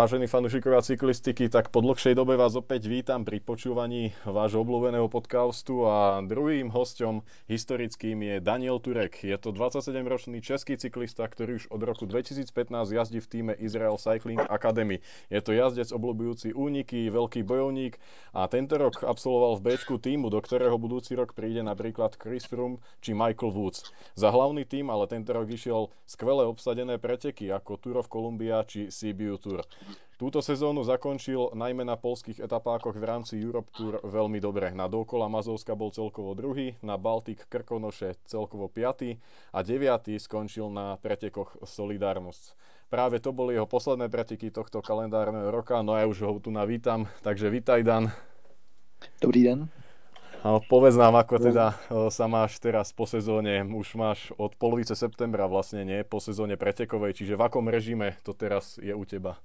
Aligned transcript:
Vážení 0.00 0.32
fanúšikovia 0.32 0.80
cyklistiky, 0.80 1.52
tak 1.52 1.68
po 1.68 1.84
dlhšej 1.84 2.16
dobe 2.16 2.32
vás 2.32 2.56
opäť 2.56 2.88
vítam 2.88 3.20
pri 3.20 3.36
počúvaní 3.36 4.16
vášho 4.24 4.64
obľúbeného 4.64 5.12
podcastu 5.12 5.84
a 5.84 6.24
druhým 6.24 6.72
hostom 6.72 7.20
historickým 7.52 8.16
je 8.24 8.34
Daniel 8.40 8.80
Turek. 8.80 9.20
Je 9.20 9.36
to 9.36 9.52
27-ročný 9.52 10.40
český 10.40 10.80
cyklista, 10.80 11.28
ktorý 11.28 11.60
už 11.60 11.68
od 11.68 11.84
roku 11.84 12.08
2015 12.08 12.48
jazdí 12.96 13.20
v 13.20 13.28
týme 13.28 13.52
Israel 13.60 14.00
Cycling 14.00 14.40
Academy. 14.40 15.04
Je 15.28 15.44
to 15.44 15.52
jazdec 15.52 15.92
obľúbujúci 15.92 16.56
úniky, 16.56 17.12
veľký 17.12 17.44
bojovník 17.44 18.00
a 18.32 18.48
tento 18.48 18.80
rok 18.80 19.04
absolvoval 19.04 19.60
v 19.60 19.64
Bčku 19.68 20.00
týmu, 20.00 20.32
do 20.32 20.40
ktorého 20.40 20.80
budúci 20.80 21.12
rok 21.12 21.36
príde 21.36 21.60
napríklad 21.60 22.16
Chris 22.16 22.48
Froome 22.48 22.80
či 23.04 23.12
Michael 23.12 23.52
Woods. 23.52 23.92
Za 24.16 24.32
hlavný 24.32 24.64
tým 24.64 24.88
ale 24.88 25.04
tento 25.12 25.36
rok 25.36 25.44
išiel 25.52 25.92
skvelé 26.08 26.48
obsadené 26.48 26.96
preteky 26.96 27.52
ako 27.52 27.76
Tour 27.76 28.00
of 28.00 28.08
Columbia 28.08 28.64
či 28.64 28.88
CBU 28.88 29.36
Tour. 29.36 29.60
Túto 30.20 30.44
sezónu 30.44 30.84
zakončil 30.84 31.56
najmä 31.56 31.80
na 31.80 31.96
polských 31.96 32.44
etapákoch 32.44 32.92
v 32.92 33.08
rámci 33.08 33.40
Europe 33.40 33.72
Tour 33.72 34.04
veľmi 34.04 34.36
dobre. 34.36 34.68
Na 34.68 34.84
dokola 34.84 35.32
Mazovska 35.32 35.72
bol 35.72 35.88
celkovo 35.96 36.36
druhý, 36.36 36.76
na 36.84 37.00
Baltik 37.00 37.48
Krkonoše 37.48 38.20
celkovo 38.28 38.68
piatý 38.68 39.16
a 39.48 39.64
deviatý 39.64 40.20
skončil 40.20 40.68
na 40.68 41.00
pretekoch 41.00 41.56
Solidarnosť. 41.64 42.52
Práve 42.92 43.16
to 43.16 43.32
boli 43.32 43.56
jeho 43.56 43.64
posledné 43.64 44.12
preteky 44.12 44.52
tohto 44.52 44.84
kalendárneho 44.84 45.48
roka, 45.48 45.80
no 45.80 45.96
ja 45.96 46.04
už 46.04 46.20
ho 46.20 46.36
tu 46.36 46.52
navítam, 46.52 47.08
takže 47.24 47.48
vítaj 47.48 47.80
Dan. 47.80 48.12
Dobrý 49.24 49.48
den. 49.48 49.72
A 50.44 50.60
povedz 50.60 51.00
nám, 51.00 51.16
ako 51.16 51.48
teda 51.48 51.80
sa 52.12 52.28
máš 52.28 52.60
teraz 52.60 52.92
po 52.92 53.08
sezóne. 53.08 53.64
Už 53.64 53.96
máš 53.96 54.36
od 54.36 54.52
polovice 54.60 54.92
septembra 54.92 55.48
vlastne, 55.48 55.80
nie? 55.80 56.04
Po 56.04 56.20
sezóne 56.20 56.60
pretekovej, 56.60 57.16
čiže 57.16 57.40
v 57.40 57.44
akom 57.48 57.72
režime 57.72 58.20
to 58.20 58.36
teraz 58.36 58.76
je 58.76 58.92
u 58.92 59.08
teba? 59.08 59.40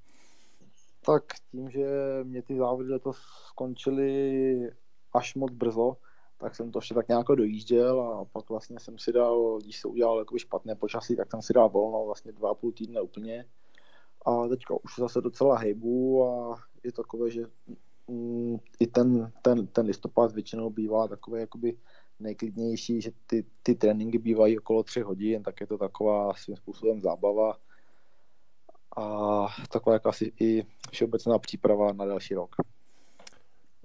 Tak 1.06 1.24
tím, 1.52 1.70
že 1.70 1.88
mě 2.24 2.42
ty 2.42 2.58
závody 2.58 2.90
letos 2.90 3.18
skončily 3.48 4.72
až 5.14 5.36
moc 5.36 5.52
brzo, 5.52 5.98
tak 6.38 6.56
jsem 6.56 6.72
to 6.72 6.80
ještě 6.80 6.94
tak 6.94 7.08
nějak 7.08 7.28
dojížděl 7.28 8.02
a 8.02 8.26
pak 8.26 8.50
vlastně 8.50 8.80
jsem 8.80 8.98
si 8.98 9.14
dal, 9.14 9.60
když 9.64 9.80
se 9.80 9.88
udělal 9.88 10.20
jakoby 10.20 10.40
špatné 10.40 10.76
počasí, 10.76 11.16
tak 11.16 11.32
jsem 11.32 11.42
si 11.42 11.54
dal 11.54 11.70
volno 11.70 12.06
vlastně 12.06 12.32
dva 12.32 12.50
a 12.50 12.54
půl 12.54 12.72
týdne 12.72 13.02
úplně. 13.02 13.46
A 14.26 14.48
teďka 14.48 14.74
už 14.84 14.96
zase 15.00 15.22
docela 15.22 15.58
hejbu 15.58 16.24
a 16.24 16.60
je 16.84 16.92
takové, 16.92 17.32
že 17.32 17.46
mm, 18.08 18.58
i 18.80 18.88
ten, 18.88 19.32
ten, 19.42 19.68
ten 19.68 19.86
listopad 19.86 20.32
většinou 20.32 20.70
bývá 20.70 21.08
takový 21.08 21.42
jakoby 21.42 21.78
nejklidnější, 22.20 23.02
že 23.02 23.12
ty, 23.28 23.46
ty 23.64 23.76
tréninky 23.76 24.18
bývají 24.18 24.60
okolo 24.60 24.84
tři 24.84 25.02
hodin, 25.02 25.44
tak 25.44 25.62
je 25.62 25.68
to 25.68 25.78
taková 25.78 26.34
svým 26.34 26.58
způsobem 26.58 27.02
zábava 27.02 27.58
a 28.96 29.48
taková 29.70 29.94
jako 29.94 30.10
asi 30.10 30.32
i 30.40 30.64
všeobecná 30.92 31.40
příprava 31.40 31.94
na 31.94 32.06
další 32.06 32.36
rok. 32.36 32.56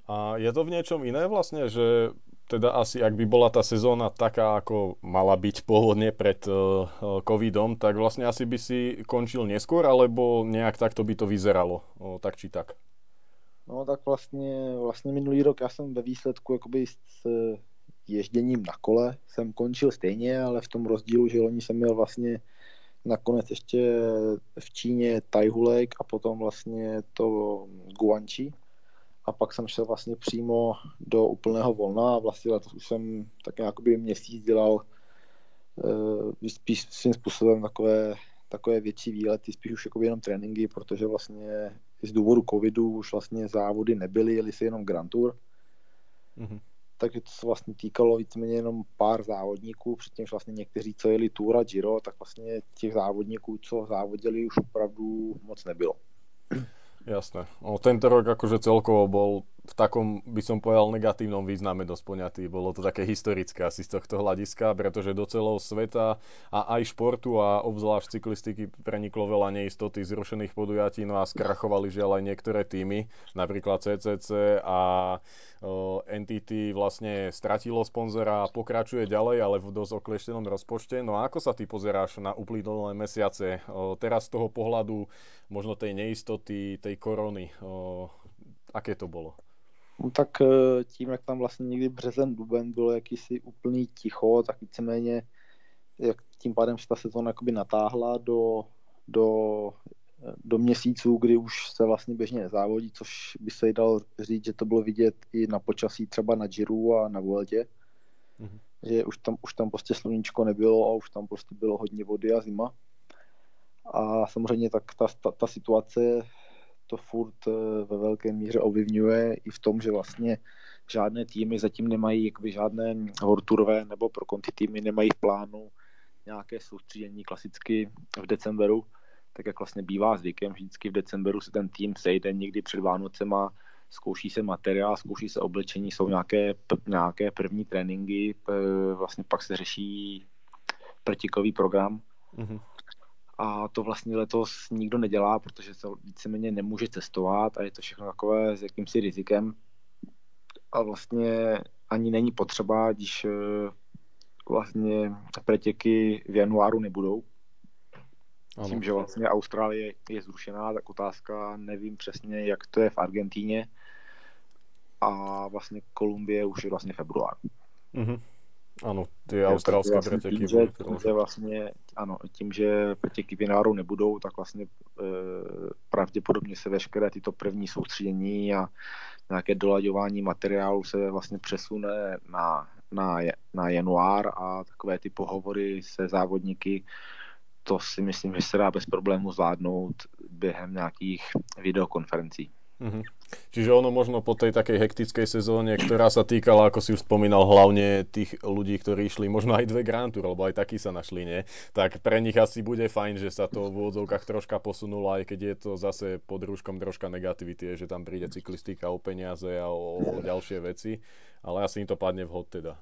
A 0.08 0.36
je 0.36 0.50
to 0.52 0.66
v 0.66 0.74
niečom 0.74 1.06
iné 1.06 1.22
vlastne, 1.30 1.70
že 1.70 2.10
teda 2.50 2.74
asi 2.74 2.98
ak 2.98 3.14
by 3.14 3.30
bola 3.30 3.46
tá 3.46 3.62
sezóna 3.62 4.10
taká, 4.10 4.58
ako 4.58 4.98
mala 5.06 5.38
byť 5.38 5.62
pôvodne 5.62 6.10
pred 6.10 6.42
uh, 6.50 6.90
covidom, 7.22 7.78
tak 7.78 7.94
vlastne 7.94 8.26
asi 8.26 8.42
by 8.42 8.58
si 8.58 8.78
končil 9.06 9.46
neskôr, 9.46 9.86
alebo 9.86 10.42
nejak 10.42 10.74
takto 10.74 11.06
by 11.06 11.14
to 11.14 11.30
vyzeralo, 11.30 11.86
uh, 12.02 12.18
tak 12.18 12.34
či 12.34 12.50
tak? 12.50 12.74
No 13.70 13.84
tak 13.84 14.02
vlastně, 14.06 14.74
vlastně 14.82 15.12
minulý 15.12 15.42
rok 15.42 15.60
já 15.60 15.68
jsem 15.68 15.94
ve 15.94 16.02
výsledku 16.02 16.52
jakoby 16.52 16.86
s 16.86 17.22
ježděním 18.08 18.62
na 18.66 18.72
kole 18.80 19.16
jsem 19.28 19.52
končil 19.52 19.90
stejně, 19.90 20.42
ale 20.42 20.60
v 20.60 20.68
tom 20.68 20.86
rozdílu, 20.86 21.28
že 21.28 21.40
loni 21.40 21.60
jsem 21.60 21.76
měl 21.76 21.94
vlastně 21.94 22.40
nakonec 23.04 23.50
ještě 23.50 24.00
v 24.58 24.70
Číně 24.72 25.20
Taihulek 25.30 25.94
a 26.00 26.04
potom 26.04 26.38
vlastně 26.38 27.02
to 27.12 27.66
Guanchi. 28.00 28.52
A 29.24 29.32
pak 29.32 29.52
jsem 29.52 29.68
šel 29.68 29.84
vlastně 29.84 30.16
přímo 30.16 30.72
do 31.00 31.26
úplného 31.26 31.74
volna 31.74 32.14
a 32.14 32.18
vlastně 32.18 32.52
letos 32.52 32.74
už 32.74 32.86
jsem 32.86 33.30
tak 33.44 33.58
nějakoby 33.58 33.96
měsíc 33.96 34.44
dělal 34.44 34.84
e, 36.44 36.48
spíš 36.48 36.86
svým 36.90 37.14
způsobem 37.14 37.62
takové, 37.62 38.14
takové 38.48 38.80
větší 38.80 39.10
výlety, 39.10 39.52
spíš 39.52 39.72
už 39.72 39.84
jako 39.84 40.02
jenom 40.02 40.20
tréninky, 40.20 40.68
protože 40.68 41.06
vlastně 41.06 41.76
z 42.02 42.12
důvodu 42.12 42.44
covidu 42.50 42.90
už 42.90 43.12
vlastně 43.12 43.48
závody 43.48 43.94
nebyly, 43.94 44.34
jeli 44.34 44.52
se 44.52 44.64
jenom 44.64 44.84
Grand 44.84 45.10
Tour. 45.10 45.36
Mm-hmm 46.38 46.60
takže 47.00 47.20
to 47.20 47.30
se 47.30 47.46
vlastně 47.46 47.74
týkalo 47.74 48.16
víceméně 48.16 48.54
jenom 48.54 48.82
pár 48.96 49.22
závodníků, 49.22 49.96
přičemž 49.96 50.30
vlastně 50.30 50.52
někteří, 50.52 50.94
co 50.94 51.10
jeli 51.10 51.28
Tour 51.28 51.56
a 51.56 51.62
Giro, 51.62 52.00
tak 52.00 52.14
vlastně 52.20 52.60
těch 52.74 52.92
závodníků, 52.92 53.58
co 53.62 53.86
závodili, 53.88 54.46
už 54.46 54.56
opravdu 54.56 55.34
moc 55.42 55.64
nebylo. 55.64 55.94
Jasné. 57.06 57.46
No, 57.62 57.78
tento 57.78 58.08
rok 58.08 58.28
akože 58.28 58.58
celkovo 58.58 59.08
bol 59.08 59.42
v 59.60 59.74
takom, 59.76 60.24
by 60.24 60.40
som 60.40 60.58
povedal, 60.58 60.88
negatívnom 60.88 61.44
význame 61.44 61.84
dosť 61.84 62.02
poňatý. 62.04 62.42
Bolo 62.48 62.72
to 62.72 62.80
také 62.80 63.04
historické 63.04 63.68
asi 63.68 63.84
z 63.84 64.00
tohto 64.00 64.16
hľadiska, 64.18 64.72
pretože 64.72 65.12
do 65.12 65.28
celého 65.28 65.60
sveta 65.60 66.16
a 66.48 66.60
aj 66.80 66.96
športu 66.96 67.36
a 67.36 67.60
obzvlášť 67.62 68.16
cyklistiky 68.16 68.72
preniklo 68.82 69.28
veľa 69.28 69.52
neistoty 69.52 70.00
zrušených 70.00 70.56
podujatí, 70.56 71.04
no 71.04 71.20
a 71.20 71.28
skrachovali 71.28 71.92
žiaľ 71.92 72.18
aj 72.18 72.22
niektoré 72.24 72.64
týmy, 72.64 73.06
napríklad 73.36 73.84
CCC 73.84 74.64
a 74.64 75.20
NTT 76.08 76.72
vlastne 76.72 77.28
stratilo 77.28 77.84
sponzora 77.84 78.48
a 78.48 78.50
pokračuje 78.50 79.04
ďalej, 79.04 79.36
ale 79.44 79.56
v 79.60 79.76
dosť 79.76 79.92
okleštenom 80.00 80.48
rozpočte. 80.48 81.04
No 81.04 81.20
a 81.20 81.28
ako 81.28 81.36
sa 81.36 81.52
ty 81.52 81.68
pozeráš 81.68 82.16
na 82.16 82.32
uplynulé 82.32 82.96
mesiace? 82.96 83.60
Teraz 84.00 84.32
z 84.32 84.40
toho 84.40 84.48
pohľadu 84.48 85.04
možno 85.52 85.76
tej 85.76 85.92
neistoty, 85.92 86.80
tej 86.80 86.96
korony, 86.96 87.52
aké 88.72 88.96
to 88.96 89.04
bolo? 89.04 89.36
No 90.02 90.10
tak 90.10 90.40
e, 90.40 90.44
tím, 90.84 91.10
jak 91.10 91.22
tam 91.22 91.38
vlastně 91.38 91.66
někdy 91.66 91.88
březen, 91.88 92.34
duben 92.34 92.72
bylo 92.72 92.92
jakýsi 92.92 93.40
úplný 93.40 93.86
ticho, 93.86 94.42
tak 94.42 94.60
víceméně 94.60 95.22
jak 95.98 96.16
tím 96.38 96.54
pádem 96.54 96.78
se 96.78 96.88
ta 96.88 96.96
sezóna 96.96 97.30
jakoby 97.30 97.52
natáhla 97.52 98.18
do, 98.18 98.64
do 99.08 99.72
do 100.44 100.58
měsíců, 100.58 101.16
kdy 101.16 101.36
už 101.36 101.70
se 101.70 101.84
vlastně 101.84 102.14
běžně 102.14 102.40
nezávodí, 102.40 102.90
což 102.90 103.36
by 103.40 103.50
se 103.50 103.72
dal 103.72 104.00
říct, 104.18 104.44
že 104.44 104.52
to 104.52 104.64
bylo 104.64 104.82
vidět 104.82 105.14
i 105.32 105.46
na 105.46 105.58
počasí 105.58 106.06
třeba 106.06 106.34
na 106.34 106.46
Giro 106.46 106.96
a 106.96 107.08
na 107.08 107.20
Vueldě, 107.20 107.66
mm-hmm. 108.40 108.58
že 108.82 109.04
už 109.04 109.16
tam, 109.16 109.36
už 109.42 109.54
tam 109.54 109.70
prostě 109.70 109.94
sluníčko 109.94 110.44
nebylo 110.44 110.86
a 110.86 110.94
už 110.94 111.10
tam 111.10 111.26
prostě 111.26 111.54
bylo 111.54 111.76
hodně 111.76 112.04
vody 112.04 112.32
a 112.32 112.40
zima. 112.40 112.74
A 113.94 114.26
samozřejmě 114.26 114.70
tak 114.70 114.94
ta, 114.94 115.06
ta, 115.20 115.30
ta 115.30 115.46
situace 115.46 116.00
to 116.90 116.96
furt 116.96 117.46
eh, 117.46 117.50
ve 117.84 117.96
velké 117.98 118.32
míře 118.32 118.60
ovlivňuje 118.60 119.34
i 119.34 119.50
v 119.50 119.58
tom, 119.58 119.80
že 119.80 119.90
vlastně 119.90 120.38
žádné 120.90 121.24
týmy 121.26 121.58
zatím 121.58 121.88
nemají 121.88 122.24
jakoby 122.24 122.52
žádné 122.52 122.94
horturové 123.22 123.84
nebo 123.84 124.08
pro 124.08 124.24
konti 124.24 124.52
týmy 124.54 124.80
nemají 124.80 125.10
v 125.14 125.20
plánu 125.20 125.70
nějaké 126.26 126.60
soustředění 126.60 127.24
klasicky 127.24 127.90
v 128.22 128.26
decembru, 128.26 128.84
tak 129.32 129.46
jak 129.46 129.58
vlastně 129.60 129.82
bývá 129.82 130.16
zvykem, 130.16 130.52
vždycky 130.52 130.88
v 130.88 130.92
decembru 130.92 131.40
se 131.40 131.50
ten 131.50 131.68
tým 131.68 131.94
sejde 131.98 132.32
někdy 132.32 132.62
před 132.62 132.80
Vánocema, 132.80 133.50
zkouší 133.90 134.30
se 134.30 134.42
materiál, 134.42 134.96
zkouší 134.96 135.28
se 135.28 135.40
oblečení, 135.40 135.90
jsou 135.90 136.08
nějaké, 136.08 136.54
nějaké 136.86 137.30
první 137.30 137.64
tréninky, 137.64 138.34
vlastně 138.94 139.24
pak 139.28 139.42
se 139.42 139.56
řeší 139.56 140.26
prtikový 141.04 141.52
program. 141.52 142.00
Mm-hmm. 142.36 142.60
A 143.42 143.68
to 143.68 143.82
vlastně 143.82 144.16
letos 144.16 144.70
nikdo 144.70 144.98
nedělá, 144.98 145.38
protože 145.38 145.74
se 145.74 145.88
víceméně 146.04 146.52
nemůže 146.52 146.88
cestovat 146.88 147.58
a 147.58 147.62
je 147.62 147.70
to 147.70 147.82
všechno 147.82 148.06
takové 148.06 148.56
s 148.56 148.62
jakýmsi 148.62 149.00
rizikem. 149.00 149.54
A 150.72 150.82
vlastně 150.82 151.58
ani 151.88 152.10
není 152.10 152.32
potřeba, 152.32 152.92
když 152.92 153.24
eh, 153.24 153.70
vlastně 154.48 155.12
pretěky 155.44 156.24
v 156.28 156.36
januáru 156.36 156.80
nebudou, 156.80 157.22
ano. 158.56 158.68
Tím, 158.68 158.82
že 158.82 158.92
vlastně 158.92 159.28
Austrálie 159.28 159.94
je 160.10 160.22
zrušená, 160.22 160.72
tak 160.72 160.90
otázka, 160.90 161.56
nevím 161.56 161.96
přesně, 161.96 162.46
jak 162.46 162.66
to 162.66 162.80
je 162.80 162.90
v 162.90 162.98
Argentíně. 162.98 163.68
A 165.00 165.48
vlastně 165.48 165.80
Kolumbie 165.94 166.44
už 166.44 166.64
je 166.64 166.70
vlastně 166.70 166.92
február. 166.92 167.34
Mm-hmm. 167.94 168.20
Ano, 168.84 169.04
ty 169.26 169.46
australské 169.46 169.92
vlastně 169.92 170.18
preteky. 170.18 170.36
Tím, 170.36 170.48
že, 170.48 170.66
tím, 170.66 170.98
že 171.02 171.12
vlastně, 171.12 171.72
ano, 171.96 172.16
tím, 172.32 172.52
že 172.52 172.94
preteky 172.94 173.36
v 173.36 173.40
januáru 173.42 173.74
nebudou, 173.74 174.18
tak 174.18 174.36
vlastně 174.36 174.64
e, 174.64 174.66
pravděpodobně 175.90 176.56
se 176.56 176.70
veškeré 176.70 177.10
tyto 177.10 177.32
první 177.32 177.68
soustředění 177.68 178.54
a 178.54 178.68
nějaké 179.30 179.54
dolaďování 179.54 180.22
materiálu 180.22 180.84
se 180.84 181.10
vlastně 181.10 181.38
přesune 181.38 182.16
na, 182.28 182.68
na, 182.92 183.18
na 183.54 183.68
január 183.68 184.26
a 184.36 184.64
takové 184.64 184.98
ty 184.98 185.10
pohovory 185.10 185.82
se 185.82 186.08
závodníky 186.08 186.84
to 187.62 187.78
si 187.78 188.02
myslím, 188.02 188.34
že 188.34 188.42
se 188.42 188.58
dá 188.58 188.70
bez 188.70 188.86
problému 188.86 189.32
zvládnout 189.32 189.94
během 190.30 190.72
nějakých 190.72 191.22
videokonferencí. 191.58 192.50
Uh-huh. 192.80 193.04
Čiže 193.52 193.76
ono 193.76 193.92
možno 193.92 194.24
po 194.24 194.32
tej 194.32 194.56
takej 194.56 194.80
hektickej 194.80 195.28
sezóne, 195.28 195.76
ktorá 195.76 196.08
sa 196.08 196.24
týkala, 196.24 196.72
ako 196.72 196.80
si 196.80 196.96
už 196.96 197.04
spomínal, 197.04 197.44
hlavne 197.44 198.08
tých 198.08 198.40
ľudí, 198.40 198.80
ktorí 198.80 199.04
išli 199.04 199.28
možno 199.28 199.52
aj 199.52 199.68
dve 199.68 199.84
Grand 199.84 200.08
Tour, 200.08 200.32
lebo 200.32 200.48
aj 200.48 200.56
takí 200.56 200.80
sa 200.80 200.88
našli, 200.88 201.28
nie? 201.28 201.40
Tak 201.76 202.00
pre 202.00 202.24
nich 202.24 202.40
asi 202.40 202.64
bude 202.64 202.88
fajn, 202.88 203.20
že 203.20 203.28
sa 203.28 203.52
to 203.52 203.68
v 203.68 203.84
úvodzovkách 203.84 204.24
troška 204.24 204.56
posunulo, 204.64 205.12
aj 205.12 205.28
keď 205.28 205.40
je 205.44 205.54
to 205.60 205.70
zase 205.76 206.06
pod 206.24 206.40
rúškom 206.40 206.80
troška 206.80 207.12
negativity, 207.12 207.76
že 207.76 207.84
tam 207.84 208.08
príde 208.08 208.32
cyklistika 208.32 208.88
o 208.88 208.96
peniaze 208.96 209.60
a 209.60 209.68
o, 209.68 210.00
o 210.00 210.24
ďalšie 210.24 210.58
veci, 210.64 210.96
ale 211.44 211.68
asi 211.68 211.84
im 211.84 211.88
to 211.90 212.00
padne 212.00 212.24
vhod 212.24 212.48
teda. 212.48 212.80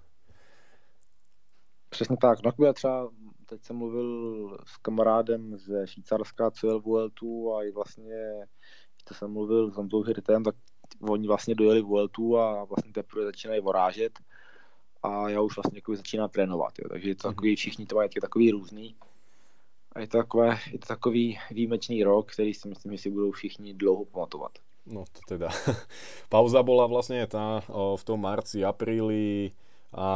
Přesně 1.91 2.17
tak. 2.21 2.39
No, 2.45 2.53
já 2.65 2.73
třeba 2.73 3.11
teď 3.47 3.65
jsem 3.65 3.77
mluvil 3.77 4.09
s 4.67 4.77
kamarádem 4.77 5.56
ze 5.56 5.87
Švýcarska, 5.87 6.50
co 6.50 6.67
jel 6.67 6.83
a 7.56 7.62
i 7.65 7.71
vlastně 7.71 8.47
to 9.09 9.15
jsem 9.15 9.33
mluvil 9.33 9.71
s 9.71 9.77
Honzou 9.77 10.03
Hirtem, 10.03 10.45
tak 10.45 10.55
oni 11.01 11.27
vlastně 11.27 11.55
dojeli 11.55 11.83
Vueltu 11.83 12.39
a 12.39 12.65
vlastně 12.65 12.93
teprve 12.93 13.25
začínají 13.25 13.61
vorážet 13.61 14.19
a 15.03 15.29
já 15.29 15.41
už 15.41 15.57
vlastně 15.57 15.79
jako 15.79 15.97
začínám 15.97 16.29
trénovat, 16.29 16.79
jo. 16.79 16.89
takže 16.89 17.09
je 17.09 17.15
to 17.15 17.29
takový, 17.29 17.57
všichni 17.57 17.87
to 17.87 17.97
mají 17.97 18.09
takový 18.21 18.51
různý 18.51 18.97
a 19.93 20.01
je 20.01 20.07
to, 20.07 20.19
takové, 20.19 20.59
je 20.73 20.79
to 20.79 20.87
takový 20.87 21.39
výjimečný 21.51 22.05
rok, 22.05 22.33
který 22.33 22.55
si 22.55 22.69
myslím, 22.69 22.93
že 22.93 22.99
si 22.99 23.11
budou 23.11 23.31
všichni 23.31 23.75
dlouho 23.75 24.05
pamatovat. 24.05 24.53
No 24.87 25.05
to 25.13 25.21
teda. 25.29 25.49
Pauza 26.33 26.65
bola 26.65 26.89
vlastne 26.89 27.21
tá 27.29 27.61
v 27.69 28.03
tom 28.09 28.25
marci, 28.25 28.65
apríli, 28.65 29.53
a 29.93 30.06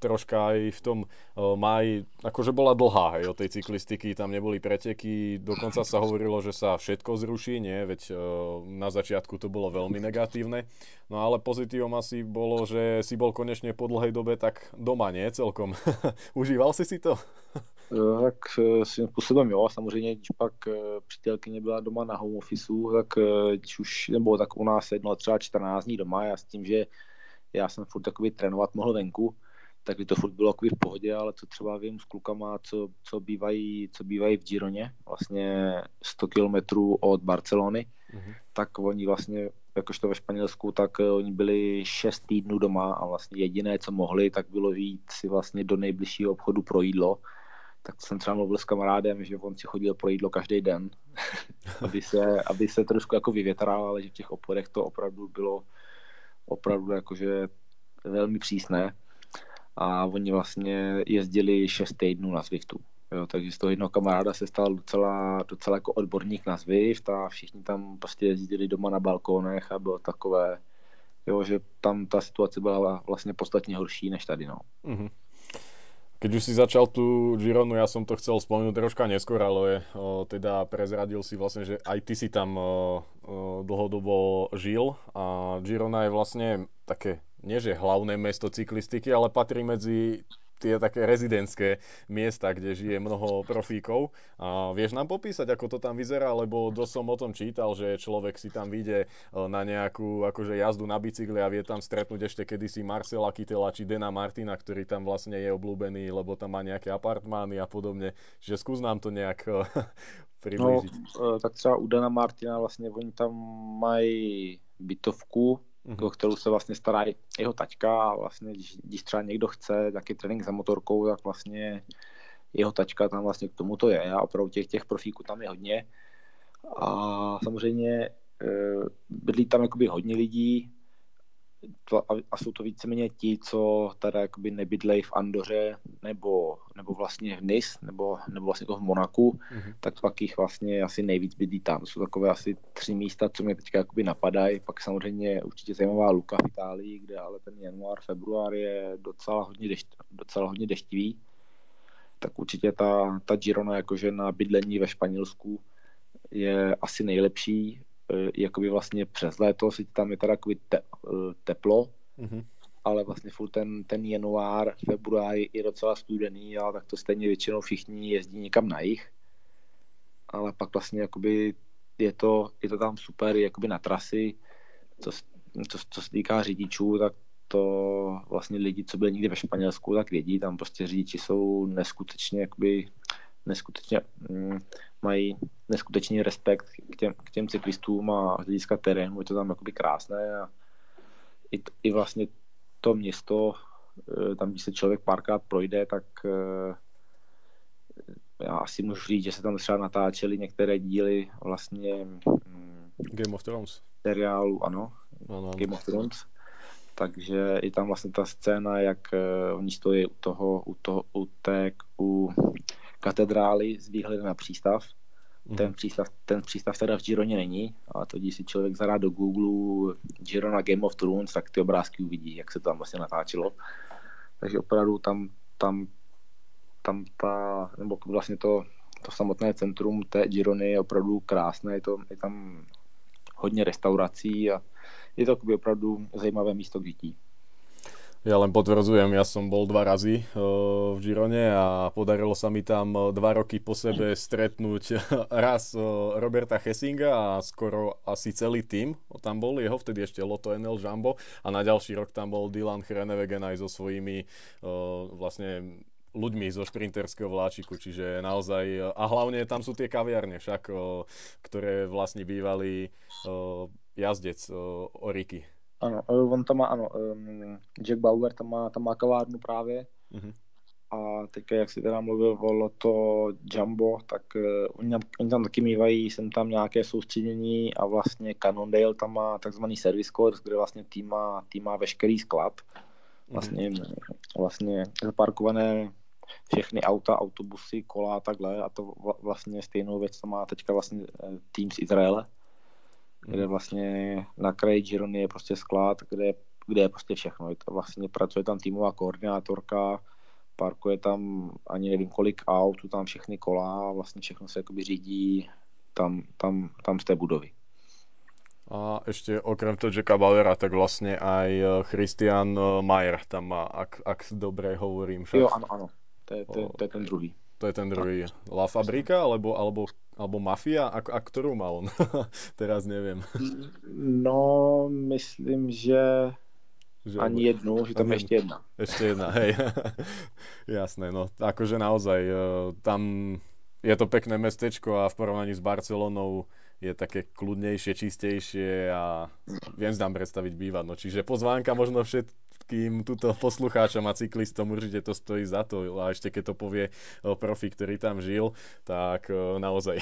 troška 0.00 0.56
aj 0.56 0.58
v 0.72 0.80
tom 0.80 0.98
máji, 1.36 2.08
akože 2.24 2.56
bola 2.56 2.72
dlhá, 2.72 3.20
hej, 3.20 3.28
o 3.28 3.36
tej 3.36 3.60
cyklistiky, 3.60 4.16
tam 4.16 4.32
neboli 4.32 4.56
preteky, 4.62 5.36
dokonca 5.44 5.84
sa 5.84 6.00
hovorilo, 6.00 6.40
že 6.40 6.56
sa 6.56 6.80
všetko 6.80 7.20
zruší, 7.20 7.60
nie, 7.60 7.84
veď 7.84 8.16
na 8.64 8.88
začiatku 8.88 9.36
to 9.36 9.52
bolo 9.52 9.68
veľmi 9.68 10.00
negatívne, 10.00 10.64
no 11.12 11.20
ale 11.20 11.36
pozitívom 11.36 11.92
asi 12.00 12.24
bolo, 12.24 12.64
že 12.64 13.04
si 13.04 13.20
bol 13.20 13.36
konečne 13.36 13.76
po 13.76 13.92
dlhej 13.92 14.12
dobe 14.12 14.40
tak 14.40 14.72
doma, 14.72 15.12
nie, 15.12 15.28
celkom. 15.28 15.76
Užíval 16.40 16.72
si 16.72 16.88
si 16.88 16.96
to? 16.96 17.20
Tak 18.22 18.34
e, 18.58 18.84
svým 18.84 19.08
způsobem 19.08 19.50
jo, 19.50 19.68
samozřejmě, 19.68 20.14
když 20.14 20.28
pak 20.38 20.68
e, 20.68 20.72
přítelkyně 21.06 21.60
byla 21.60 21.80
doma 21.80 22.04
na 22.04 22.16
home 22.16 22.36
officeu, 22.36 22.92
tak 22.92 23.06
e, 23.18 23.56
když 23.56 23.78
už, 23.78 24.08
nebo 24.08 24.38
tak 24.38 24.56
u 24.56 24.64
nás 24.64 24.92
jedno 24.92 25.16
třeba 25.16 25.38
14 25.38 25.84
dní 25.84 25.96
doma, 25.96 26.24
já 26.24 26.36
s 26.36 26.44
tím, 26.44 26.64
že 26.66 26.86
já 27.52 27.68
jsem 27.68 27.84
furt 27.84 28.02
takový 28.02 28.30
trénovat 28.30 28.74
mohl 28.74 28.92
venku, 28.92 29.34
tak 29.84 29.96
by 29.96 30.04
to 30.04 30.14
furt 30.14 30.32
bylo 30.32 30.52
v 30.52 30.78
pohodě, 30.78 31.14
ale 31.14 31.32
co 31.32 31.46
třeba 31.46 31.78
vím 31.78 31.98
s 31.98 32.04
klukama, 32.04 32.58
co, 32.62 32.88
co, 33.02 33.20
bývají, 33.20 33.88
co 33.92 34.04
bývají 34.04 34.36
v 34.36 34.44
Gironě, 34.44 34.92
vlastně 35.06 35.74
100 36.02 36.28
kilometrů 36.28 36.94
od 36.94 37.22
Barcelony, 37.22 37.86
mm-hmm. 38.14 38.34
tak 38.52 38.78
oni 38.78 39.06
vlastně, 39.06 39.50
jakožto 39.76 40.08
ve 40.08 40.14
Španělsku, 40.14 40.72
tak 40.72 41.00
eh, 41.00 41.10
oni 41.10 41.32
byli 41.32 41.84
6 41.84 42.26
týdnů 42.26 42.58
doma 42.58 42.92
a 42.92 43.06
vlastně 43.06 43.42
jediné, 43.42 43.78
co 43.78 43.92
mohli, 43.92 44.30
tak 44.30 44.46
bylo 44.50 44.72
jít 44.72 45.02
si 45.10 45.28
vlastně 45.28 45.64
do 45.64 45.76
nejbližšího 45.76 46.32
obchodu 46.32 46.62
pro 46.62 46.82
jídlo, 46.82 47.18
tak 47.82 48.02
jsem 48.02 48.18
třeba 48.18 48.34
mluvil 48.34 48.58
s 48.58 48.64
kamarádem, 48.64 49.24
že 49.24 49.36
on 49.36 49.56
si 49.56 49.66
chodil 49.66 49.94
pro 49.94 50.08
jídlo 50.08 50.30
každý 50.30 50.60
den, 50.60 50.90
aby, 51.80 52.02
se, 52.02 52.42
aby 52.42 52.68
se 52.68 52.84
trošku 52.84 53.14
jako 53.14 53.32
vyvětral, 53.32 53.84
ale 53.84 54.02
že 54.02 54.08
v 54.08 54.12
těch 54.12 54.30
obchodech 54.30 54.68
to 54.68 54.84
opravdu 54.84 55.28
bylo 55.28 55.64
opravdu 56.50 56.92
jakože 56.92 57.48
velmi 58.04 58.38
přísné 58.38 58.94
a 59.76 60.04
oni 60.04 60.32
vlastně 60.32 61.04
jezdili 61.06 61.68
6 61.68 61.96
týdnů 61.96 62.32
na 62.32 62.42
Zwiftu. 62.42 62.80
Jo, 63.12 63.26
takže 63.26 63.52
z 63.52 63.58
toho 63.58 63.70
jednoho 63.70 63.88
kamaráda 63.88 64.32
se 64.32 64.46
stal 64.46 64.74
docela, 64.74 65.42
docela 65.48 65.76
jako 65.76 65.92
odborník 65.92 66.46
na 66.46 66.56
Zwift 66.56 67.08
a 67.08 67.28
všichni 67.28 67.62
tam 67.62 67.98
prostě 67.98 68.26
jezdili 68.26 68.68
doma 68.68 68.90
na 68.90 69.00
balkónech 69.00 69.72
a 69.72 69.78
bylo 69.78 69.98
takové, 69.98 70.58
jo, 71.26 71.44
že 71.44 71.60
tam 71.80 72.06
ta 72.06 72.20
situace 72.20 72.60
byla 72.60 73.02
vlastně 73.06 73.34
podstatně 73.34 73.76
horší 73.76 74.10
než 74.10 74.24
tady. 74.24 74.46
No. 74.46 74.56
Mm-hmm. 74.84 75.10
Keď 76.20 76.30
už 76.36 76.42
si 76.44 76.52
začal 76.52 76.84
tú 76.84 77.40
Gironu, 77.40 77.80
ja 77.80 77.88
som 77.88 78.04
to 78.04 78.12
chcel 78.20 78.36
spomenúť 78.36 78.76
troška 78.76 79.08
neskôr, 79.08 79.40
ale 79.40 79.88
o, 79.96 80.28
teda 80.28 80.68
prezradil 80.68 81.24
si 81.24 81.32
vlastne, 81.40 81.64
že 81.64 81.80
aj 81.80 81.98
ty 82.04 82.12
si 82.12 82.28
tam 82.28 82.60
o, 82.60 82.64
o, 83.24 83.64
dlhodobo 83.64 84.52
žil 84.52 85.00
a 85.16 85.56
Girona 85.64 86.04
je 86.04 86.12
vlastne 86.12 86.46
také, 86.84 87.24
nie 87.40 87.56
že 87.56 87.72
hlavné 87.72 88.20
mesto 88.20 88.52
cyklistiky, 88.52 89.08
ale 89.08 89.32
patrí 89.32 89.64
medzi 89.64 90.28
tie 90.60 90.76
také 90.76 91.08
rezidentské 91.08 91.80
miesta, 92.12 92.52
kde 92.52 92.76
žije 92.76 93.00
mnoho 93.00 93.42
profíkov. 93.48 94.12
A 94.36 94.76
vieš 94.76 94.92
nám 94.92 95.08
popísať, 95.08 95.48
ako 95.48 95.66
to 95.72 95.78
tam 95.80 95.96
vyzerá, 95.96 96.36
lebo 96.36 96.68
dosť 96.68 96.92
som 96.92 97.06
o 97.08 97.16
tom 97.16 97.32
čítal, 97.32 97.72
že 97.72 97.96
človek 97.96 98.36
si 98.36 98.52
tam 98.52 98.68
vyjde 98.68 99.04
e, 99.04 99.06
na 99.48 99.64
nejakú 99.64 100.28
akože 100.28 100.60
jazdu 100.60 100.84
na 100.84 101.00
bicykli 101.00 101.40
a 101.40 101.48
vie 101.48 101.64
tam 101.64 101.80
stretnúť 101.80 102.28
ešte 102.28 102.42
kedysi 102.44 102.84
Marcela 102.84 103.32
Kytela 103.32 103.72
či 103.72 103.88
Dena 103.88 104.12
Martina, 104.12 104.52
ktorý 104.52 104.84
tam 104.84 105.08
vlastne 105.08 105.40
je 105.40 105.48
obľúbený, 105.48 106.12
lebo 106.12 106.36
tam 106.36 106.52
má 106.52 106.60
nejaké 106.60 106.92
apartmány 106.92 107.56
a 107.56 107.64
podobne. 107.64 108.12
Čiže 108.44 108.60
skús 108.60 108.84
nám 108.84 109.00
to 109.00 109.08
nejak 109.08 109.48
e, 109.48 109.64
priblížiť. 110.44 110.92
No, 111.16 111.38
tak 111.40 111.52
třeba 111.52 111.76
u 111.76 111.86
Dana 111.86 112.08
Martina 112.08 112.58
vlastně 112.58 112.90
oni 112.90 113.12
tam 113.12 113.32
mají 113.80 114.58
bytovku, 114.80 115.60
mm-hmm. 115.86 116.06
o 116.06 116.10
kterou 116.10 116.36
se 116.36 116.50
vlastně 116.50 116.74
stará 116.74 117.04
jeho 117.38 117.52
taťka 117.52 118.02
a 118.02 118.16
vlastně, 118.16 118.52
když, 118.52 118.76
když 118.76 119.02
třeba 119.02 119.22
někdo 119.22 119.46
chce 119.46 119.92
taky 119.92 120.14
trénink 120.14 120.42
za 120.42 120.52
motorkou, 120.52 121.06
tak 121.06 121.24
vlastně 121.24 121.82
jeho 122.52 122.72
tačka 122.72 123.08
tam 123.08 123.22
vlastně 123.22 123.48
k 123.48 123.54
tomu 123.54 123.76
to 123.76 123.88
je 123.88 124.12
a 124.12 124.20
opravdu 124.20 124.50
těch, 124.50 124.66
těch 124.66 124.84
profíků 124.84 125.22
tam 125.22 125.42
je 125.42 125.48
hodně. 125.48 125.86
A 126.76 127.38
samozřejmě 127.44 128.04
e, 128.04 128.10
bydlí 129.08 129.46
tam 129.46 129.62
jakoby 129.62 129.86
hodně 129.86 130.16
lidí, 130.16 130.72
to, 131.84 132.12
a, 132.12 132.16
a 132.30 132.36
jsou 132.36 132.52
to 132.52 132.62
víceméně 132.62 133.08
ti, 133.08 133.38
co 133.38 133.90
teda 133.98 134.20
jakoby 134.20 134.50
nebydlejí 134.50 135.02
v 135.02 135.12
Andoře 135.12 135.76
nebo, 136.02 136.58
nebo 136.76 136.92
vlastně 136.92 137.36
v 137.36 137.42
Nis, 137.42 137.78
nebo, 137.82 138.18
nebo 138.28 138.46
vlastně 138.46 138.64
jako 138.64 138.76
v 138.76 138.82
Monaku, 138.82 139.30
mm-hmm. 139.32 139.74
tak 139.80 140.00
pak 140.00 140.20
jich 140.20 140.36
vlastně 140.36 140.82
asi 140.82 141.02
nejvíc 141.02 141.34
bydlí 141.34 141.60
tam. 141.60 141.80
To 141.80 141.86
jsou 141.86 142.00
takové 142.00 142.30
asi 142.30 142.56
tři 142.72 142.94
místa, 142.94 143.28
co 143.28 143.42
mě 143.42 143.54
teďka 143.54 143.78
jakoby 143.78 144.02
napadají. 144.02 144.60
Pak 144.60 144.80
samozřejmě 144.80 145.42
určitě 145.42 145.74
zajímavá 145.74 146.10
Luka 146.10 146.36
v 146.36 146.48
Itálii, 146.48 146.98
kde 146.98 147.18
ale 147.18 147.38
ten 147.38 147.54
január, 147.58 148.00
február 148.00 148.54
je 148.54 148.92
docela 149.00 149.42
hodně, 149.42 149.68
dešť, 149.68 149.86
docela 150.10 150.46
hodně 150.46 150.66
deštivý. 150.66 151.18
Tak 152.18 152.38
určitě 152.38 152.72
ta, 152.72 153.20
ta 153.24 153.36
Girona 153.36 153.76
jakože 153.76 154.12
na 154.12 154.32
bydlení 154.32 154.78
ve 154.78 154.88
Španělsku 154.88 155.60
je 156.30 156.76
asi 156.76 157.04
nejlepší 157.04 157.80
jakoby 158.36 158.70
vlastně 158.70 159.06
přes 159.06 159.38
léto, 159.38 159.70
si 159.70 159.84
tam 159.84 160.10
je 160.10 160.16
teda 160.16 160.32
takový 160.32 160.60
te, 160.68 160.78
e, 160.78 160.82
teplo, 161.44 161.88
mm-hmm. 162.18 162.44
ale 162.84 163.04
vlastně 163.04 163.30
furt 163.30 163.50
ten, 163.50 163.84
ten 163.84 164.04
január, 164.04 164.74
február 164.86 165.34
je 165.52 165.62
docela 165.62 165.96
studený, 165.96 166.58
ale 166.58 166.72
tak 166.72 166.86
to 166.86 166.96
stejně 166.96 167.26
většinou 167.26 167.60
všichni 167.60 168.10
jezdí 168.10 168.38
někam 168.38 168.68
na 168.68 168.80
jich. 168.80 169.10
Ale 170.28 170.52
pak 170.52 170.72
vlastně 170.74 171.00
jakoby 171.00 171.54
je 171.98 172.12
to, 172.12 172.50
je 172.62 172.68
to 172.68 172.78
tam 172.78 172.96
super, 172.96 173.36
jakoby 173.36 173.68
na 173.68 173.78
trasy, 173.78 174.34
co, 175.00 175.10
co, 175.68 175.78
co 175.90 176.02
se 176.02 176.10
týká 176.10 176.42
řidičů, 176.42 176.98
tak 176.98 177.12
to 177.48 178.20
vlastně 178.28 178.58
lidi, 178.58 178.84
co 178.84 178.98
byli 178.98 179.12
někdy 179.12 179.28
ve 179.28 179.36
Španělsku, 179.36 179.94
tak 179.94 180.10
vědí, 180.10 180.38
tam 180.38 180.56
prostě 180.56 180.86
řidiči 180.86 181.18
jsou 181.18 181.66
neskutečně 181.66 182.40
jakoby 182.40 182.88
neskutečně 183.46 184.00
mm, 184.30 184.58
mají 185.02 185.36
neskutečný 185.68 186.22
respekt 186.22 186.66
k 186.92 186.96
těm, 186.96 187.14
k 187.24 187.30
těm 187.30 187.48
cyklistům 187.48 188.10
a 188.10 188.36
z 188.42 188.46
hlediska 188.46 188.76
terénu 188.76 189.20
je 189.20 189.24
to 189.24 189.34
tam 189.34 189.48
jakoby 189.48 189.72
krásné 189.72 190.40
a 190.40 190.48
i, 191.52 191.62
i 191.82 191.92
vlastně 191.92 192.26
to 192.80 192.94
město, 192.94 193.54
eh, 194.32 194.34
tam 194.34 194.50
když 194.50 194.62
se 194.62 194.72
člověk 194.72 195.00
párkrát 195.00 195.42
projde, 195.48 195.86
tak 195.86 196.04
eh, 196.24 196.74
já 198.44 198.56
asi 198.56 198.82
můžu 198.82 199.06
říct, 199.06 199.24
že 199.24 199.32
se 199.32 199.42
tam 199.42 199.56
třeba 199.56 199.78
natáčely 199.78 200.38
některé 200.38 200.78
díly 200.78 201.30
vlastně 201.44 202.04
mm, 202.04 202.90
Game 202.96 203.34
of 203.34 203.42
Thrones. 203.42 203.82
Seriálu, 204.02 204.64
ano, 204.64 204.92
ano. 205.28 205.50
Game 205.56 205.72
of 205.72 205.84
Thrones. 205.84 206.24
Takže 206.94 207.58
i 207.62 207.70
tam 207.70 207.86
vlastně 207.86 208.10
ta 208.10 208.24
scéna, 208.24 208.80
jak 208.80 208.98
uh, 209.12 209.58
oni 209.58 209.70
stojí 209.70 210.06
u 210.06 210.14
toho, 210.20 210.62
u 210.66 210.76
toho, 210.82 211.04
u 211.12 211.26
té, 211.42 211.70
u 212.00 212.28
katedrály 213.00 213.80
s 213.80 213.88
výhledem 213.88 214.24
na 214.24 214.34
přístav. 214.34 214.84
Mm. 215.44 215.56
Ten, 215.56 215.74
přístav, 215.74 216.06
ten 216.24 216.42
přístav 216.42 216.78
teda 216.78 216.98
v 216.98 217.02
Gironě 217.02 217.36
není, 217.36 217.74
a 217.94 218.06
to 218.06 218.18
když 218.18 218.34
si 218.34 218.44
člověk 218.44 218.76
zadá 218.76 218.98
do 218.98 219.10
Google 219.10 219.94
Girona 220.18 220.62
Game 220.62 220.82
of 220.82 220.94
Thrones, 220.94 221.32
tak 221.32 221.50
ty 221.50 221.60
obrázky 221.60 222.02
uvidí, 222.02 222.36
jak 222.36 222.52
se 222.52 222.60
to 222.60 222.70
tam 222.70 222.76
vlastně 222.76 223.00
natáčelo. 223.00 223.52
Takže 224.40 224.58
opravdu 224.58 224.98
tam, 224.98 225.28
tam, 225.58 225.86
tam 226.82 227.04
ta, 227.16 227.70
nebo 227.78 227.98
vlastně 228.06 228.36
to, 228.36 228.64
to 229.02 229.10
samotné 229.10 229.54
centrum 229.54 230.02
té 230.02 230.28
Girony 230.28 230.70
je 230.70 230.80
opravdu 230.80 231.20
krásné, 231.20 231.74
je, 231.74 231.80
to, 231.80 231.96
je 232.10 232.16
tam 232.16 232.64
hodně 233.36 233.64
restaurací 233.64 234.50
a 234.50 234.62
je 235.16 235.26
to 235.26 235.36
opravdu 235.54 236.08
zajímavé 236.14 236.54
místo 236.54 236.80
k 236.80 236.86
žití. 236.86 237.16
Ja 238.20 238.36
len 238.36 238.52
potvrdzujem, 238.52 239.16
ja 239.16 239.24
som 239.24 239.48
bol 239.48 239.64
dva 239.64 239.80
razy 239.80 240.20
v 240.36 241.00
Girone 241.00 241.40
a 241.56 241.88
podarilo 241.88 242.36
sa 242.36 242.52
mi 242.52 242.60
tam 242.60 242.92
dva 243.16 243.32
roky 243.32 243.56
po 243.56 243.72
sebe 243.72 244.12
stretnúť 244.12 245.00
raz 245.32 245.72
Roberta 246.20 246.60
Hessinga 246.60 247.08
a 247.08 247.28
skoro 247.40 247.96
asi 248.04 248.36
celý 248.36 248.60
tým 248.60 248.92
tam 249.24 249.40
bol, 249.40 249.56
jeho 249.56 249.80
vtedy 249.80 250.04
ešte 250.04 250.20
Loto 250.20 250.52
NL 250.52 250.76
Jumbo 250.76 251.16
a 251.40 251.48
na 251.48 251.64
ďalší 251.64 251.96
rok 251.96 252.12
tam 252.12 252.28
bol 252.28 252.52
Dylan 252.52 252.84
Hrenewegen 252.84 253.40
aj 253.40 253.64
so 253.64 253.72
svojimi 253.72 254.28
vlastne 255.16 255.80
ľuďmi 256.12 256.52
zo 256.52 256.68
šprinterského 256.68 257.32
vláčiku, 257.32 257.80
čiže 257.80 258.20
naozaj, 258.20 258.92
a 259.00 259.04
hlavne 259.08 259.48
tam 259.48 259.64
sú 259.64 259.72
tie 259.72 259.88
kaviarne 259.88 260.36
však, 260.36 260.68
ktoré 261.40 261.88
vlastne 261.88 262.28
bývali 262.28 262.92
jazdec 263.96 264.44
Oriky. 265.00 265.40
Ano, 265.80 266.02
eh, 266.08 266.12
on 266.12 266.44
tam 266.44 266.56
má, 266.56 266.66
ano, 266.66 266.88
um, 266.88 267.58
Jack 267.80 267.98
Bauer 267.98 268.32
tam 268.32 268.50
má, 268.50 268.70
tam 268.70 268.82
má 268.82 268.94
kavárnu 268.94 269.38
právě. 269.38 269.86
Mm-hmm. 270.12 270.34
A 270.90 271.26
teďka, 271.26 271.54
jak 271.54 271.70
si 271.70 271.82
teda 271.82 272.00
mluvil 272.00 272.64
o 272.64 272.68
to 272.68 273.26
Jumbo, 273.54 273.98
tak 274.06 274.22
uh, 274.36 274.42
oni, 274.72 274.90
tam, 274.90 275.00
oni 275.20 275.30
tam 275.30 275.42
taky 275.42 275.60
mývají, 275.60 276.10
jsem 276.10 276.30
tam 276.30 276.48
nějaké 276.48 276.84
soustředění 276.84 277.74
a 277.74 277.86
vlastně 277.86 278.34
Cannondale 278.42 278.94
tam 278.94 279.12
má 279.12 279.38
takzvaný 279.38 279.76
service 279.76 280.10
course, 280.16 280.42
kde 280.44 280.56
vlastně 280.56 280.84
tým 280.84 281.08
má, 281.08 281.46
tým 281.48 281.64
má 281.64 281.76
veškerý 281.76 282.18
sklad. 282.18 282.60
Mhm. 282.74 282.84
Vlastně, 283.28 283.70
mm-hmm. 283.70 283.94
vlastně 284.38 284.84
zaparkované 285.02 285.92
všechny 286.54 286.80
auta, 286.80 287.18
autobusy, 287.18 287.82
kola 287.82 288.16
a 288.16 288.20
takhle 288.20 288.62
a 288.62 288.68
to 288.68 288.92
vlastně 289.22 289.62
stejnou 289.62 289.98
věc 289.98 290.20
to 290.20 290.26
má 290.26 290.46
teďka 290.46 290.72
vlastně 290.72 291.06
eh, 291.24 291.38
tým 291.52 291.70
z 291.70 291.78
Izraele 291.78 292.26
kde 293.20 293.46
vlastně 293.46 293.86
na 294.36 294.52
kraji 294.52 294.82
Girony 294.82 295.20
je 295.20 295.28
prostě 295.28 295.56
sklad, 295.56 296.02
kde, 296.10 296.32
kde 296.66 296.80
je 296.80 296.88
prostě 296.88 297.14
všechno. 297.14 297.50
Je 297.50 297.56
to 297.56 297.74
vlastně 297.74 298.08
pracuje 298.08 298.44
tam 298.44 298.58
týmová 298.58 298.92
koordinátorka, 298.92 300.00
parkuje 300.56 300.98
tam 300.98 301.50
ani 301.66 301.90
nevím 301.90 302.08
kolik 302.08 302.42
aut, 302.46 302.76
tam 302.90 303.04
všechny 303.04 303.38
kola 303.38 303.88
a 303.88 303.92
vlastně 303.92 304.20
všechno 304.20 304.48
se 304.48 304.58
jakoby 304.58 304.82
řídí 304.84 305.50
tam, 305.94 306.22
tam, 306.36 306.70
tam 306.84 307.00
z 307.00 307.04
té 307.04 307.16
budovy. 307.16 307.50
A 308.70 309.02
ešte 309.02 309.42
okrem 309.42 309.74
toho 309.74 309.90
Jacka 309.90 310.14
Bauera, 310.14 310.54
tak 310.54 310.70
vlastne 310.70 311.18
aj 311.18 311.50
eh, 311.50 311.68
Christian 311.90 312.54
eh, 312.54 312.78
Mayer 312.86 313.18
tam 313.26 313.50
má, 313.50 313.66
ak, 313.66 314.06
ak 314.06 314.30
dobre 314.30 314.78
hovorím. 314.78 315.26
Však. 315.26 315.42
Jo, 315.42 315.50
ano, 315.50 315.66
ano. 315.66 315.86
To 316.30 316.32
je, 316.38 316.42
to, 316.46 316.70
to 316.78 316.82
je 316.86 316.90
ten 316.94 317.02
druhý. 317.02 317.34
To 317.60 317.68
je 317.68 317.74
ten 317.76 317.92
druhý. 317.92 318.24
La 318.48 318.66
Fabrika, 318.66 319.20
alebo, 319.20 319.52
alebo 319.52 319.84
alebo 320.20 320.36
Mafia? 320.36 320.92
A, 320.92 321.00
a 321.00 321.18
ktorú 321.24 321.56
má 321.56 321.72
on? 321.72 321.88
Teraz 322.60 322.84
neviem. 322.84 323.24
No, 323.96 324.92
myslím, 324.92 325.72
že 325.72 326.32
že 327.00 327.16
ani 327.16 327.48
jednu, 327.48 327.80
že 327.88 327.96
tam 327.96 328.12
je 328.12 328.20
ešte 328.20 328.34
jedna. 328.44 328.56
Ešte 328.76 329.02
jedna, 329.16 329.32
hej. 329.32 329.56
Jasné, 330.84 331.08
no 331.08 331.32
akože 331.40 331.80
naozaj 331.80 332.20
e, 332.20 332.36
tam 332.84 333.00
je 333.80 333.94
to 333.96 334.04
pekné 334.04 334.36
mestečko 334.36 335.00
a 335.00 335.08
v 335.08 335.16
porovnaní 335.16 335.56
s 335.56 335.64
Barcelonou 335.64 336.44
je 336.84 336.92
také 336.92 337.24
kľudnejšie, 337.24 337.92
čistejšie 337.96 338.92
a 338.92 339.32
viem 339.80 339.92
si 339.96 340.00
tam 340.00 340.12
predstaviť 340.12 340.52
bývať. 340.52 340.84
No, 340.84 340.92
čiže 340.92 341.24
pozvánka 341.24 341.72
možno 341.72 342.04
všet, 342.04 342.28
všetkým 342.70 343.02
túto 343.02 343.34
poslucháčom 343.34 344.06
a 344.06 344.14
cyklistom 344.14 344.70
určite 344.70 345.02
to 345.02 345.10
stojí 345.10 345.42
za 345.42 345.66
to. 345.66 345.90
A 345.98 346.14
ešte 346.14 346.30
keď 346.30 346.42
to 346.46 346.54
povie 346.54 346.86
profi, 347.42 347.66
ktorý 347.66 347.98
tam 347.98 348.22
žil, 348.22 348.54
tak 348.86 349.26
naozaj 349.58 349.98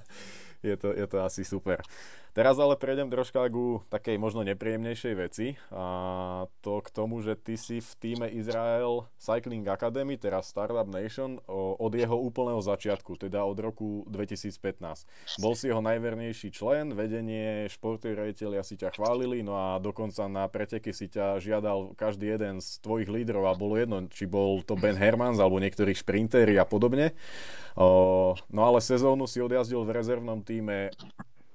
je, 0.68 0.74
to, 0.80 0.88
je 0.96 1.04
to 1.04 1.20
asi 1.20 1.44
super. 1.44 1.84
Teraz 2.32 2.56
ale 2.56 2.80
prejdem 2.80 3.12
troška 3.12 3.44
ku 3.52 3.84
takej 3.92 4.16
možno 4.16 4.40
nepríjemnejšej 4.40 5.14
veci 5.20 5.52
a 5.68 6.48
to 6.64 6.80
k 6.80 6.88
tomu, 6.88 7.20
že 7.20 7.36
ty 7.36 7.60
si 7.60 7.84
v 7.84 7.92
týme 8.00 8.26
Israel 8.32 9.04
Cycling 9.20 9.68
Academy, 9.68 10.16
teraz 10.16 10.48
Startup 10.48 10.88
Nation, 10.88 11.36
od 11.52 11.92
jeho 11.92 12.16
úplného 12.16 12.64
začiatku, 12.64 13.20
teda 13.20 13.44
od 13.44 13.60
roku 13.60 14.08
2015. 14.08 15.44
Bol 15.44 15.52
si 15.52 15.68
jeho 15.68 15.84
najvernejší 15.84 16.56
člen, 16.56 16.96
vedenie, 16.96 17.68
športoví 17.68 18.16
rejiteľia 18.16 18.64
si 18.64 18.80
ťa 18.80 18.96
chválili, 18.96 19.44
no 19.44 19.52
a 19.52 19.76
dokonca 19.76 20.24
na 20.24 20.48
preteky 20.48 20.96
si 20.96 21.12
ťa 21.12 21.36
žiadal 21.36 21.92
každý 22.00 22.32
jeden 22.32 22.64
z 22.64 22.80
tvojich 22.80 23.12
lídrov 23.12 23.44
a 23.44 23.52
bolo 23.52 23.76
jedno, 23.76 24.08
či 24.08 24.24
bol 24.24 24.64
to 24.64 24.72
Ben 24.72 24.96
Hermans 24.96 25.36
alebo 25.36 25.60
niektorí 25.60 25.92
šprintéri 25.92 26.56
a 26.56 26.64
podobne. 26.64 27.12
No 27.76 28.60
ale 28.64 28.80
sezónu 28.80 29.28
si 29.28 29.44
odjazdil 29.44 29.84
v 29.84 29.94
rezervnom 30.00 30.40
týme 30.40 30.96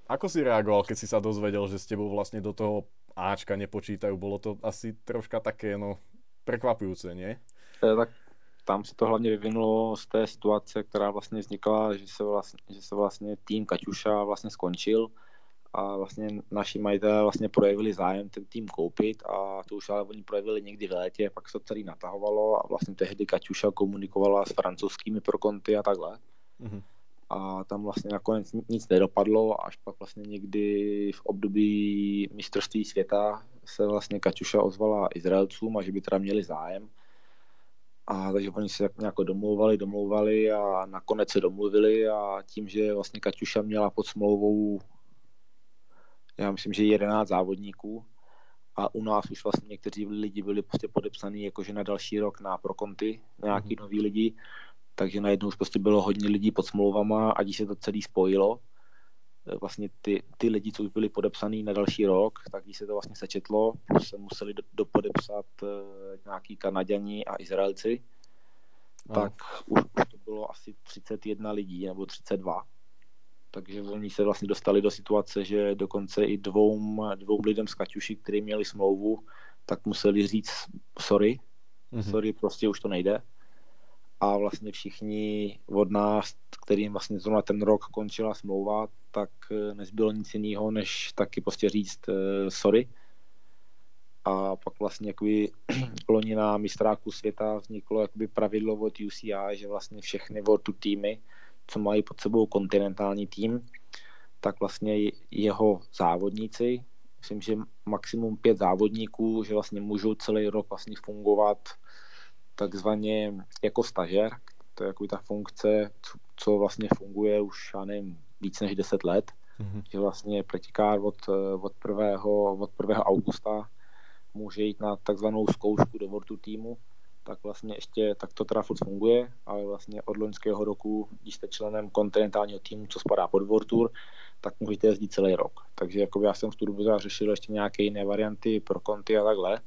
ako 0.08 0.26
si 0.32 0.40
reagoval, 0.44 0.88
keď 0.88 0.98
si 0.98 1.08
sa 1.08 1.20
dozvedel, 1.20 1.68
že 1.68 1.80
s 1.80 1.86
tebou 1.86 2.08
vlastne 2.08 2.40
do 2.40 2.56
toho 2.56 2.88
Ačka 3.18 3.60
nepočítajú? 3.60 4.16
Bolo 4.16 4.40
to 4.40 4.56
asi 4.64 4.96
troška 5.04 5.44
také, 5.44 5.76
no, 5.76 6.00
prekvapujúce, 6.46 7.12
nie? 7.12 7.36
E, 7.84 7.96
tak 7.96 8.10
tam 8.64 8.84
se 8.86 8.96
to 8.96 9.06
hlavně 9.06 9.30
vyvinulo 9.30 9.98
z 9.98 10.06
té 10.06 10.28
situace, 10.28 10.84
která 10.84 11.12
vlastně 11.12 11.40
vznikla, 11.40 11.98
že 11.98 12.08
se 12.08 12.24
vlastně, 12.24 12.60
že 12.70 12.82
se 12.82 12.96
vlastně 12.96 13.38
tým 13.44 13.66
Kaťuša 13.66 14.24
vlastně 14.24 14.50
skončil 14.50 15.08
a 15.74 15.98
vlastně 15.98 16.28
naši 16.52 16.80
majitelé 16.80 17.22
vlastně 17.22 17.50
projevili 17.50 17.94
zájem 17.94 18.30
ten 18.30 18.46
tým 18.46 18.68
koupit 18.68 19.24
a 19.24 19.64
to 19.70 19.76
už 19.76 19.90
ale 19.90 20.04
oni 20.04 20.24
projevili 20.24 20.62
někdy 20.62 20.88
v 20.88 20.92
létě, 20.92 21.30
pak 21.30 21.50
se 21.50 21.60
to 21.60 21.60
celý 21.60 21.84
natahovalo 21.84 22.66
a 22.66 22.68
vlastně 22.68 22.96
tehdy 22.96 23.26
Kaťuša 23.26 23.72
komunikovala 23.72 24.46
s 24.46 24.54
francouzskými 24.54 25.22
prokonty 25.22 25.78
a 25.78 25.84
takhle. 25.84 26.20
Mm-hmm 26.62 26.82
a 27.30 27.64
tam 27.64 27.84
vlastně 27.84 28.10
nakonec 28.14 28.52
nic 28.70 28.88
nedopadlo, 28.90 29.66
až 29.66 29.76
pak 29.76 30.00
vlastně 30.00 30.24
někdy 30.28 31.12
v 31.16 31.22
období 31.22 32.30
mistrovství 32.34 32.86
světa 32.86 33.44
se 33.66 33.88
vlastně 33.88 34.20
Kaťuša 34.20 34.62
ozvala 34.62 35.10
Izraelcům 35.16 35.78
a 35.78 35.82
že 35.82 35.92
by 35.92 36.02
teda 36.02 36.18
měli 36.18 36.44
zájem. 36.44 36.90
A 38.08 38.32
takže 38.32 38.50
oni 38.50 38.70
se 38.70 38.90
nějak 39.00 39.16
domlouvali, 39.24 39.78
domlouvali 39.78 40.52
a 40.52 40.86
nakonec 40.86 41.30
se 41.30 41.42
domluvili 41.42 42.08
a 42.08 42.44
tím, 42.46 42.68
že 42.68 42.94
vlastně 42.94 43.20
Kaťuša 43.20 43.62
měla 43.62 43.90
pod 43.90 44.08
smlouvou 44.08 44.80
já 46.38 46.52
myslím, 46.52 46.74
že 46.74 46.84
11 46.84 47.28
závodníků 47.28 48.06
a 48.76 48.96
u 48.96 49.04
nás 49.04 49.32
už 49.32 49.44
vlastně 49.44 49.68
někteří 49.68 50.06
lidi 50.06 50.42
byli 50.42 50.62
prostě 50.62 50.88
podepsaní 50.88 51.44
jakože 51.44 51.74
na 51.74 51.84
další 51.84 52.20
rok 52.20 52.42
na 52.42 52.58
prokonty, 52.58 53.22
nějaký 53.44 53.76
mm-hmm. 53.76 53.82
noví 53.82 54.02
lidi, 54.02 54.36
takže 55.00 55.22
najednou 55.22 55.48
už 55.48 55.56
prostě 55.56 55.80
bylo 55.80 56.02
hodně 56.02 56.30
lidí 56.30 56.52
pod 56.52 56.66
smlouvama 56.66 57.32
a 57.32 57.44
když 57.44 57.58
se 57.58 57.66
to 57.66 57.76
celé 57.76 58.02
spojilo, 58.02 58.60
eh, 59.48 59.56
vlastně 59.62 59.90
ty, 60.02 60.24
ty 60.38 60.50
lidi, 60.50 60.72
co 60.72 60.84
už 60.84 60.90
byli 60.90 61.10
podepsaný 61.10 61.64
na 61.64 61.74
další 61.74 62.06
rok, 62.06 62.40
tak 62.52 62.64
když 62.64 62.78
se 62.78 62.86
to 62.86 62.94
vlastně 62.94 63.16
sečetlo, 63.16 63.74
plus 63.88 64.10
se 64.10 64.18
museli 64.18 64.54
do, 64.54 64.64
dopodepsat 64.74 65.46
uh, 65.62 65.70
nějaký 66.26 66.58
Kanaděni 66.58 67.26
a 67.26 67.36
Izraelci, 67.40 68.04
no. 69.10 69.16
tak 69.16 69.34
už, 69.66 69.82
už 69.82 70.06
to 70.12 70.18
bylo 70.26 70.52
asi 70.52 70.76
31 70.84 71.52
lidí 71.52 71.86
nebo 71.86 72.06
32. 72.06 72.64
Takže 73.52 73.82
oni 73.82 74.10
se 74.10 74.24
vlastně 74.24 74.48
dostali 74.48 74.82
do 74.82 74.92
situace, 74.92 75.44
že 75.44 75.76
dokonce 75.76 76.26
i 76.26 76.38
dvou, 76.38 76.80
dvou 77.16 77.42
lidem 77.46 77.68
z 77.68 77.74
Kaťuši, 77.74 78.16
kteří 78.16 78.42
měli 78.42 78.66
smlouvu, 78.66 79.24
tak 79.66 79.86
museli 79.86 80.28
říct 80.28 80.66
sorry, 81.00 81.40
mm-hmm. 81.94 82.12
sorry, 82.12 82.34
prostě 82.34 82.70
už 82.70 82.80
to 82.80 82.88
nejde 82.88 83.22
a 84.20 84.38
vlastně 84.38 84.72
všichni 84.72 85.60
od 85.66 85.92
nás, 85.92 86.34
kterým 86.66 86.92
vlastně 86.92 87.20
zrovna 87.20 87.42
ten 87.42 87.62
rok 87.62 87.86
končila 87.86 88.34
smlouva, 88.34 88.88
tak 89.12 89.30
eh, 89.52 89.74
nezbylo 89.74 90.12
nic 90.12 90.34
jiného, 90.34 90.72
než 90.72 91.14
taky 91.14 91.42
prostě 91.42 91.70
říct 91.70 92.00
uh, 92.08 92.16
sorry. 92.50 92.90
A 94.24 94.56
pak 94.56 94.80
vlastně 94.80 95.10
jakoby 95.10 95.52
loni 96.10 96.36
na 96.36 96.58
mistráku 96.58 97.12
světa 97.12 97.58
vzniklo 97.58 98.02
jakoby 98.02 98.28
pravidlo 98.28 98.76
od 98.76 99.00
UCI, 99.00 99.34
že 99.52 99.68
vlastně 99.68 100.02
všechny 100.02 100.42
World 100.42 100.64
Tour 100.64 100.76
týmy, 100.80 101.22
co 101.68 101.80
mají 101.80 102.04
pod 102.04 102.22
sebou 102.22 102.46
kontinentální 102.46 103.28
tým, 103.28 103.70
tak 104.40 104.60
vlastně 104.60 105.12
jeho 105.32 105.82
závodníci, 105.98 106.84
myslím, 107.20 107.42
že 107.42 107.58
maximum 107.86 108.38
pět 108.38 108.58
závodníků, 108.58 109.44
že 109.44 109.54
vlastně 109.54 109.82
můžou 109.82 110.16
celý 110.16 110.48
rok 110.48 110.70
vlastně 110.70 110.96
fungovat 111.06 111.70
takzvaně 112.58 113.34
jako 113.64 113.84
stažer, 113.84 114.32
to 114.74 114.84
je 114.84 114.88
jako 114.88 115.08
ta 115.08 115.18
funkce, 115.18 115.92
co, 116.02 116.18
co 116.36 116.58
vlastně 116.58 116.90
funguje 116.98 117.42
už, 117.42 117.72
já 117.74 117.86
nevím, 117.86 118.20
víc 118.42 118.60
než 118.60 118.76
10 118.76 119.04
let, 119.04 119.32
mm-hmm. 119.60 119.84
že 119.90 120.00
vlastně 120.00 120.44
pretikár 120.44 121.00
od, 121.00 121.16
od, 121.62 121.74
1. 121.88 122.24
od 122.24 122.72
1. 122.82 123.06
augusta 123.06 123.70
může 124.34 124.64
jít 124.64 124.80
na 124.80 124.96
takzvanou 124.96 125.48
zkoušku 125.48 125.98
do 125.98 126.08
World 126.08 126.42
týmu, 126.42 126.78
tak 127.24 127.44
vlastně 127.44 127.76
ještě 127.76 128.16
tak 128.16 128.34
to 128.34 128.46
teda 128.46 128.62
furt 128.62 128.78
funguje, 128.86 129.32
ale 129.46 129.66
vlastně 129.66 130.02
od 130.02 130.18
loňského 130.18 130.64
roku, 130.64 131.10
když 131.22 131.36
jste 131.36 131.48
členem 131.48 131.90
kontinentálního 131.90 132.60
týmu, 132.60 132.88
co 132.88 133.00
spadá 133.00 133.28
pod 133.28 133.44
World 133.44 133.68
Tour, 133.68 133.92
tak 134.42 134.54
můžete 134.60 134.88
jezdit 134.88 135.14
celý 135.14 135.36
rok. 135.36 135.52
Takže 135.76 136.00
jako 136.00 136.22
já 136.22 136.34
jsem 136.34 136.52
v 136.52 136.56
tu 136.56 136.66
dobu 136.66 136.98
řešil 136.98 137.30
ještě 137.30 137.54
nějaké 137.54 137.84
jiné 137.84 138.06
varianty 138.06 138.60
pro 138.60 138.80
konty 138.80 139.18
a 139.18 139.24
takhle, 139.24 139.62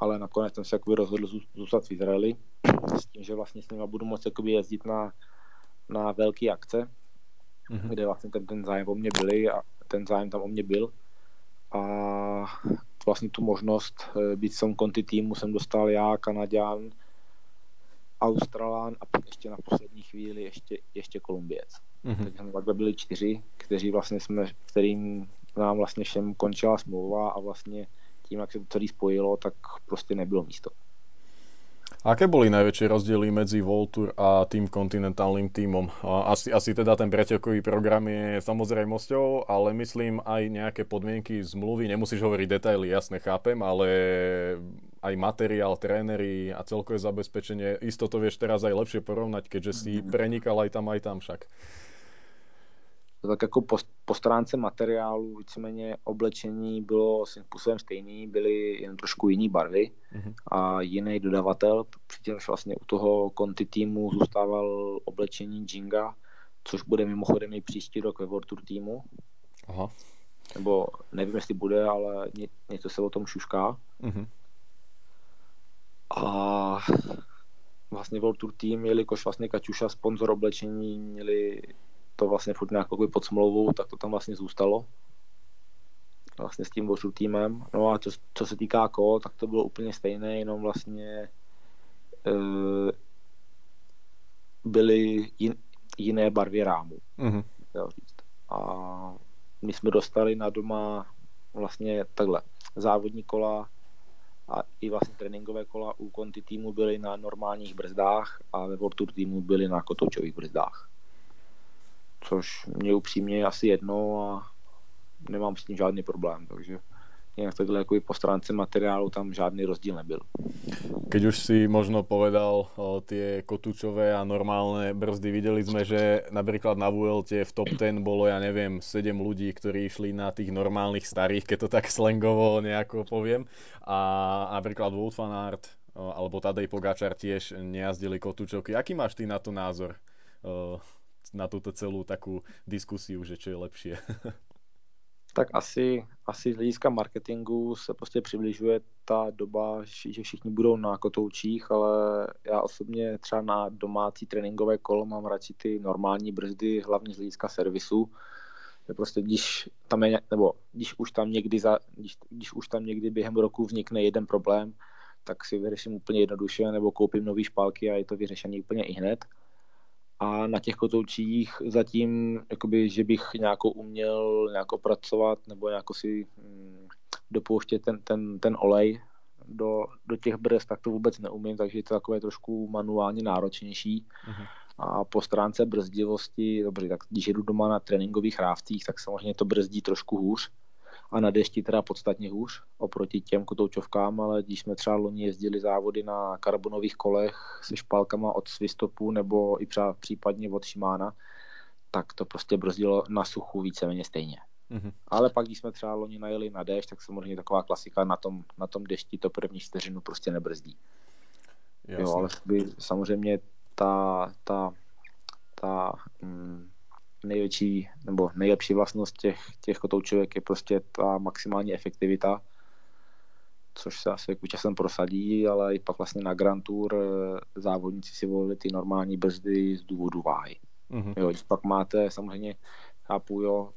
ale 0.00 0.18
nakonec 0.18 0.54
jsem 0.54 0.64
se 0.64 0.76
jakoby 0.76 0.96
rozhodl 0.96 1.28
zůstat 1.54 1.84
v 1.84 1.90
Izraeli 1.90 2.36
s 3.00 3.06
tím, 3.06 3.22
že 3.22 3.34
vlastně 3.34 3.62
s 3.62 3.70
nimi 3.70 3.86
budu 3.86 4.06
moct 4.06 4.24
jakoby 4.26 4.52
jezdit 4.52 4.86
na, 4.86 5.12
na 5.88 6.12
velké 6.12 6.48
akce, 6.48 6.90
mm-hmm. 7.70 7.88
kde 7.88 8.06
vlastně 8.06 8.30
ten, 8.30 8.46
ten 8.46 8.64
zájem 8.64 8.88
o 8.88 8.94
mě 8.94 9.10
byli 9.20 9.50
a 9.50 9.62
ten 9.88 10.06
zájem 10.06 10.30
tam 10.30 10.42
o 10.42 10.48
mě 10.48 10.62
byl. 10.62 10.92
A 11.72 11.80
vlastně 13.06 13.28
tu 13.28 13.42
možnost 13.42 13.94
eh, 14.16 14.36
být 14.36 14.54
v 14.54 14.74
konti 14.76 15.02
týmu 15.02 15.34
jsem 15.34 15.52
dostal 15.52 15.90
já, 15.90 16.16
Kanaďan, 16.16 16.90
Australán 18.20 18.96
a 19.00 19.06
pak 19.06 19.26
ještě 19.26 19.50
na 19.50 19.56
poslední 19.64 20.02
chvíli 20.02 20.42
ještě, 20.42 20.78
ještě 20.94 21.20
Kolumbiec. 21.20 21.68
Mm-hmm. 22.04 22.16
Takže 22.24 22.38
jsme 22.38 22.52
takhle 22.52 22.74
byli 22.74 22.94
čtyři, 22.94 23.42
kteří 23.56 23.90
vlastně 23.90 24.20
jsme, 24.20 24.46
kterým 24.66 25.30
nám 25.56 25.76
vlastně 25.76 26.04
všem 26.04 26.34
končila 26.34 26.78
smlouva 26.78 27.30
a 27.30 27.40
vlastně 27.40 27.86
tím, 28.28 28.38
jak 28.38 28.52
se 28.52 28.58
to 28.58 28.64
celé 28.68 28.88
spojilo, 28.88 29.36
tak 29.36 29.54
prostě 29.86 30.14
nebylo 30.14 30.44
místo. 30.44 30.70
Aké 32.06 32.30
boli 32.30 32.46
najväčšie 32.46 32.86
rozdiely 32.86 33.34
medzi 33.34 33.58
Voltur 33.58 34.14
a 34.14 34.46
tým 34.46 34.70
kontinentálnym 34.70 35.50
týmom? 35.50 35.90
Asi, 36.06 36.46
asi 36.54 36.70
teda 36.70 36.94
ten 36.94 37.10
pretekový 37.10 37.58
program 37.58 38.06
je 38.06 38.38
samozrejmosťou, 38.38 39.50
ale 39.50 39.74
myslím 39.82 40.22
aj 40.22 40.42
nejaké 40.46 40.82
podmienky 40.86 41.42
zmluvy, 41.42 41.90
nemusíš 41.90 42.22
hovoriť 42.22 42.46
detaily, 42.46 42.94
jasne 42.94 43.18
chápem, 43.18 43.58
ale 43.66 43.88
aj 45.02 45.14
materiál, 45.18 45.74
tréneri 45.74 46.54
a 46.54 46.62
celkové 46.62 47.02
zabezpečenie, 47.02 47.82
isto 47.82 48.06
to 48.06 48.22
vieš 48.22 48.38
teraz 48.38 48.62
aj 48.62 48.78
lepšie 48.78 49.00
porovnať, 49.02 49.50
keďže 49.50 49.72
si 49.74 49.92
mhm. 49.98 50.06
prenikal 50.06 50.54
aj 50.62 50.70
tam, 50.78 50.86
aj 50.94 51.00
tam 51.02 51.18
však 51.18 51.50
tak 53.28 53.42
jako 53.42 53.60
po, 53.62 53.76
po 54.04 54.14
stránce 54.14 54.56
materiálu 54.56 55.36
víceméně 55.36 55.96
oblečení 56.04 56.82
bylo 56.82 57.26
svým 57.26 57.44
způsobem 57.44 57.78
stejný, 57.78 58.26
byly 58.26 58.82
jen 58.82 58.96
trošku 58.96 59.28
jiný 59.28 59.48
barvy 59.48 59.90
mm-hmm. 60.12 60.34
a 60.46 60.80
jiný 60.80 61.20
dodavatel, 61.20 61.84
přičemž 62.06 62.48
vlastně 62.48 62.76
u 62.76 62.84
toho 62.84 63.30
konti 63.30 63.66
týmu 63.66 64.10
zůstával 64.10 64.98
oblečení 65.04 65.66
Jinga, 65.72 66.14
což 66.64 66.82
bude 66.82 67.06
mimochodem 67.06 67.52
i 67.52 67.60
příští 67.60 68.00
rok 68.00 68.18
ve 68.18 68.26
World 68.26 68.46
Tour 68.46 68.60
týmu. 68.62 69.02
Aha. 69.68 69.90
Nebo 70.54 70.86
nevím, 71.12 71.34
jestli 71.34 71.54
bude, 71.54 71.84
ale 71.84 72.30
ně, 72.38 72.48
něco 72.70 72.88
se 72.88 73.02
o 73.02 73.10
tom 73.10 73.26
šušká. 73.26 73.76
Mm-hmm. 74.02 74.26
A 76.16 76.78
vlastně 77.90 78.20
World 78.20 78.38
Tour 78.38 78.52
tým, 78.52 78.86
jelikož 78.86 79.24
vlastně 79.24 79.48
Kačuša 79.48 79.88
sponzor 79.88 80.30
oblečení, 80.30 80.98
měli 80.98 81.62
to 82.18 82.28
vlastně 82.28 82.54
furt 82.54 82.70
nějak 82.70 82.88
pod 83.12 83.24
smlouvou, 83.24 83.72
tak 83.72 83.86
to 83.86 83.96
tam 83.96 84.10
vlastně 84.10 84.36
zůstalo. 84.36 84.86
Vlastně 86.38 86.64
s 86.64 86.70
tím 86.70 86.86
Vořu 86.86 87.12
týmem. 87.12 87.64
No 87.74 87.90
a 87.90 87.98
co, 87.98 88.10
co 88.34 88.46
se 88.46 88.56
týká 88.56 88.88
kol, 88.88 89.20
tak 89.20 89.34
to 89.36 89.46
bylo 89.46 89.64
úplně 89.64 89.92
stejné, 89.92 90.38
jenom 90.38 90.62
vlastně 90.62 91.28
e, 92.26 92.32
byly 94.64 95.30
jin, 95.38 95.54
jiné 95.98 96.30
barvy 96.30 96.64
rámu. 96.64 96.98
Mm-hmm. 97.18 97.44
A 98.48 98.58
my 99.62 99.72
jsme 99.72 99.90
dostali 99.90 100.36
na 100.36 100.50
doma 100.50 101.06
vlastně 101.54 102.04
takhle 102.14 102.42
závodní 102.76 103.22
kola 103.22 103.68
a 104.48 104.62
i 104.80 104.90
vlastně 104.90 105.14
tréninkové 105.14 105.64
kola 105.64 105.94
u 105.98 106.10
konti 106.10 106.42
týmu 106.42 106.72
byly 106.72 106.98
na 106.98 107.16
normálních 107.16 107.74
brzdách 107.74 108.42
a 108.52 108.66
ve 108.66 108.76
World 108.76 108.94
Tour 108.94 109.12
týmu 109.12 109.40
byly 109.40 109.68
na 109.68 109.82
kotoučových 109.82 110.34
brzdách 110.34 110.87
což 112.20 112.66
mě 112.66 112.94
upřímně 112.94 113.44
asi 113.44 113.66
jedno 113.66 114.22
a 114.22 114.46
nemám 115.30 115.56
s 115.56 115.64
tím 115.64 115.76
žádný 115.76 116.02
problém, 116.02 116.46
takže 116.46 116.78
jinak 117.36 117.54
takhle 117.54 117.78
jako 117.78 118.00
po 118.06 118.14
stránce 118.14 118.52
materiálu 118.52 119.10
tam 119.10 119.32
žádný 119.32 119.64
rozdíl 119.64 119.94
nebyl. 119.94 120.20
Keď 121.08 121.22
už 121.24 121.36
si 121.38 121.56
možno 121.70 122.02
povedal 122.02 122.68
o, 122.76 123.00
tie 123.00 123.40
kotúčové 123.46 124.12
a 124.12 124.26
normálne 124.26 124.92
brzdy, 124.92 125.28
videli 125.32 125.64
sme, 125.64 125.86
že 125.86 126.28
napríklad 126.28 126.76
na 126.76 126.92
Vuelte 126.92 127.46
v 127.46 127.54
top 127.54 127.70
10 127.72 128.04
bolo, 128.04 128.28
ja 128.28 128.36
neviem, 128.42 128.82
7 128.82 129.16
ľudí, 129.16 129.48
ktorí 129.54 129.88
išli 129.88 130.12
na 130.12 130.34
tých 130.34 130.52
normálnych 130.52 131.06
starých, 131.08 131.48
keď 131.48 131.58
to 131.64 131.68
tak 131.72 131.88
slangovo 131.88 132.60
nejako 132.60 133.08
poviem. 133.08 133.48
A 133.88 133.98
napríklad 134.58 134.92
Wout 134.92 135.16
van 135.16 135.32
Aert 135.32 135.78
alebo 135.96 136.44
Tadej 136.44 136.68
Pogačar 136.68 137.16
tiež 137.16 137.56
nejazdili 137.56 138.20
kotúčovky. 138.20 138.76
Aký 138.76 138.92
máš 138.92 139.16
ty 139.16 139.24
na 139.24 139.40
to 139.40 139.50
názor? 139.50 139.96
Na 141.32 141.48
túto 141.48 141.72
celú 141.72 142.04
takú 142.04 142.42
diskusiu, 142.66 143.24
že 143.24 143.36
čo 143.36 143.50
je 143.50 143.56
lepšie? 143.56 143.94
tak 145.38 145.48
asi, 145.54 146.06
asi 146.26 146.52
z 146.52 146.56
hlediska 146.56 146.90
marketingu 146.90 147.76
se 147.76 147.94
prostě 147.94 148.20
přibližuje 148.20 148.80
ta 149.04 149.26
doba, 149.30 149.80
že 149.84 150.22
všichni 150.22 150.50
budou 150.50 150.76
na 150.76 150.98
kotoučích, 150.98 151.70
ale 151.70 152.26
já 152.44 152.60
osobně 152.60 153.18
třeba 153.18 153.42
na 153.42 153.68
domácí 153.68 154.26
tréninkové 154.26 154.78
kolo 154.78 155.06
mám 155.06 155.26
radši 155.26 155.54
ty 155.54 155.78
normální 155.78 156.32
brzdy, 156.32 156.80
hlavně 156.80 157.14
z 157.14 157.16
hlediska 157.16 157.48
servisu. 157.48 158.10
Je 158.88 158.94
prostě 158.94 159.22
když 159.22 159.70
tam 159.88 160.02
je, 160.02 160.20
nebo 160.30 160.52
když 160.72 160.94
už 160.98 161.12
tam 161.12 161.30
někdy 161.30 161.58
za, 161.58 161.78
když, 161.94 162.18
když 162.30 162.52
už 162.52 162.68
tam 162.68 162.86
někdy 162.86 163.10
během 163.10 163.36
roku 163.36 163.64
vznikne 163.64 164.02
jeden 164.02 164.26
problém, 164.26 164.74
tak 165.24 165.44
si 165.44 165.58
vyřeším 165.58 165.92
úplně 165.92 166.20
jednoduše, 166.20 166.72
nebo 166.72 166.92
koupím 166.92 167.24
nové 167.24 167.44
špálky 167.44 167.90
a 167.90 167.94
je 167.94 168.04
to 168.04 168.16
vyřešené 168.16 168.60
úplně 168.60 168.84
i 168.84 168.92
hned 168.92 169.24
a 170.18 170.46
na 170.46 170.58
těch 170.58 170.74
kotoučích 170.74 171.52
zatím, 171.66 172.40
jakoby, 172.50 172.88
že 172.88 173.04
bych 173.04 173.22
nějakou 173.40 173.70
uměl 173.70 174.48
nějak 174.52 174.66
pracovat 174.82 175.38
nebo 175.48 175.68
nějak 175.68 175.84
si 175.92 176.26
hm, 176.36 176.88
dopouštět 177.30 177.82
ten, 177.82 178.02
ten, 178.02 178.38
ten 178.38 178.56
olej 178.60 179.00
do, 179.48 179.84
do 180.06 180.16
těch 180.16 180.36
brez, 180.36 180.66
tak 180.66 180.80
to 180.80 180.90
vůbec 180.90 181.18
neumím, 181.18 181.56
takže 181.56 181.78
je 181.78 181.82
to 181.82 181.94
takové 181.94 182.20
trošku 182.20 182.68
manuálně 182.68 183.22
náročnější. 183.22 184.06
Uh-huh. 184.30 184.46
A 184.78 185.04
po 185.04 185.20
stránce 185.20 185.66
brzdivosti, 185.66 186.62
dobře, 186.62 186.88
tak 186.88 187.00
když 187.10 187.28
jedu 187.28 187.42
doma 187.42 187.68
na 187.68 187.80
tréninkových 187.80 188.38
rávcích, 188.38 188.84
tak 188.84 189.00
samozřejmě 189.00 189.34
to 189.34 189.44
brzdí 189.44 189.82
trošku 189.82 190.16
hůř, 190.16 190.50
a 191.10 191.20
na 191.20 191.30
dešti 191.30 191.62
teda 191.62 191.82
podstatně 191.82 192.30
hůř 192.30 192.62
oproti 192.78 193.20
těm 193.20 193.44
kotoučovkám, 193.44 194.20
ale 194.20 194.42
když 194.42 194.60
jsme 194.60 194.74
třeba 194.74 194.96
loni 194.96 195.24
jezdili 195.24 195.60
závody 195.60 196.02
na 196.02 196.36
karbonových 196.38 196.96
kolech 196.96 197.60
se 197.62 197.76
špálkama 197.76 198.32
od 198.32 198.48
Svistopu 198.48 199.10
nebo 199.10 199.62
i 199.62 199.66
třeba 199.66 199.92
případně 199.92 200.50
od 200.50 200.64
Shimana, 200.64 201.12
tak 201.90 202.12
to 202.12 202.24
prostě 202.24 202.56
brzdilo 202.56 203.04
na 203.08 203.24
suchu 203.24 203.60
víceméně 203.60 204.04
stejně. 204.04 204.36
Mm-hmm. 204.70 204.92
Ale 205.08 205.30
pak, 205.30 205.46
když 205.46 205.58
jsme 205.58 205.72
třeba 205.72 205.94
loni 205.94 206.18
najeli 206.18 206.50
na 206.50 206.62
déšť, 206.62 206.90
tak 206.90 207.02
samozřejmě 207.02 207.36
taková 207.36 207.62
klasika 207.62 208.04
na 208.04 208.16
tom, 208.16 208.44
na 208.58 208.66
tom 208.66 208.84
dešti 208.84 209.18
to 209.18 209.30
první 209.30 209.60
čtyřinu 209.60 210.00
prostě 210.00 210.30
nebrzdí. 210.30 210.76
Jasně. 211.88 212.02
Jo, 212.02 212.14
ale 212.16 212.28
by, 212.46 212.64
samozřejmě 212.78 213.38
ta, 213.74 214.32
ta, 214.44 214.74
ta 215.60 215.92
mm, 216.22 216.70
největší 217.24 217.88
nebo 218.06 218.30
nejlepší 218.36 218.74
vlastnost 218.74 219.16
těch, 219.16 219.38
těch 219.64 219.78
kotoučovek 219.78 220.34
je 220.34 220.40
prostě 220.40 220.80
ta 220.92 221.18
maximální 221.18 221.74
efektivita, 221.74 222.42
což 223.74 224.00
se 224.00 224.10
asi 224.10 224.30
jako 224.30 224.46
časem 224.46 224.74
prosadí, 224.74 225.46
ale 225.46 225.74
i 225.74 225.78
pak 225.78 225.98
vlastně 225.98 226.22
na 226.22 226.34
Grand 226.34 226.64
Tour 226.64 226.94
eh, 226.94 227.40
závodníci 227.60 228.14
si 228.14 228.26
volili 228.26 228.56
ty 228.56 228.68
normální 228.72 229.16
brzdy 229.16 229.76
z 229.76 229.82
důvodu 229.82 230.22
váhy. 230.22 230.56
Mm-hmm. 230.90 231.14
Jo, 231.16 231.32
pak 231.48 231.64
máte 231.64 232.10
samozřejmě, 232.10 232.54
chápu, 233.04 233.42
jo, 233.42 233.70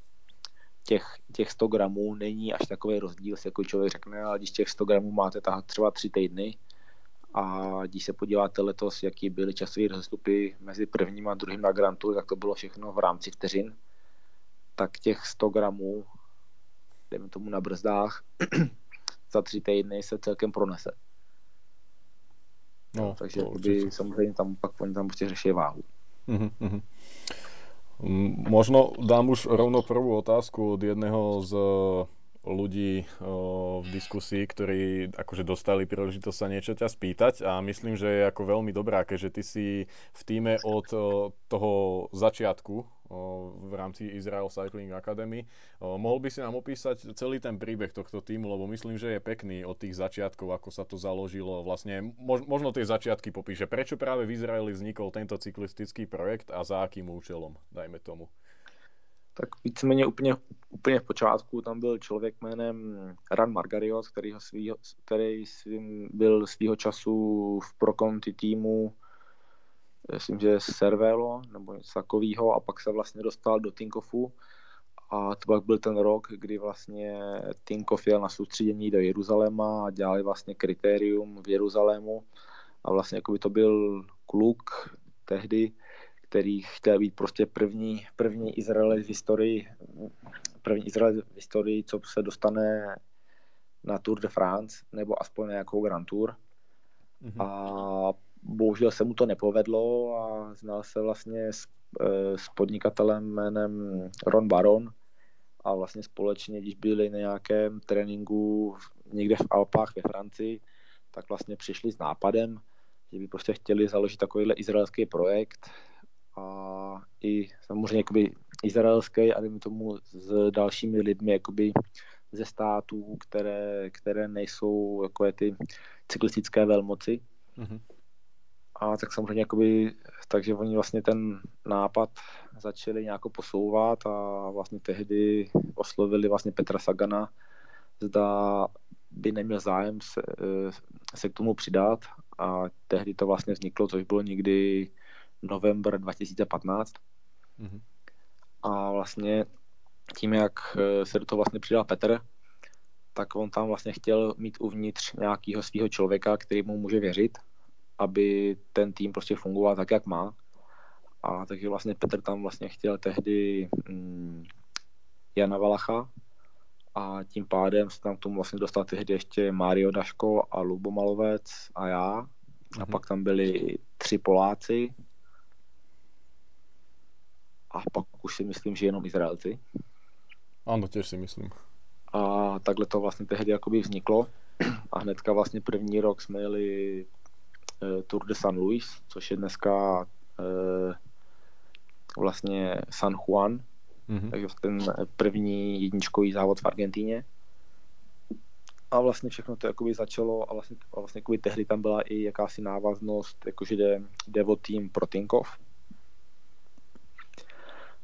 těch, 0.87 1.05
těch 1.33 1.51
100 1.51 1.67
gramů 1.67 2.15
není 2.15 2.53
až 2.53 2.67
takový 2.67 2.99
rozdíl, 2.99 3.35
jako 3.45 3.63
člověk 3.63 3.91
řekne, 3.91 4.21
ale 4.21 4.37
když 4.37 4.51
těch 4.51 4.69
100 4.69 4.85
gramů 4.85 5.11
máte 5.11 5.41
tahat 5.41 5.65
třeba 5.65 5.91
tři 5.91 6.09
týdny, 6.09 6.57
a 7.33 7.71
když 7.85 8.05
se 8.05 8.13
podíváte 8.13 8.61
letos, 8.61 9.03
jaký 9.03 9.29
byly 9.29 9.53
časové 9.53 9.87
rozestupy 9.87 10.55
mezi 10.59 10.85
prvním 10.85 11.27
a 11.27 11.33
druhým 11.33 11.61
na 11.61 11.71
Grantu, 11.71 12.13
tak 12.13 12.25
to 12.25 12.35
bylo 12.35 12.53
všechno 12.53 12.91
v 12.91 12.99
rámci 12.99 13.31
vteřin, 13.31 13.75
tak 14.75 14.99
těch 14.99 15.25
100 15.25 15.49
gramů, 15.49 16.05
dejme 17.11 17.29
tomu 17.29 17.49
na 17.49 17.61
brzdách, 17.61 18.23
za 19.31 19.41
tři 19.41 19.61
týdny 19.61 20.03
se 20.03 20.17
celkem 20.17 20.51
pronese. 20.51 20.91
No, 22.95 23.15
Takže 23.19 23.41
by 23.59 23.91
samozřejmě 23.91 24.33
tam 24.33 24.55
pak 24.55 24.81
oni 24.81 24.93
tam 24.93 25.07
prostě 25.07 25.29
řeší 25.29 25.51
váhu. 25.51 25.81
Mm-hmm. 26.27 26.81
Možno 28.49 28.97
dám 28.97 29.29
už 29.29 29.45
rovno 29.45 29.85
prvú 29.85 30.17
otázku 30.17 30.73
od 30.73 30.81
jedného 30.81 31.41
z 31.45 31.53
ľudí 32.41 33.05
v 33.81 33.87
diskusii, 33.93 34.49
ktorí 34.49 34.81
akože 35.13 35.45
dostali 35.45 35.85
príležitosť 35.85 36.37
sa 36.37 36.49
niečo 36.49 36.73
ťa 36.73 36.89
spýtať 36.89 37.45
a 37.45 37.61
myslím, 37.61 37.93
že 37.93 38.09
je 38.09 38.29
ako 38.33 38.49
veľmi 38.49 38.73
dobrá, 38.73 39.05
keďže 39.05 39.29
ty 39.29 39.41
si 39.45 39.65
v 39.89 40.21
týme 40.25 40.57
od 40.65 40.89
toho 41.45 41.71
začiatku 42.09 42.75
v 43.67 43.73
rámci 43.75 44.07
Israel 44.07 44.47
Cycling 44.47 44.95
Academy. 44.95 45.43
Mohol 45.83 46.19
by 46.23 46.29
si 46.31 46.39
nám 46.39 46.55
opísať 46.55 47.11
celý 47.11 47.43
ten 47.43 47.59
príbeh 47.59 47.91
tohto 47.91 48.23
týmu, 48.23 48.47
lebo 48.47 48.71
myslím, 48.71 48.95
že 48.95 49.19
je 49.19 49.19
pekný 49.19 49.67
od 49.67 49.75
tých 49.75 49.99
začiatkov, 49.99 50.55
ako 50.55 50.71
sa 50.71 50.87
to 50.87 50.95
založilo. 50.95 51.59
Vlastne 51.61 52.15
mož, 52.15 52.47
možno 52.47 52.71
tie 52.71 52.87
začiatky 52.87 53.35
popíše. 53.35 53.67
Prečo 53.67 53.99
práve 53.99 54.23
v 54.23 54.39
Izraeli 54.39 54.71
vznikol 54.71 55.11
tento 55.11 55.35
cyklistický 55.35 56.07
projekt 56.07 56.55
a 56.55 56.63
za 56.63 56.87
akým 56.87 57.11
účelom, 57.11 57.59
dajme 57.75 57.99
tomu 57.99 58.31
tak 59.41 59.49
víceméně 59.63 60.05
úplně, 60.05 60.35
úplně 60.69 60.99
v 60.99 61.03
počátku 61.03 61.61
tam 61.61 61.79
byl 61.79 61.97
člověk 61.97 62.35
jménem 62.41 62.97
Ran 63.31 63.51
Margarios, 63.51 64.09
který, 64.09 64.33
svýho, 64.37 64.77
který 65.05 65.45
svým, 65.45 66.09
byl 66.13 66.47
svýho 66.47 66.75
času 66.75 67.59
v 67.59 67.77
Proconti 67.77 68.33
týmu 68.33 68.93
myslím, 70.13 70.39
že 70.39 70.59
Servelo 70.59 71.41
nebo 71.53 71.73
něco 71.73 71.93
takového 71.93 72.53
a 72.53 72.59
pak 72.59 72.79
se 72.79 72.91
vlastně 72.91 73.23
dostal 73.23 73.59
do 73.59 73.71
Tinkofu 73.71 74.33
A 75.09 75.35
to 75.35 75.45
pak 75.47 75.65
byl 75.65 75.77
ten 75.77 75.97
rok, 75.97 76.27
kdy 76.29 76.57
vlastně 76.57 77.19
Tinkov 77.63 78.07
jel 78.07 78.21
na 78.21 78.29
soustředění 78.29 78.91
do 78.91 78.99
Jeruzaléma 78.99 79.85
a 79.85 79.89
dělali 79.89 80.23
vlastně 80.23 80.55
kritérium 80.55 81.43
v 81.43 81.49
Jeruzalému. 81.49 82.23
A 82.83 82.91
vlastně 82.91 83.17
jako 83.17 83.31
by 83.31 83.39
to 83.39 83.49
byl 83.49 84.05
kluk 84.25 84.63
tehdy, 85.25 85.71
který 86.31 86.61
chtěl 86.61 86.99
být 86.99 87.15
prostě 87.15 87.45
první, 87.45 88.05
první 88.15 88.57
Izrael 88.57 89.03
v 89.03 89.07
historii, 89.07 89.67
první 90.61 90.87
Izrael 90.87 91.21
v 91.21 91.35
historii, 91.35 91.83
co 91.83 92.01
se 92.13 92.21
dostane 92.21 92.95
na 93.83 93.97
Tour 93.99 94.19
de 94.19 94.27
France, 94.27 94.85
nebo 94.91 95.21
aspoň 95.21 95.49
nějakou 95.49 95.81
Grand 95.81 96.07
Tour. 96.07 96.35
Mm-hmm. 97.23 97.45
A 97.45 98.13
bohužel 98.43 98.91
se 98.91 99.03
mu 99.03 99.13
to 99.13 99.25
nepovedlo 99.25 100.15
a 100.15 100.53
znal 100.53 100.83
se 100.83 101.01
vlastně 101.01 101.53
s, 101.53 101.67
eh, 102.01 102.37
s 102.37 102.49
podnikatelem 102.55 103.33
jménem 103.33 104.01
Ron 104.27 104.47
Baron 104.47 104.89
a 105.63 105.75
vlastně 105.75 106.03
společně, 106.03 106.61
když 106.61 106.75
byli 106.75 107.09
na 107.09 107.17
nějakém 107.17 107.79
tréninku 107.79 108.75
někde 109.05 109.35
v 109.35 109.47
Alpách 109.51 109.93
ve 109.95 110.01
Francii, 110.01 110.59
tak 111.11 111.29
vlastně 111.29 111.55
přišli 111.55 111.91
s 111.91 111.97
nápadem, 111.97 112.57
že 113.11 113.19
by 113.19 113.27
prostě 113.27 113.53
chtěli 113.53 113.87
založit 113.87 114.17
takovýhle 114.17 114.53
izraelský 114.53 115.05
projekt 115.05 115.71
a 116.37 117.01
i 117.23 117.49
samozřejmě 117.61 117.97
jakoby 117.97 118.31
izraelský 118.63 119.33
a 119.33 119.59
tomu 119.59 119.97
s 119.97 120.51
dalšími 120.51 121.01
lidmi 121.01 121.31
jakoby 121.31 121.71
ze 122.31 122.45
států, 122.45 123.17
které, 123.19 123.89
které 123.89 124.27
nejsou 124.27 125.03
jako 125.03 125.31
ty 125.31 125.55
cyklistické 126.07 126.65
velmoci. 126.65 127.19
Mm-hmm. 127.57 127.79
A 128.75 128.97
tak 128.97 129.13
samozřejmě 129.13 129.41
jakoby, 129.41 129.93
takže 130.27 130.55
oni 130.55 130.75
vlastně 130.75 131.01
ten 131.01 131.41
nápad 131.65 132.09
začali 132.59 133.03
nějak 133.03 133.21
posouvat 133.21 134.05
a 134.05 134.49
vlastně 134.49 134.79
tehdy 134.79 135.49
oslovili 135.75 136.27
vlastně 136.27 136.51
Petra 136.51 136.79
Sagana, 136.79 137.29
zda 137.99 138.67
by 139.11 139.31
neměl 139.31 139.59
zájem 139.59 139.99
se, 140.01 140.21
se 141.15 141.29
k 141.29 141.33
tomu 141.33 141.53
přidat 141.53 141.99
a 142.37 142.63
tehdy 142.87 143.13
to 143.13 143.27
vlastně 143.27 143.53
vzniklo, 143.53 143.87
což 143.87 144.03
bylo 144.03 144.21
někdy 144.21 144.89
november 145.41 145.99
2015. 145.99 146.93
Mm-hmm. 147.59 147.81
A 148.63 148.91
vlastně 148.91 149.45
tím, 150.17 150.33
jak 150.33 150.53
se 151.03 151.19
do 151.19 151.25
toho 151.25 151.37
vlastně 151.37 151.59
přidal 151.59 151.83
Petr, 151.83 152.19
tak 153.13 153.35
on 153.35 153.49
tam 153.49 153.67
vlastně 153.67 153.93
chtěl 153.93 154.33
mít 154.37 154.57
uvnitř 154.59 155.13
nějakého 155.13 155.63
svého 155.63 155.89
člověka, 155.89 156.37
který 156.37 156.63
mu 156.63 156.77
může 156.77 156.99
věřit, 156.99 157.37
aby 157.97 158.57
ten 158.73 158.93
tým 158.93 159.11
prostě 159.11 159.35
fungoval 159.35 159.75
tak, 159.75 159.91
jak 159.91 160.05
má. 160.05 160.33
A 161.23 161.45
takže 161.45 161.69
vlastně 161.69 161.95
Petr 161.95 162.21
tam 162.21 162.41
vlastně 162.41 162.69
chtěl 162.69 162.97
tehdy 162.97 163.69
mm, 163.89 164.43
Jana 165.35 165.57
Valacha 165.57 166.09
a 166.95 167.19
tím 167.23 167.47
pádem 167.47 167.89
se 167.89 167.99
tam 167.99 168.17
k 168.17 168.19
tomu 168.19 168.35
vlastně 168.35 168.59
dostal 168.59 168.83
tehdy 168.83 169.13
ještě 169.13 169.51
Mario 169.51 169.91
Daško 169.91 170.43
a 170.51 170.61
Lubo 170.61 170.91
Malovec 170.91 171.43
a 171.75 171.87
já. 171.87 172.09
A 172.11 172.25
mm-hmm. 172.71 172.91
pak 172.91 173.07
tam 173.07 173.23
byli 173.23 173.77
tři 173.97 174.17
Poláci 174.17 174.93
a 177.73 177.81
pak 177.91 178.05
už 178.21 178.35
si 178.35 178.43
myslím, 178.43 178.75
že 178.75 178.85
jenom 178.85 179.05
Izraelci. 179.05 179.59
Ano, 180.65 180.87
těž 180.87 181.07
si 181.07 181.17
myslím. 181.17 181.49
A 182.13 182.59
takhle 182.59 182.85
to 182.85 182.99
vlastně 182.99 183.25
tehdy 183.25 183.51
jakoby 183.51 183.79
vzniklo. 183.79 184.27
A 184.91 184.99
hnedka 184.99 185.33
vlastně 185.33 185.61
první 185.61 186.01
rok 186.01 186.21
jsme 186.21 186.39
jeli 186.39 186.99
e, 187.81 188.03
Tour 188.03 188.25
de 188.25 188.35
San 188.35 188.57
Luis, 188.57 189.01
což 189.07 189.31
je 189.31 189.37
dneska 189.37 190.05
e, 190.39 190.93
vlastně 192.17 192.75
San 192.89 193.13
Juan, 193.13 193.59
mm-hmm. 194.09 194.29
takže 194.29 194.47
ten 194.61 194.79
první 195.15 195.83
jedničkový 195.83 196.31
závod 196.31 196.59
v 196.59 196.65
Argentíně. 196.65 197.25
A 198.91 198.99
vlastně 199.01 199.29
všechno 199.29 199.55
to 199.55 199.67
jakoby 199.67 199.93
začalo 199.93 200.51
a 200.51 200.53
vlastně, 200.53 200.77
a 200.93 200.99
vlastně 200.99 201.19
jakoby 201.19 201.37
tehdy 201.37 201.65
tam 201.65 201.81
byla 201.81 202.01
i 202.01 202.21
jakási 202.21 202.61
návaznost, 202.61 203.45
jakože 203.45 203.75
jde, 203.75 204.01
jde 204.27 204.43
o 204.43 204.55
tým 204.55 204.89
Protinkov, 204.89 205.47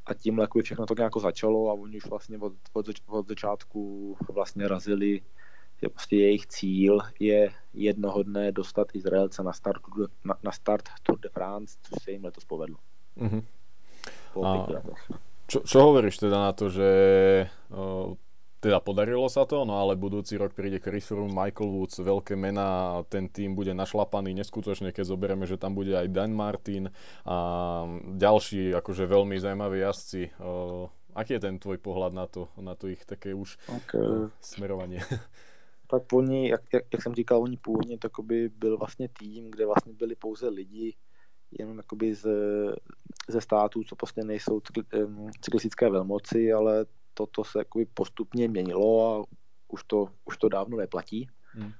a 0.07 0.13
tímhle 0.13 0.43
jako 0.43 0.61
všechno 0.61 0.85
to 0.85 0.93
nějak 0.97 1.17
začalo 1.17 1.69
a 1.69 1.73
oni 1.73 1.97
už 1.97 2.05
vlastně 2.05 2.37
od, 2.37 2.53
od, 2.73 2.85
od 3.07 3.27
začátku 3.27 4.17
vlastně 4.33 4.67
razili, 4.67 5.21
že 5.81 5.89
prostě 5.89 6.15
jejich 6.15 6.47
cíl 6.47 6.99
je 7.19 7.51
jednoho 7.73 8.23
dne 8.23 8.51
dostat 8.51 8.87
Izraelce 8.95 9.43
na 9.43 9.53
start, 9.53 9.81
na, 10.23 10.35
na 10.43 10.51
start 10.51 10.89
Tour 11.03 11.19
de 11.19 11.29
France, 11.29 11.77
což 11.81 12.03
se 12.03 12.11
jim 12.11 12.25
letos 12.25 12.45
povedlo. 12.45 12.77
Mm-hmm. 13.17 13.43
Po 14.33 14.45
a 14.45 14.67
čo, 15.47 15.63
čo 15.63 15.77
hovoríš 15.79 16.19
teda 16.19 16.51
na 16.51 16.51
to, 16.51 16.67
že 16.67 16.89
teda 18.67 18.83
podarilo 18.83 19.31
sa 19.31 19.47
to, 19.47 19.63
no 19.63 19.79
ale 19.79 19.95
budúci 19.95 20.35
rok 20.35 20.51
príde 20.51 20.83
Chris 20.83 21.07
Froome, 21.07 21.31
Michael 21.31 21.71
Woods, 21.71 22.03
veľké 22.03 22.35
mená 22.35 22.99
ten 23.07 23.31
tým 23.31 23.55
bude 23.55 23.71
našlapaný 23.71 24.35
neskutočne, 24.35 24.91
keď 24.91 25.15
zoberieme, 25.15 25.47
že 25.47 25.55
tam 25.55 25.71
bude 25.71 25.95
aj 25.95 26.11
Dan 26.11 26.35
Martin 26.35 26.91
a 27.23 27.37
ďalší 28.19 28.75
akože 28.75 29.07
veľmi 29.07 29.39
zaujímaví 29.39 29.79
jazdci. 29.79 30.35
aký 31.15 31.39
je 31.39 31.45
ten 31.47 31.55
tvoj 31.55 31.79
pohľad 31.79 32.11
na 32.11 32.27
to, 32.27 32.51
na 32.59 32.75
to 32.75 32.91
ich 32.91 32.99
také 33.07 33.31
už 33.31 33.55
tak, 33.71 33.95
smerovanie? 34.43 34.99
Tak 35.87 36.03
oni, 36.11 36.49
jak, 36.49 36.61
jak, 36.73 36.83
jak 36.93 37.01
jsem 37.01 37.15
říkal, 37.15 37.41
oni 37.41 37.57
původně 37.57 37.97
by 38.21 38.49
byl 38.49 38.77
vlastně 38.77 39.07
tým, 39.07 39.51
kde 39.51 39.65
vlastně 39.65 39.93
byli 39.93 40.15
pouze 40.15 40.49
lidi, 40.49 40.95
jenom 41.59 41.77
jakoby 41.77 42.15
z, 42.15 42.27
ze 43.29 43.41
států, 43.41 43.83
co 43.83 43.95
prostě 43.95 44.23
nejsou 44.23 44.61
cyklistické 45.41 45.89
velmoci, 45.89 46.53
ale 46.53 46.85
toto 47.17 47.43
se 47.43 47.59
jakoby 47.59 47.85
postupně 47.85 48.47
měnilo 48.47 49.15
a 49.15 49.25
už 49.67 49.83
to, 49.83 50.09
už 50.25 50.37
to 50.37 50.49
dávno 50.49 50.77
neplatí. 50.77 51.27
Hmm. 51.51 51.71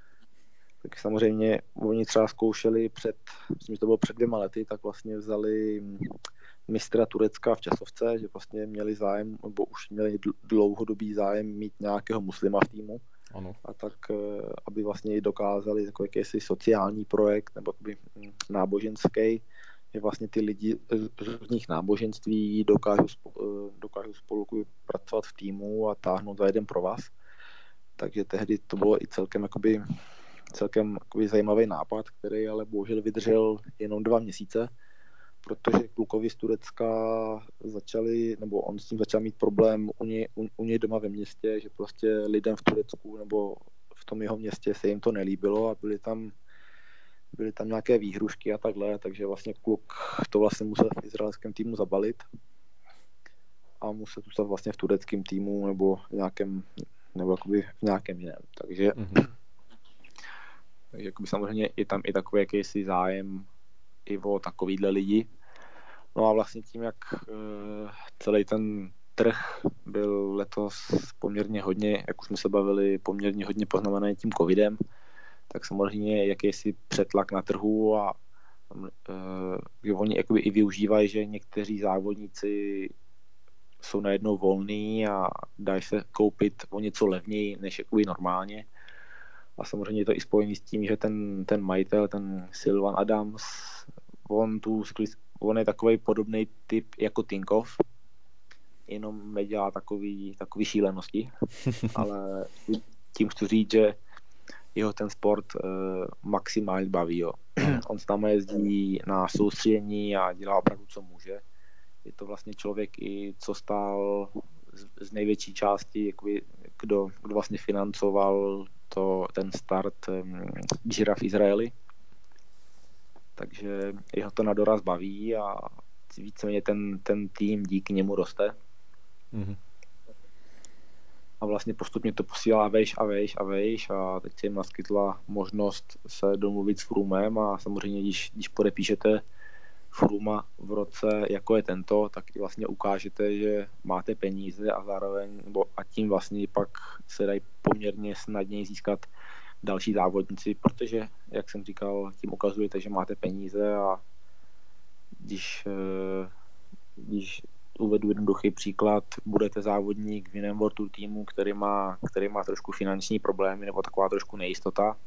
Tak 0.81 0.99
samozřejmě 0.99 1.61
oni 1.73 2.05
třeba 2.05 2.27
zkoušeli 2.27 2.89
před, 2.89 3.15
myslím, 3.55 3.75
že 3.75 3.79
to 3.79 3.85
bylo 3.85 3.97
před 3.97 4.15
dvěma 4.15 4.37
lety, 4.37 4.65
tak 4.65 4.83
vlastně 4.83 5.17
vzali 5.17 5.83
mistra 6.67 7.05
Turecka 7.05 7.55
v 7.55 7.61
časovce, 7.61 8.19
že 8.19 8.27
vlastně 8.33 8.65
měli 8.65 8.95
zájem, 8.95 9.37
nebo 9.43 9.65
už 9.65 9.89
měli 9.89 10.19
dlouhodobý 10.43 11.13
zájem 11.13 11.47
mít 11.47 11.73
nějakého 11.79 12.21
muslima 12.21 12.59
v 12.65 12.67
týmu. 12.67 12.97
Ano. 13.33 13.53
A 13.65 13.73
tak, 13.73 13.93
eh, 14.11 14.41
aby 14.65 14.83
vlastně 14.83 15.21
dokázali 15.21 15.85
jako 15.85 16.03
jakýsi 16.03 16.41
sociální 16.41 17.05
projekt 17.05 17.51
nebo 17.55 17.73
náboženský, 18.49 19.41
že 19.93 19.99
vlastně 19.99 20.27
ty 20.27 20.41
lidi 20.41 20.79
z 20.91 21.27
různých 21.39 21.69
náboženství 21.69 22.63
dokážou, 22.63 23.05
eh, 23.27 23.71
dokážou 23.79 24.13
spolu 24.13 24.45
pracovat 24.85 25.25
v 25.25 25.33
týmu 25.33 25.89
a 25.89 25.95
táhnout 25.95 26.37
za 26.37 26.45
jeden 26.45 26.65
pro 26.65 26.81
vás. 26.81 27.01
Takže 27.95 28.23
tehdy 28.23 28.57
to 28.57 28.77
bylo 28.77 29.03
i 29.03 29.07
celkem 29.07 29.43
jakoby, 29.43 29.81
celkem 30.53 30.93
jakoby 30.93 31.27
zajímavý 31.27 31.67
nápad, 31.67 32.09
který 32.09 32.47
ale 32.47 32.65
bohužel 32.65 33.01
vydržel 33.01 33.57
jenom 33.79 34.03
dva 34.03 34.19
měsíce, 34.19 34.69
protože 35.41 35.87
klukovi 35.87 36.29
z 36.29 36.35
Turecka 36.35 36.87
začali, 37.63 38.37
nebo 38.39 38.61
on 38.61 38.79
s 38.79 38.85
tím 38.85 38.97
začal 38.97 39.21
mít 39.21 39.35
problém 39.35 39.89
u 39.99 40.05
něj, 40.05 40.27
u, 40.35 40.47
u 40.57 40.65
něj 40.65 40.79
doma 40.79 40.97
ve 40.97 41.09
městě, 41.09 41.59
že 41.59 41.69
prostě 41.69 42.17
lidem 42.17 42.55
v 42.55 42.61
Turecku 42.61 43.17
nebo 43.17 43.55
v 43.95 44.05
tom 44.05 44.21
jeho 44.21 44.37
městě 44.37 44.73
se 44.73 44.87
jim 44.87 44.99
to 44.99 45.11
nelíbilo 45.11 45.69
a 45.69 45.75
byli 45.81 45.99
tam 45.99 46.31
byly 47.33 47.51
tam 47.51 47.67
nějaké 47.67 47.97
výhrušky 47.97 48.53
a 48.53 48.57
takhle, 48.57 48.99
takže 48.99 49.25
vlastně 49.25 49.53
kluk 49.53 49.93
to 50.29 50.39
vlastně 50.39 50.65
musel 50.65 50.89
v 51.01 51.05
izraelském 51.05 51.53
týmu 51.53 51.75
zabalit 51.75 52.23
a 53.81 53.91
musel 53.91 54.23
zůstat 54.23 54.43
vlastně 54.43 54.71
v 54.71 54.77
tureckém 54.77 55.23
týmu 55.23 55.67
nebo 55.67 55.95
v 55.95 56.11
nějakém, 56.11 56.63
nebo 57.15 57.31
jakoby 57.31 57.61
v 57.61 57.81
nějakém 57.81 58.19
jiném. 58.19 58.41
Takže, 58.61 58.89
mm-hmm. 58.89 59.27
takže 60.91 61.05
jakoby 61.05 61.27
samozřejmě 61.27 61.69
je 61.77 61.85
tam 61.85 62.01
i 62.05 62.13
takový 62.13 62.39
jakýsi 62.39 62.85
zájem 62.85 63.45
i 64.05 64.17
o 64.17 64.39
takovýhle 64.39 64.89
lidi. 64.89 65.27
No 66.15 66.25
a 66.25 66.33
vlastně 66.33 66.61
tím, 66.61 66.83
jak 66.83 66.95
uh, 67.13 67.89
celý 68.19 68.45
ten 68.45 68.91
trh 69.15 69.65
byl 69.85 70.35
letos 70.35 70.87
poměrně 71.19 71.61
hodně, 71.61 72.03
jak 72.07 72.21
už 72.21 72.27
jsme 72.27 72.37
se 72.37 72.49
bavili, 72.49 72.97
poměrně 72.97 73.45
hodně 73.45 73.65
poznamenaný 73.65 74.15
tím 74.15 74.31
covidem, 74.31 74.77
tak 75.57 75.65
samozřejmě 75.65 76.25
jakýsi 76.27 76.75
přetlak 76.87 77.31
na 77.31 77.41
trhu 77.41 77.97
a 77.97 78.13
že 79.83 79.93
oni 79.93 80.17
jakoby 80.17 80.39
i 80.39 80.51
využívají, 80.51 81.07
že 81.07 81.25
někteří 81.25 81.79
závodníci 81.79 82.89
jsou 83.81 84.01
najednou 84.01 84.37
volní 84.37 85.07
a 85.07 85.27
dají 85.59 85.81
se 85.81 86.03
koupit 86.11 86.53
o 86.69 86.79
něco 86.79 87.07
levněji 87.07 87.57
než 87.57 87.79
jakoby 87.79 88.03
normálně. 88.05 88.65
A 89.57 89.65
samozřejmě 89.65 90.01
je 90.01 90.05
to 90.05 90.15
i 90.15 90.21
spojený 90.21 90.55
s 90.55 90.61
tím, 90.61 90.85
že 90.85 90.97
ten, 90.97 91.45
ten 91.45 91.61
majitel, 91.61 92.07
ten 92.07 92.49
Silvan 92.51 92.95
Adams, 92.97 93.43
on, 94.29 94.59
tu, 94.59 94.83
on 95.39 95.57
je 95.57 95.65
takový 95.65 95.97
podobný 95.97 96.47
typ 96.67 96.85
jako 96.99 97.23
Tinkov, 97.23 97.77
jenom 98.87 99.33
nedělá 99.33 99.71
takový, 99.71 100.35
takový 100.37 100.65
šílenosti, 100.65 101.29
ale 101.95 102.45
tím 103.17 103.29
chci 103.29 103.47
říct, 103.47 103.71
že 103.71 103.95
jeho 104.77 104.93
ten 104.93 105.09
sport 105.09 105.45
uh, 105.55 105.69
maximálně 106.23 106.89
baví. 106.89 107.17
Jo. 107.17 107.31
On 107.87 107.97
tam 107.97 108.25
jezdí 108.25 108.99
na 109.07 109.27
soustředění 109.27 110.17
a 110.17 110.33
dělá 110.33 110.57
opravdu, 110.57 110.85
co 110.87 111.01
může. 111.01 111.39
Je 112.05 112.11
to 112.15 112.25
vlastně 112.25 112.53
člověk, 112.53 112.99
i 112.99 113.35
co 113.39 113.53
stál 113.53 114.29
z, 114.73 115.07
z 115.07 115.11
největší 115.11 115.53
části, 115.53 116.05
jakoby, 116.05 116.41
kdo, 116.81 117.07
kdo 117.23 117.33
vlastně 117.33 117.57
financoval 117.57 118.65
to, 118.89 119.25
ten 119.33 119.51
start 119.51 120.05
Gira 120.83 121.15
v 121.15 121.23
Izraeli. 121.23 121.71
Takže 123.35 123.93
jeho 124.15 124.31
to 124.31 124.43
na 124.43 124.53
doraz 124.53 124.81
baví 124.81 125.35
a 125.35 125.55
víceméně 126.17 126.61
ten, 126.61 126.99
ten 126.99 127.29
tým 127.29 127.63
díky 127.63 127.93
němu 127.93 128.15
roste. 128.15 128.55
Mm-hmm. 129.33 129.55
A 131.41 131.45
vlastně 131.45 131.73
postupně 131.73 132.13
to 132.13 132.23
posílá 132.23 132.67
vejš 132.67 132.95
a 132.97 133.03
vejš 133.03 133.35
a 133.37 133.43
vejš. 133.43 133.89
A 133.89 134.19
teď 134.19 134.33
se 134.39 134.45
jim 134.45 134.53
naskytla 134.53 135.21
možnost 135.27 135.97
se 136.07 136.25
domluvit 136.35 136.79
s 136.79 136.83
Frumem 136.83 137.37
a 137.37 137.57
samozřejmě, 137.57 138.01
když, 138.01 138.31
když 138.33 138.47
podepíšete 138.47 139.21
Fruma 139.89 140.47
v 140.57 140.71
roce, 140.71 141.25
jako 141.29 141.55
je 141.55 141.63
tento, 141.63 142.09
tak 142.09 142.35
i 142.35 142.39
vlastně 142.39 142.67
ukážete, 142.67 143.37
že 143.37 143.67
máte 143.83 144.15
peníze 144.15 144.71
a 144.71 144.83
zároveň, 144.83 145.41
nebo 145.45 145.65
a 145.77 145.83
tím 145.83 146.09
vlastně 146.09 146.47
pak 146.47 146.69
se 147.07 147.25
dají 147.25 147.41
poměrně 147.61 148.15
snadněji 148.15 148.65
získat 148.65 149.05
další 149.63 149.93
závodníci, 149.93 150.55
protože, 150.55 151.07
jak 151.31 151.49
jsem 151.49 151.63
říkal, 151.63 152.11
tím 152.21 152.33
ukazujete, 152.33 152.79
že 152.79 152.89
máte 152.89 153.15
peníze 153.15 153.75
a 153.75 154.01
když, 155.19 155.63
eh, 155.67 156.29
když 156.95 157.41
uvedu 157.79 158.07
jednoduchý 158.07 158.51
příklad, 158.51 159.03
budete 159.25 159.61
závodník 159.61 160.29
v 160.29 160.35
jiném 160.35 160.57
World 160.57 160.91
týmu, 160.91 161.25
který 161.25 161.53
má, 161.53 161.97
který 162.11 162.29
má 162.29 162.43
trošku 162.43 162.71
finanční 162.71 163.19
problémy 163.19 163.65
nebo 163.65 163.81
taková 163.81 164.09
trošku 164.09 164.37
nejistota 164.37 164.97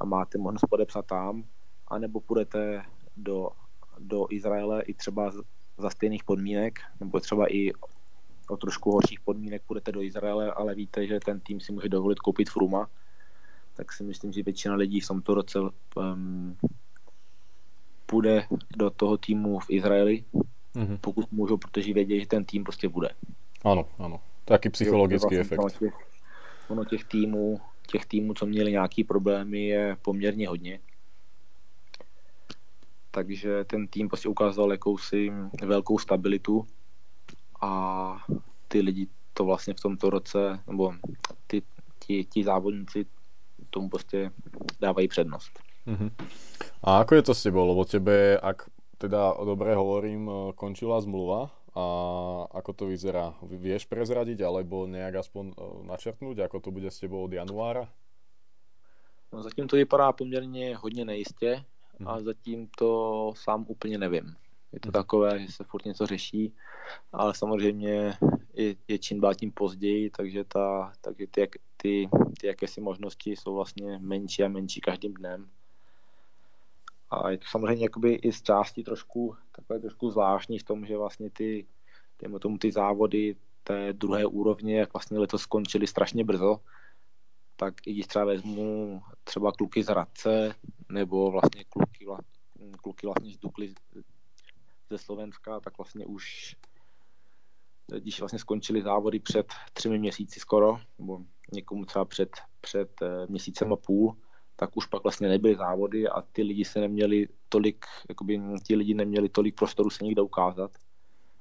a 0.00 0.04
máte 0.04 0.38
možnost 0.38 0.68
podepsat 0.70 1.06
tam, 1.06 1.44
anebo 1.88 2.20
půjdete 2.20 2.84
do 3.16 3.48
do 3.98 4.26
Izraele 4.30 4.82
i 4.82 4.94
třeba 4.94 5.32
za 5.78 5.90
stejných 5.90 6.24
podmínek, 6.24 6.78
nebo 7.00 7.20
třeba 7.20 7.54
i 7.54 7.72
o 8.48 8.56
trošku 8.56 8.90
horších 8.90 9.20
podmínek 9.20 9.62
půjdete 9.66 9.92
do 9.92 10.02
Izraele, 10.02 10.52
ale 10.52 10.74
víte, 10.74 11.06
že 11.06 11.20
ten 11.20 11.40
tým 11.40 11.60
si 11.60 11.72
může 11.72 11.88
dovolit 11.88 12.18
koupit 12.18 12.50
Fruma, 12.50 12.88
tak 13.74 13.92
si 13.92 14.04
myslím, 14.04 14.32
že 14.32 14.42
většina 14.42 14.74
lidí 14.74 15.00
v 15.00 15.06
tomto 15.06 15.34
roce 15.34 15.58
um, 15.60 16.56
půjde 18.06 18.46
do 18.76 18.90
toho 18.90 19.18
týmu 19.18 19.58
v 19.58 19.70
Izraeli, 19.70 20.24
mm-hmm. 20.76 20.98
pokud 21.00 21.32
můžou, 21.32 21.56
protože 21.56 21.94
vědí, 21.94 22.20
že 22.20 22.26
ten 22.26 22.44
tým 22.44 22.64
prostě 22.64 22.88
bude. 22.88 23.08
Ano, 23.64 23.88
ano. 23.98 24.20
Taky 24.44 24.70
psychologický 24.70 25.34
jo, 25.34 25.42
vlastně 25.44 25.56
efekt. 25.56 25.58
Ono 25.58 25.70
těch, 25.70 25.94
ono 26.68 26.84
těch 26.84 27.04
týmů, 27.04 27.60
těch 27.86 28.06
týmů, 28.06 28.34
co 28.34 28.46
měli 28.46 28.72
nějaký 28.72 29.04
problémy, 29.04 29.66
je 29.66 29.96
poměrně 30.02 30.48
hodně 30.48 30.80
takže 33.12 33.64
ten 33.64 33.86
tým 33.86 34.08
prostě 34.08 34.28
ukázal 34.28 34.72
jakousi 34.72 35.32
velkou 35.62 35.98
stabilitu 35.98 36.66
a 37.60 38.16
ty 38.68 38.80
lidi 38.80 39.06
to 39.34 39.44
vlastně 39.44 39.74
v 39.74 39.80
tomto 39.80 40.10
roce, 40.10 40.60
nebo 40.66 40.94
ty, 41.46 41.62
ti, 41.98 42.24
ti 42.24 42.44
závodníci 42.44 43.06
tomu 43.70 43.88
prostě 43.88 44.30
dávají 44.80 45.08
přednost. 45.08 45.52
Uh-huh. 45.86 46.10
A 46.82 46.98
ako 46.98 47.14
je 47.14 47.22
to 47.22 47.34
s 47.34 47.42
tebou? 47.42 47.68
Lebo 47.68 47.84
tebe, 47.84 48.38
ak 48.40 48.62
teda 49.02 49.34
dobre 49.42 49.74
hovorím, 49.74 50.54
končila 50.54 51.02
zmluva 51.02 51.50
a 51.74 51.84
ako 52.54 52.70
to 52.72 52.84
vyzerá? 52.86 53.34
Vieš 53.42 53.90
prezradiť 53.90 54.46
alebo 54.46 54.86
nejak 54.86 55.26
aspoň 55.26 55.44
e, 55.50 55.54
načrtnúť, 55.90 56.46
ako 56.46 56.62
to 56.62 56.70
bude 56.70 56.86
s 56.86 57.02
tebou 57.02 57.26
od 57.26 57.32
januára? 57.34 57.90
No, 59.32 59.42
zatím 59.42 59.66
to 59.66 59.76
vypadá 59.76 60.12
poměrně 60.12 60.76
hodně 60.76 61.04
nejistě 61.04 61.64
a 62.06 62.14
mhm. 62.14 62.24
zatím 62.24 62.68
to 62.78 63.32
sám 63.36 63.64
úplně 63.68 63.98
nevím. 63.98 64.36
Je 64.72 64.80
to 64.80 64.88
mhm. 64.88 64.92
takové, 64.92 65.38
že 65.38 65.52
se 65.52 65.64
furt 65.64 65.84
něco 65.84 66.06
řeší, 66.06 66.54
ale 67.12 67.34
samozřejmě 67.34 68.14
je, 68.54 68.74
je 68.88 68.98
čím 68.98 69.20
dál 69.20 69.34
tím 69.34 69.52
později, 69.52 70.10
takže, 70.10 70.44
ta, 70.44 70.92
takže 71.00 71.26
ty, 71.26 71.48
ty, 71.76 72.08
ty 72.40 72.46
jakési 72.46 72.80
možnosti 72.80 73.30
jsou 73.30 73.54
vlastně 73.54 73.98
menší 73.98 74.42
a 74.42 74.48
menší 74.48 74.80
každým 74.80 75.14
dnem. 75.14 75.50
A 77.12 77.30
je 77.30 77.38
to 77.38 77.44
samozřejmě 77.50 77.84
jakoby 77.84 78.14
i 78.14 78.32
z 78.32 78.42
části 78.42 78.82
trošku, 78.82 79.36
takové 79.52 79.80
trošku 79.80 80.10
zvláštní 80.10 80.58
v 80.58 80.62
tom, 80.62 80.86
že 80.86 80.96
vlastně 80.96 81.30
ty, 81.30 81.66
tomu 82.40 82.58
ty 82.58 82.72
závody 82.72 83.36
té 83.64 83.92
druhé 83.92 84.26
úrovně, 84.26 84.78
jak 84.78 84.92
vlastně 84.92 85.18
letos 85.18 85.42
skončily 85.42 85.86
strašně 85.86 86.24
brzo, 86.24 86.60
tak 87.56 87.74
i 87.86 87.92
když 87.92 88.06
třeba 88.06 88.24
vezmu 88.24 89.02
třeba 89.24 89.52
kluky 89.52 89.82
z 89.82 89.86
Hradce, 89.86 90.54
nebo 90.88 91.30
vlastně 91.30 91.64
kluky, 91.64 92.06
kluky 92.82 93.06
vlastně 93.06 93.32
z 93.32 93.38
Dukly 93.38 93.74
ze 94.90 94.98
Slovenska, 94.98 95.60
tak 95.60 95.78
vlastně 95.78 96.06
už 96.06 96.56
když 97.98 98.20
vlastně 98.20 98.38
skončily 98.38 98.82
závody 98.82 99.18
před 99.18 99.52
třemi 99.72 99.98
měsíci 99.98 100.40
skoro, 100.40 100.80
nebo 100.98 101.20
někomu 101.52 101.84
třeba 101.84 102.04
před, 102.04 102.30
před 102.60 103.02
eh, 103.02 103.26
měsícem 103.28 103.72
a 103.72 103.76
půl, 103.76 104.16
tak 104.56 104.76
už 104.76 104.86
pak 104.86 105.02
vlastně 105.02 105.28
nebyly 105.28 105.56
závody 105.56 106.08
a 106.08 106.22
ty 106.22 106.42
lidi 106.42 106.64
se 106.64 106.80
neměli 106.80 107.28
tolik, 107.48 107.86
jakoby 108.08 108.40
ti 108.66 108.76
lidi 108.76 108.94
neměli 108.94 109.28
tolik 109.28 109.54
prostoru 109.54 109.90
se 109.90 110.04
někde 110.04 110.22
ukázat. 110.22 110.70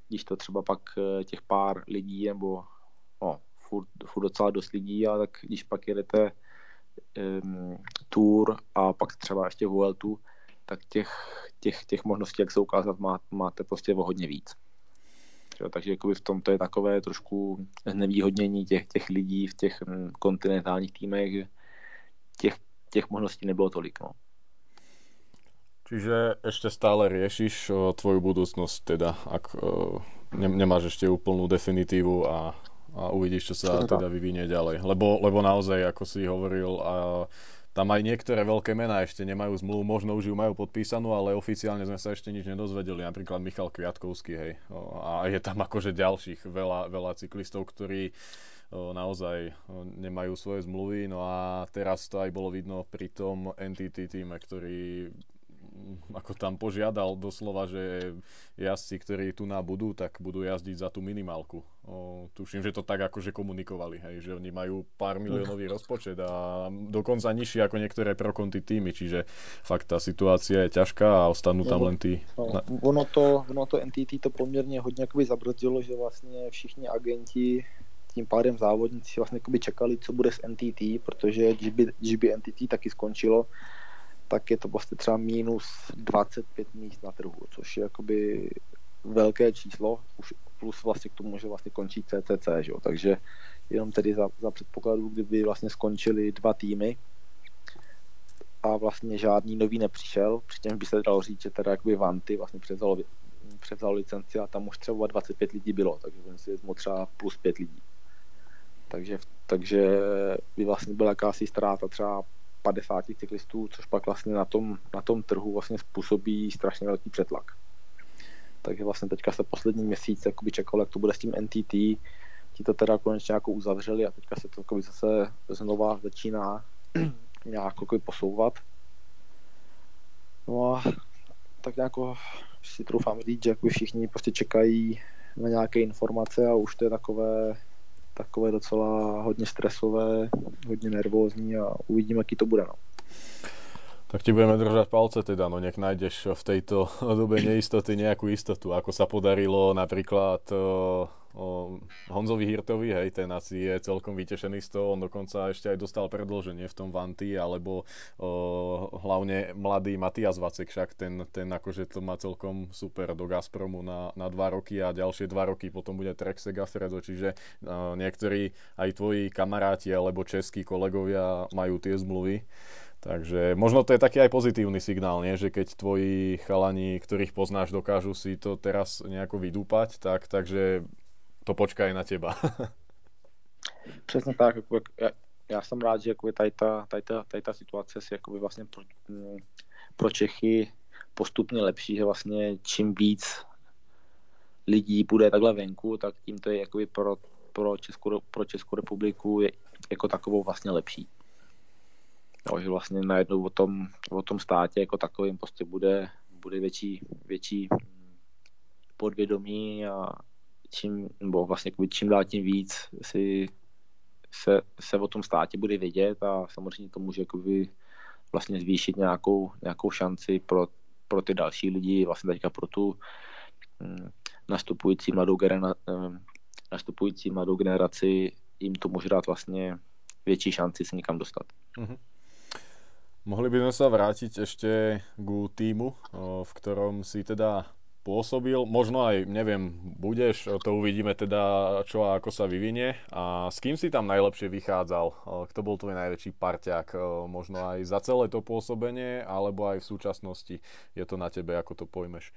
Když 0.08 0.24
to 0.24 0.36
třeba 0.36 0.62
pak 0.62 0.80
eh, 0.98 1.24
těch 1.24 1.42
pár 1.42 1.84
lidí 1.88 2.26
nebo 2.28 2.64
no, 3.22 3.42
furt, 3.56 3.88
furt 4.06 4.24
docela 4.24 4.50
dost 4.50 4.72
lidí, 4.72 5.08
ale 5.08 5.20
tak 5.20 5.38
když 5.42 5.64
pak 5.64 5.88
jedete 5.88 6.32
um, 7.44 7.78
tour 8.10 8.58
a 8.76 8.94
pak 8.94 9.16
třeba 9.16 9.46
ještě 9.46 9.68
Vueltu, 9.68 10.20
tak 10.66 10.80
těch, 10.86 11.10
těch, 11.60 11.86
těch 11.86 12.06
možností, 12.06 12.42
jak 12.42 12.52
se 12.52 12.60
ukázat, 12.60 13.00
má, 13.00 13.20
máte 13.32 13.64
prostě 13.64 13.96
o 13.96 14.04
hodně 14.04 14.28
víc. 14.28 14.56
Jo, 15.62 15.70
takže 15.70 15.92
jakoby 15.92 16.16
v 16.16 16.22
tomto 16.22 16.52
je 16.52 16.58
takové 16.58 17.02
trošku 17.02 17.68
znevýhodnění 17.86 18.66
těch, 18.66 18.88
těch 18.88 19.10
lidí 19.10 19.48
v 19.48 19.54
těch 19.54 19.84
um, 19.88 20.12
kontinentálních 20.20 20.94
týmech, 20.94 21.32
že 21.32 21.48
těch, 22.38 22.56
těch 22.92 23.10
možností 23.10 23.48
nebylo 23.48 23.70
tolik. 23.72 23.98
No. 24.04 24.12
Čiže 25.88 26.40
ešte 26.44 26.72
stále 26.72 27.12
riešiš 27.12 27.56
o, 27.72 27.92
tvoju 27.92 28.20
budúcnosť, 28.24 28.78
teda 28.84 29.16
ak 29.28 29.44
o, 29.60 30.00
ne, 30.36 30.48
nemáš 30.48 30.92
ešte 30.96 31.08
úplnú 31.08 31.52
definitívu 31.52 32.28
a 32.28 32.56
a 32.92 33.16
uvidíš, 33.16 33.52
čo 33.52 33.56
sa 33.56 33.88
teda 33.88 34.12
vyvinie 34.12 34.52
ďalej. 34.52 34.84
Lebo, 34.84 35.24
lebo 35.24 35.40
naozaj, 35.40 35.96
ako 35.96 36.04
si 36.04 36.28
hovoril, 36.28 36.76
a 36.84 36.94
tam 37.72 37.88
aj 37.88 38.04
niektoré 38.04 38.44
veľké 38.44 38.76
mená 38.76 39.00
ešte 39.00 39.24
nemajú 39.24 39.56
zmluvu, 39.64 39.84
možno 39.88 40.12
už 40.20 40.28
ju 40.28 40.36
majú 40.36 40.52
podpísanú, 40.60 41.16
ale 41.16 41.32
oficiálne 41.32 41.88
sme 41.88 41.96
sa 41.96 42.12
ešte 42.12 42.28
nič 42.36 42.44
nedozvedeli, 42.52 43.08
napríklad 43.08 43.40
Michal 43.40 43.72
Kviatkovský, 43.72 44.34
hej. 44.36 44.54
A 45.08 45.24
je 45.32 45.40
tam 45.40 45.64
akože 45.64 45.96
ďalších 45.96 46.44
veľa, 46.52 46.92
veľa 46.92 47.16
cyklistov, 47.16 47.72
ktorí 47.72 48.12
naozaj 48.72 49.52
nemajú 50.00 50.34
svoje 50.40 50.64
zmluvy. 50.64 51.12
No 51.12 51.24
a 51.28 51.68
teraz 51.76 52.08
to 52.08 52.24
aj 52.24 52.32
bolo 52.32 52.50
vidno 52.52 52.88
pri 52.88 53.12
tom 53.12 53.52
NTT 53.60 54.08
týme, 54.08 54.40
ktorý 54.40 55.12
ako 56.14 56.32
tam 56.38 56.56
požiadal 56.60 57.16
doslova, 57.18 57.66
že 57.66 58.14
jazdci, 58.60 58.96
ktorí 59.02 59.26
tu 59.34 59.48
na 59.48 59.60
budú, 59.64 59.96
tak 59.96 60.20
budú 60.20 60.44
jazdiť 60.44 60.76
za 60.78 60.90
tú 60.92 61.00
minimálku. 61.02 61.64
O, 61.82 62.30
tuším, 62.38 62.62
že 62.62 62.76
to 62.76 62.86
tak 62.86 63.02
akože 63.02 63.34
komunikovali, 63.34 63.98
hej, 63.98 64.16
že 64.22 64.32
oni 64.38 64.54
majú 64.54 64.86
pár 65.02 65.18
miliónový 65.18 65.66
rozpočet 65.66 66.20
a 66.22 66.68
dokonca 66.70 67.34
nižší 67.34 67.66
ako 67.66 67.82
niektoré 67.82 68.14
prokonty 68.14 68.62
týmy, 68.62 68.94
čiže 68.94 69.26
fakt 69.66 69.90
tá 69.90 69.98
situácia 69.98 70.70
je 70.70 70.78
ťažká 70.78 71.26
a 71.26 71.30
ostanú 71.34 71.66
tam 71.66 71.82
len 71.90 71.98
tí... 71.98 72.22
No, 72.38 72.62
ono, 72.86 73.04
to, 73.10 73.50
ono 73.50 73.66
to 73.66 73.82
NTT 73.82 74.22
to 74.22 74.30
poměrně 74.30 74.82
hodně 74.82 75.04
jakoby 75.04 75.26
zabrzdilo, 75.26 75.82
že 75.82 75.96
vlastně 75.96 76.50
všichni 76.50 76.88
agenti 76.88 77.66
tím 78.14 78.26
pádem 78.28 78.58
závodníci 78.58 79.20
vlastně 79.20 79.40
čekali, 79.60 79.98
co 79.98 80.14
bude 80.14 80.32
s 80.32 80.40
NTT, 80.48 81.04
protože 81.06 81.54
když 81.54 81.70
by, 81.70 81.88
když 82.00 82.16
by 82.16 82.34
NTT 82.38 82.68
taky 82.70 82.90
skončilo, 82.90 83.48
tak 84.28 84.52
je 84.52 84.58
to 84.58 84.68
vlastně 84.68 84.98
třeba 84.98 85.18
minus 85.18 85.66
25 85.96 86.74
míst 86.74 87.04
na 87.04 87.12
trhu, 87.12 87.42
což 87.50 87.78
je 87.78 87.84
jakoby 87.84 88.50
velké 89.04 89.52
číslo, 89.52 90.00
už 90.18 90.34
plus 90.60 90.84
vlastně 90.84 91.10
k 91.10 91.14
tomu, 91.14 91.38
že 91.38 91.48
vlastně 91.48 91.72
končí 91.72 92.04
CCC, 92.04 92.48
že 92.60 92.72
jo? 92.72 92.80
takže 92.80 93.18
jenom 93.70 93.92
tedy 93.92 94.14
za, 94.14 94.30
za 94.40 94.52
předpokladu, 94.52 95.10
kdyby 95.10 95.44
vlastně 95.44 95.70
skončili 95.70 96.32
dva 96.32 96.54
týmy 96.54 96.98
a 98.64 98.78
vlastně 98.78 99.18
žádný 99.18 99.56
nový 99.56 99.80
nepřišel, 99.80 100.42
přičemž 100.46 100.76
by 100.76 100.86
se 100.86 101.02
dalo 101.06 101.22
říct, 101.22 101.42
že 101.42 101.50
teda 101.50 101.72
jakoby 101.72 101.96
Vanty 101.96 102.38
vlastně 102.38 102.60
převzal, 102.60 103.94
licenci 103.94 104.40
a 104.40 104.48
tam 104.48 104.68
už 104.68 104.78
třeba 104.78 105.08
25 105.08 105.52
lidí 105.52 105.74
bylo, 105.74 105.98
takže 105.98 106.22
ten 106.22 106.38
si 106.38 106.52
vezmu 106.52 106.74
třeba 106.74 107.06
plus 107.06 107.38
5 107.38 107.58
lidí. 107.58 107.82
Takže, 108.92 109.20
takže 109.46 110.00
by 110.58 110.66
vlastně 110.66 110.94
byla 110.94 111.10
jakási 111.10 111.48
ztráta 111.48 111.88
třeba 111.88 112.24
50 112.62 113.06
cyklistů, 113.16 113.68
což 113.72 113.86
pak 113.86 114.06
vlastně 114.06 114.34
na 114.34 114.46
tom, 114.46 114.78
na 114.94 115.02
tom 115.02 115.24
trhu 115.24 115.54
vlastně 115.54 115.78
způsobí 115.78 116.52
strašně 116.52 116.88
velký 116.88 117.10
přetlak. 117.10 117.52
Takže 118.62 118.84
vlastně 118.84 119.10
teďka 119.10 119.32
se 119.32 119.44
poslední 119.44 119.84
měsíc 119.84 120.26
jakoby 120.26 120.52
čekalo, 120.52 120.82
jak 120.82 120.90
to 120.90 121.00
bude 121.00 121.14
s 121.14 121.18
tím 121.18 121.34
NTT, 121.42 121.72
ti 122.54 122.64
to 122.66 122.74
teda 122.74 122.98
konečně 122.98 123.34
jako 123.34 123.52
uzavřeli 123.52 124.06
a 124.06 124.12
teďka 124.12 124.36
se 124.36 124.48
to 124.48 124.62
jakoby 124.62 124.82
zase 124.82 125.34
znova 125.50 126.00
začíná 126.04 126.66
nějak 127.46 127.74
jakoby 127.82 128.00
posouvat. 128.00 128.60
No 130.48 130.76
a 130.76 130.84
tak 131.62 131.76
nějak 131.76 131.92
si 132.64 132.84
troufám 132.84 133.20
říct, 133.22 133.44
že 133.44 133.50
jako 133.50 133.68
všichni 133.68 134.08
prostě 134.08 134.32
čekají 134.32 135.02
na 135.38 135.50
nějaké 135.50 135.80
informace 135.80 136.48
a 136.48 136.54
už 136.56 136.76
to 136.76 136.86
je 136.86 136.90
takové, 136.90 137.54
takové 138.24 138.52
docela 138.52 139.22
hodně 139.22 139.46
stresové, 139.46 140.30
hodně 140.68 140.90
nervózní 140.90 141.56
a 141.56 141.74
uvidíme, 141.88 142.20
jaký 142.20 142.36
to 142.36 142.46
bude. 142.46 142.64
No. 142.68 142.74
Tak 144.08 144.24
ti 144.28 144.36
budeme 144.36 144.60
držať 144.60 144.92
palce 144.92 145.24
teda, 145.24 145.48
no 145.48 145.64
nech 145.64 145.80
nájdeš 145.80 146.36
v 146.36 146.44
tejto 146.44 146.92
dobe 147.20 147.40
neistoty 147.40 147.96
nejakú 147.96 148.28
istotu, 148.28 148.76
ako 148.76 148.92
sa 148.92 149.08
podarilo 149.08 149.72
napríklad 149.72 150.44
o, 151.34 151.78
Honzovi 152.12 152.48
Hirtovi, 152.48 152.92
hej, 152.92 153.16
ten 153.16 153.30
asi 153.32 153.68
je 153.68 153.76
celkom 153.84 154.16
vytešený 154.18 154.60
z 154.60 154.70
toho, 154.72 154.96
on 154.96 155.04
dokonca 155.04 155.52
ešte 155.52 155.72
aj 155.72 155.78
dostal 155.80 156.06
predloženie 156.08 156.68
v 156.68 156.78
tom 156.78 156.90
Vanty, 156.90 157.36
alebo 157.36 157.84
o, 158.18 158.90
hlavne 159.02 159.56
mladý 159.56 159.96
Matias 159.96 160.40
Vacek, 160.40 160.72
však 160.72 160.96
ten, 160.96 161.24
ten 161.32 161.48
akože 161.52 161.88
to 161.88 162.00
má 162.00 162.16
celkom 162.20 162.70
super 162.76 163.14
do 163.16 163.28
Gazpromu 163.28 163.84
na, 163.84 164.16
na 164.16 164.28
dva 164.28 164.52
roky 164.52 164.80
a 164.80 164.96
ďalšie 164.96 165.28
dva 165.32 165.48
roky 165.50 165.72
potom 165.72 166.00
bude 166.00 166.16
Trek 166.16 166.40
Segafredo, 166.40 167.00
čiže 167.00 167.36
o, 167.64 167.96
niektorí 167.96 168.52
aj 168.80 168.90
tvoji 168.98 169.32
kamaráti 169.32 169.92
alebo 169.92 170.28
českí 170.28 170.64
kolegovia 170.68 171.48
majú 171.56 171.80
tie 171.80 171.96
zmluvy. 171.98 172.44
Takže 173.02 173.58
možno 173.58 173.82
to 173.82 173.98
je 173.98 174.04
taký 174.04 174.22
aj 174.22 174.30
pozitívny 174.30 174.78
signál, 174.78 175.26
nie? 175.26 175.34
že 175.34 175.50
keď 175.50 175.74
tvoji 175.74 176.38
chalani, 176.46 177.02
ktorých 177.02 177.34
poznáš, 177.34 177.74
dokážu 177.74 178.14
si 178.14 178.38
to 178.38 178.62
teraz 178.62 179.02
nejako 179.02 179.42
vydúpať, 179.42 179.98
tak, 179.98 180.30
takže 180.30 180.86
to 181.44 181.54
počká 181.54 181.94
na 181.94 182.04
teba. 182.04 182.36
Přesně 184.06 184.34
tak, 184.36 184.56
jako, 184.56 184.80
já, 185.02 185.10
já 185.50 185.62
jsem 185.62 185.80
rád, 185.80 186.02
že 186.02 186.10
jako 186.10 186.32
tady, 186.32 186.52
ta, 186.52 186.86
tady, 186.86 187.02
ta, 187.02 187.24
tady 187.24 187.42
ta 187.42 187.54
situace 187.54 188.02
si 188.02 188.14
jako 188.14 188.40
vlastně 188.40 188.66
pro, 188.66 188.84
pro 189.96 190.10
Čechy 190.10 190.74
postupně 191.14 191.62
lepší, 191.62 191.96
že 191.96 192.06
vlastně 192.06 192.58
čím 192.58 192.96
víc 192.96 193.46
lidí 194.68 195.04
bude 195.04 195.32
takhle 195.32 195.54
venku, 195.54 195.98
tak 195.98 196.16
tím 196.26 196.38
to 196.38 196.50
je 196.50 196.60
jakoby 196.60 196.86
pro, 196.86 197.16
pro, 197.54 197.78
Českou, 197.78 198.20
pro 198.32 198.46
Českou 198.46 198.76
republiku 198.76 199.42
je 199.42 199.52
jako 199.92 200.08
takovou 200.08 200.44
vlastně 200.44 200.72
lepší. 200.72 201.08
No, 202.52 202.62
že 202.62 202.70
vlastně 202.70 203.02
najednou 203.02 203.44
o 203.44 203.50
tom, 203.50 203.88
o 204.10 204.22
tom 204.22 204.40
státě 204.40 204.80
jako 204.80 204.98
takovým 204.98 205.38
prostě 205.38 205.66
bude, 205.66 206.10
bude 206.30 206.60
větší, 206.60 207.08
větší 207.26 207.70
podvědomí 208.98 209.86
a 209.88 210.06
čím, 210.72 211.10
nebo 211.20 211.46
vlastně 211.46 211.72
čím 211.90 212.10
dál 212.10 212.24
tím 212.24 212.44
víc 212.44 212.76
si 213.02 213.48
se, 214.36 214.62
se 214.80 214.98
o 214.98 215.08
tom 215.08 215.24
státě 215.24 215.58
bude 215.58 215.78
vědět 215.78 216.24
a 216.24 216.48
samozřejmě 216.50 216.90
to 216.90 217.00
může 217.00 217.22
jakoby 217.22 217.70
vlastně 218.32 218.62
zvýšit 218.62 218.98
nějakou, 218.98 219.52
nějakou 219.64 219.92
šanci 219.92 220.40
pro, 220.40 220.68
pro 221.08 221.22
ty 221.22 221.34
další 221.34 221.70
lidi, 221.70 222.06
vlastně 222.06 222.34
teďka 222.34 222.50
pro 222.50 222.68
tu 222.68 222.96
hm, 223.84 224.10
nastupující 224.50 225.12
mladou, 225.12 225.36
genera, 225.36 225.74
hm, 225.90 226.20
nastupující 226.72 227.32
mladou 227.32 227.56
generaci 227.56 228.32
jim 228.60 228.74
to 228.74 228.90
může 228.90 229.10
dát 229.10 229.28
vlastně 229.28 229.78
větší 230.26 230.52
šanci 230.52 230.86
se 230.86 230.96
někam 230.96 231.18
dostat. 231.18 231.44
Mm-hmm. 231.80 231.98
Mohli 233.22 233.54
by 233.54 233.58
sme 233.62 233.74
sa 233.74 233.86
vrátiť 233.86 234.32
ešte 234.42 234.70
ku 235.14 235.46
týmu, 235.46 235.94
v 236.42 236.52
ktorom 236.58 237.06
si 237.06 237.22
teda 237.22 237.70
pôsobil. 238.02 238.58
Možno 238.66 239.06
aj, 239.06 239.30
neviem, 239.30 239.78
budeš, 239.98 240.50
to 240.66 240.70
uvidíme 240.74 241.14
teda, 241.14 241.82
čo 241.86 242.06
a 242.06 242.18
ako 242.18 242.34
sa 242.34 242.50
vyvinie. 242.50 242.98
A 243.14 243.48
s 243.54 243.62
kým 243.62 243.78
si 243.78 243.94
tam 243.94 244.10
najlepšie 244.10 244.50
vychádzal? 244.50 245.14
Kto 245.50 245.60
bol 245.62 245.78
tvoj 245.78 245.94
najväčší 245.94 246.34
parťák? 246.34 246.98
Možno 247.30 247.62
aj 247.78 247.86
za 247.86 248.02
celé 248.02 248.28
to 248.28 248.42
pôsobenie, 248.42 249.22
alebo 249.22 249.70
aj 249.70 249.86
v 249.86 249.90
súčasnosti? 249.94 250.56
Je 250.98 251.04
to 251.06 251.16
na 251.18 251.30
tebe, 251.30 251.54
ako 251.54 251.74
to 251.74 251.86
pojmeš? 251.86 252.34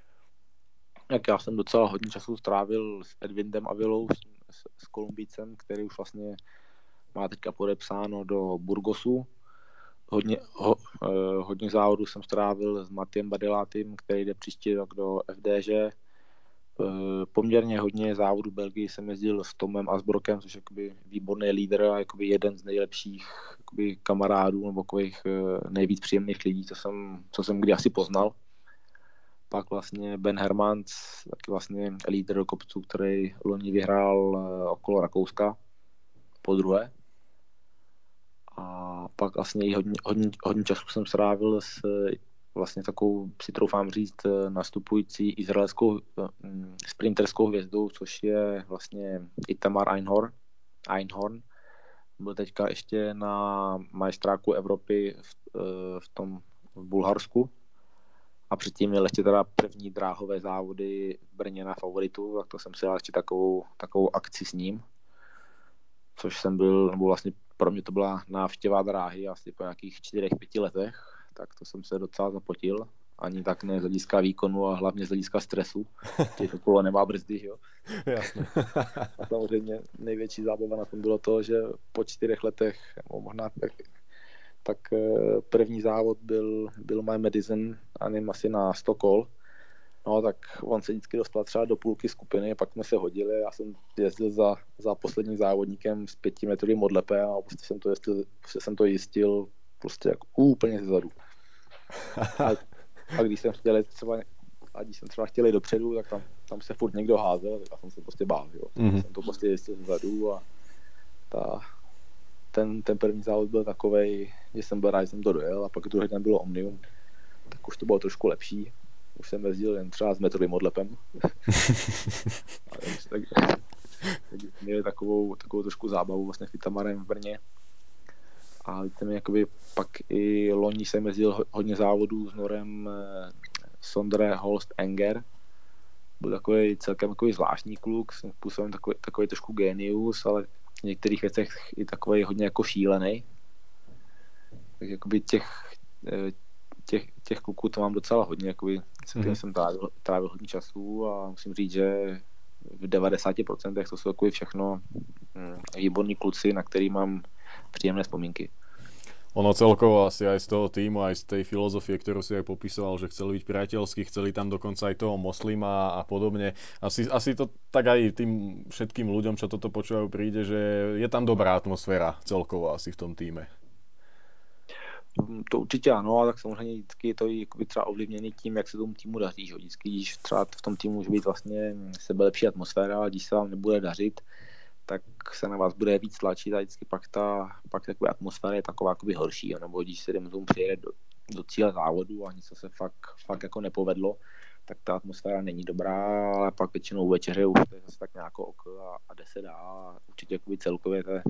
Tak 1.07 1.29
já 1.29 1.38
jsem 1.38 1.57
docela 1.57 1.88
hodně 1.88 2.11
času 2.11 2.37
strávil 2.37 3.05
s 3.05 3.16
Edwindem 3.20 3.68
Avilou, 3.68 4.09
s, 4.50 4.68
s 4.79 4.87
Kolumbícem, 4.88 5.57
který 5.57 5.83
už 5.83 5.96
vlastně 5.96 6.37
má 7.14 7.29
teďka 7.29 7.53
podepsáno 7.53 8.24
do 8.24 8.59
Burgosu 8.59 9.27
hodně, 10.14 10.37
ho, 10.53 10.77
eh, 11.03 11.37
hodně 11.37 11.70
závodů 11.70 12.07
jsem 12.07 12.22
strávil 12.22 12.85
s 12.85 12.90
Matiem 12.90 13.29
Badelátem, 13.29 13.96
který 13.96 14.24
jde 14.24 14.35
příští 14.35 14.74
rok 14.74 14.94
do 14.94 15.20
FDŽ. 15.29 15.68
Eh, 15.68 15.92
poměrně 17.33 17.81
hodně 17.81 18.14
závodů 18.14 18.50
Belgii 18.50 18.88
jsem 18.88 19.09
jezdil 19.09 19.44
s 19.44 19.55
Tomem 19.55 19.88
Asbrokem, 19.88 20.40
což 20.40 20.55
je 20.55 20.59
jakoby 20.59 20.96
výborný 21.07 21.50
lídr 21.50 21.83
a 21.83 21.98
jakoby 21.98 22.27
jeden 22.27 22.59
z 22.59 22.64
nejlepších 22.64 23.27
jakoby 23.59 23.96
kamarádů 24.03 24.66
nebo 24.66 24.85
eh, 25.03 25.11
nejvíc 25.70 26.00
příjemných 26.00 26.44
lidí, 26.44 26.64
co 26.64 26.74
jsem, 26.74 27.24
co 27.31 27.42
jsem 27.42 27.61
kdy 27.61 27.72
asi 27.72 27.90
poznal. 27.90 28.35
Pak 29.48 29.70
vlastně 29.70 30.18
Ben 30.18 30.38
Hermans, 30.38 30.90
taky 31.31 31.50
vlastně 31.50 31.92
lídr 32.09 32.44
kopců, 32.44 32.81
který 32.81 33.35
loni 33.44 33.72
vyhrál 33.72 34.37
okolo 34.70 35.00
Rakouska 35.00 35.57
po 36.42 36.57
druhé 36.57 36.92
pak 39.16 39.34
vlastně 39.34 39.76
hodně, 39.76 39.92
hodně, 40.04 40.30
hodně 40.44 40.64
času 40.64 40.88
jsem 40.88 41.06
strávil 41.06 41.60
s 41.60 41.80
vlastně 42.54 42.82
takovou, 42.82 43.30
si 43.42 43.52
troufám 43.52 43.90
říct, 43.90 44.16
nastupující 44.48 45.30
izraelskou 45.30 46.00
mm, 46.42 46.76
sprinterskou 46.86 47.46
hvězdou, 47.46 47.88
což 47.88 48.22
je 48.22 48.64
vlastně 48.68 49.20
Itamar 49.48 49.94
Einhorn. 49.94 50.32
Einhorn. 50.88 51.42
Byl 52.18 52.34
teďka 52.34 52.68
ještě 52.68 53.14
na 53.14 53.78
majstráku 53.92 54.52
Evropy 54.52 55.16
v, 55.22 55.34
eh, 55.56 56.00
v 56.00 56.08
tom 56.14 56.40
v 56.74 56.84
Bulharsku. 56.84 57.50
A 58.50 58.56
předtím 58.56 58.90
měl 58.90 59.02
ještě 59.02 59.22
teda 59.22 59.44
první 59.44 59.90
dráhové 59.90 60.40
závody 60.40 61.18
v 61.32 61.36
Brně 61.36 61.64
na 61.64 61.74
favoritu, 61.80 62.36
tak 62.38 62.46
to 62.46 62.58
jsem 62.58 62.74
si 62.74 62.86
dal 62.86 62.96
ještě 62.96 63.12
takovou, 63.12 63.64
takovou 63.76 64.16
akci 64.16 64.44
s 64.44 64.52
ním 64.52 64.82
což 66.16 66.40
jsem 66.40 66.56
byl, 66.56 66.90
nebo 66.90 67.06
vlastně 67.06 67.32
pro 67.56 67.70
mě 67.70 67.82
to 67.82 67.92
byla 67.92 68.22
návštěva 68.28 68.82
dráhy 68.82 69.28
asi 69.28 69.52
po 69.52 69.62
nějakých 69.62 70.00
čtyřech, 70.00 70.32
pěti 70.38 70.60
letech, 70.60 70.94
tak 71.34 71.54
to 71.54 71.64
jsem 71.64 71.84
se 71.84 71.98
docela 71.98 72.30
zapotil. 72.30 72.88
Ani 73.18 73.42
tak 73.42 73.64
ne 73.64 73.78
z 73.78 73.80
hlediska 73.80 74.20
výkonu 74.20 74.66
a 74.66 74.74
hlavně 74.74 75.06
z 75.06 75.08
hlediska 75.08 75.40
stresu. 75.40 75.86
Těch 76.36 76.50
to 76.50 76.58
kolo 76.58 76.82
nemá 76.82 77.04
brzdy, 77.04 77.44
jo. 77.44 77.56
Jasně. 78.06 78.46
a 79.18 79.26
samozřejmě 79.26 79.80
největší 79.98 80.42
zábava 80.42 80.76
na 80.76 80.84
tom 80.84 81.00
bylo 81.00 81.18
to, 81.18 81.42
že 81.42 81.54
po 81.92 82.04
čtyřech 82.04 82.44
letech, 82.44 82.78
nebo 82.96 83.20
možná 83.20 83.48
tak, 83.60 83.72
tak 84.62 84.92
eh, 84.92 85.40
první 85.48 85.80
závod 85.80 86.18
byl, 86.22 86.68
byl 86.78 87.02
My 87.02 87.18
Medicine, 87.18 87.78
a 88.00 88.08
nevím, 88.08 88.30
asi 88.30 88.48
na 88.48 88.72
100 88.72 88.94
kol 88.94 89.28
No, 90.06 90.22
tak 90.22 90.36
on 90.62 90.82
se 90.82 90.92
vždycky 90.92 91.16
dostal 91.16 91.44
třeba 91.44 91.64
do 91.64 91.76
půlky 91.76 92.08
skupiny, 92.08 92.54
pak 92.54 92.72
jsme 92.72 92.84
se 92.84 92.96
hodili, 92.96 93.40
já 93.40 93.50
jsem 93.50 93.74
jezdil 93.98 94.30
za, 94.30 94.56
za 94.78 94.94
posledním 94.94 95.36
závodníkem 95.36 96.08
s 96.08 96.14
pětimetrovým 96.14 96.82
odlepe 96.82 97.22
a 97.22 97.40
prostě 97.40 97.66
jsem 97.66 97.78
to, 97.78 97.90
jestli, 97.90 98.24
prostě 98.40 98.60
jsem 98.60 98.76
to 98.76 98.84
jistil 98.84 99.48
prostě 99.78 100.08
jako 100.08 100.26
úplně 100.34 100.80
zezadu. 100.80 101.10
A, 102.38 102.50
a 103.18 103.22
když 103.22 103.40
jsem 103.40 103.52
chtěl 103.52 103.82
třeba 103.82 104.18
a 104.74 104.82
když 104.82 104.98
jsem 104.98 105.08
třeba 105.08 105.26
chtěl 105.26 105.46
jít 105.46 105.52
dopředu, 105.52 105.94
tak 105.94 106.08
tam, 106.08 106.22
tam 106.48 106.60
se 106.60 106.74
furt 106.74 106.94
někdo 106.94 107.16
házel, 107.16 107.58
tak 107.58 107.68
já 107.70 107.76
jsem 107.76 107.90
se 107.90 108.00
prostě 108.00 108.24
bál, 108.24 108.48
jo. 108.54 108.62
Mm-hmm. 108.76 109.02
Jsem 109.02 109.12
to 109.12 109.22
prostě 109.22 109.46
jistil 109.46 109.76
zezadu 109.76 110.32
a 110.32 110.42
ta, 111.28 111.60
ten, 112.50 112.82
ten 112.82 112.98
první 112.98 113.22
závod 113.22 113.48
byl 113.48 113.64
takový, 113.64 114.32
že 114.54 114.62
jsem 114.62 114.80
byl 114.80 114.90
rád, 114.90 115.02
že 115.02 115.06
jsem 115.06 115.22
to 115.22 115.32
dojel 115.32 115.64
a 115.64 115.68
pak 115.68 115.88
druhý 115.88 116.08
den 116.08 116.22
bylo 116.22 116.38
Omnium, 116.38 116.80
tak 117.48 117.68
už 117.68 117.76
to 117.76 117.86
bylo 117.86 117.98
trošku 117.98 118.28
lepší 118.28 118.72
už 119.18 119.29
jsem 119.29 119.46
jezdil 119.46 119.77
jen 119.77 119.90
třeba 119.90 120.14
s 120.14 120.18
metrovým 120.18 120.53
odlepem. 120.53 120.88
tak, 123.09 123.22
tak, 123.35 123.59
měli 124.62 124.83
takovou, 124.83 125.35
takovou 125.35 125.62
trošku 125.62 125.88
zábavu 125.88 126.24
vlastně 126.24 126.46
s 126.46 126.55
Itamarem 126.55 127.05
v 127.05 127.07
Brně. 127.07 127.38
A 128.64 128.83
víte 128.83 129.05
mi, 129.05 129.14
jakoby 129.14 129.46
pak 129.74 129.88
i 130.09 130.53
loni 130.53 130.85
jsem 130.85 131.07
jezdil 131.07 131.44
hodně 131.50 131.77
závodů 131.77 132.31
s 132.31 132.35
Norem 132.35 132.88
eh, 132.88 133.31
Sondre 133.81 134.35
Holst 134.35 134.74
Enger. 134.77 135.24
Byl 136.20 136.31
takový 136.31 136.77
celkem 136.77 137.09
takový 137.09 137.33
zvláštní 137.33 137.77
kluk, 137.77 138.12
jsem 138.12 138.33
způsobem 138.33 138.70
takový, 138.70 138.96
takový 139.00 139.27
trošku 139.27 139.53
genius, 139.53 140.27
ale 140.27 140.46
v 140.81 140.83
některých 140.83 141.22
věcech 141.22 141.48
i 141.77 141.85
takový 141.85 142.24
hodně 142.24 142.44
jako 142.44 142.62
šílený. 142.62 143.24
Takže 144.79 144.92
jakoby 144.92 145.20
těch, 145.20 145.46
eh, 146.07 146.33
těch, 146.87 147.07
těch 147.25 147.40
kluků 147.40 147.68
to 147.68 147.81
mám 147.81 147.92
docela 147.92 148.25
hodně, 148.25 148.49
jakoby, 148.49 148.79
se 149.07 149.18
kterým 149.18 149.32
mm-hmm. 149.32 149.41
jsem 149.41 149.53
trávil, 149.53 149.89
trávil 150.03 150.28
hodně 150.28 150.47
času 150.47 151.07
a 151.07 151.30
musím 151.30 151.55
říct, 151.55 151.72
že 151.72 152.20
v 152.80 152.89
90% 152.89 153.89
to 153.91 153.97
jsou 153.97 154.12
takový 154.12 154.30
všechno 154.30 154.80
hm, 155.35 155.61
výborní 155.76 156.14
kluci, 156.14 156.53
na 156.53 156.62
který 156.62 156.91
mám 156.91 157.22
příjemné 157.70 158.03
vzpomínky. 158.03 158.51
Ono 159.35 159.51
celkovo 159.51 160.07
asi 160.07 160.30
aj 160.30 160.39
z 160.39 160.47
toho 160.47 160.70
týmu, 160.70 161.03
aj 161.03 161.14
z 161.18 161.22
tej 161.26 161.43
filozofie, 161.43 161.99
ktorú 161.99 162.22
si 162.22 162.39
aj 162.39 162.47
popisoval, 162.47 163.03
že 163.03 163.11
chceli 163.11 163.43
byť 163.43 163.45
priateľskí, 163.51 164.07
chceli 164.07 164.30
tam 164.30 164.47
dokonca 164.47 164.95
aj 164.95 165.03
toho 165.03 165.18
moslima 165.18 165.99
a 165.99 166.07
podobne. 166.07 166.55
Asi, 166.78 167.11
asi 167.11 167.35
to 167.35 167.51
tak 167.74 167.91
aj 167.91 168.14
tým 168.14 168.62
všetkým 168.70 169.11
ľuďom, 169.11 169.35
čo 169.35 169.51
toto 169.51 169.74
počúvajú, 169.74 170.07
príde, 170.07 170.47
že 170.47 170.61
je 171.03 171.09
tam 171.11 171.26
dobrá 171.26 171.59
atmosféra 171.59 172.14
celkovo 172.22 172.78
asi 172.78 172.95
v 172.95 173.01
tom 173.03 173.18
týme. 173.18 173.51
To 175.50 175.60
určitě 175.60 175.90
ano, 175.90 176.18
a 176.18 176.26
tak 176.26 176.38
samozřejmě 176.38 176.74
vždycky 176.74 177.08
je 177.08 177.14
to 177.14 177.28
i 177.28 177.46
třeba 177.66 177.86
ovlivněný 177.86 178.32
tím, 178.32 178.56
jak 178.56 178.68
se 178.68 178.76
tomu 178.76 178.94
týmu 178.94 179.18
daří. 179.18 179.46
Že? 179.46 179.54
Vždycky, 179.54 179.90
když 179.90 180.16
třeba 180.16 180.44
v 180.44 180.62
tom 180.62 180.76
týmu 180.76 180.94
může 180.94 181.10
být 181.10 181.24
vlastně 181.24 181.76
sebelepší 182.00 182.46
atmosféra, 182.46 182.96
ale 182.96 183.10
když 183.10 183.24
se 183.24 183.34
vám 183.34 183.50
nebude 183.50 183.80
dařit, 183.80 184.20
tak 184.86 185.02
se 185.32 185.48
na 185.48 185.56
vás 185.56 185.74
bude 185.74 185.98
víc 185.98 186.18
tlačit 186.18 186.54
a 186.54 186.58
vždycky 186.58 186.84
pak 186.84 187.08
ta 187.08 187.56
pak 187.70 187.86
taková 187.86 188.10
atmosféra 188.10 188.54
je 188.54 188.62
taková 188.62 188.90
jakoby 188.90 189.14
horší, 189.14 189.50
jo? 189.50 189.58
nebo 189.58 189.82
když 189.82 190.00
se 190.00 190.12
tomu 190.12 190.44
přijede 190.44 190.76
do, 190.76 190.90
do 191.34 191.42
cíle 191.42 191.72
závodu 191.72 192.26
a 192.26 192.32
něco 192.32 192.54
se 192.54 192.68
fakt, 192.68 193.06
fakt 193.26 193.42
jako 193.42 193.60
nepovedlo, 193.60 194.16
tak 194.64 194.78
ta 194.84 194.96
atmosféra 194.96 195.42
není 195.42 195.64
dobrá, 195.64 196.32
ale 196.34 196.52
pak 196.52 196.72
většinou 196.72 197.08
večeře 197.08 197.46
už 197.46 197.60
to 197.68 197.74
je 197.74 197.80
zase 197.80 197.98
tak 197.98 198.14
nějak 198.14 198.38
ok 198.38 198.66
a, 198.66 198.96
a 199.08 199.14
jde 199.14 199.24
se 199.26 199.42
dál 199.42 199.88
a 199.88 199.98
určitě 200.08 200.34
jakoby 200.34 200.58
celkově 200.58 201.04
to 201.04 201.10
je 201.10 201.22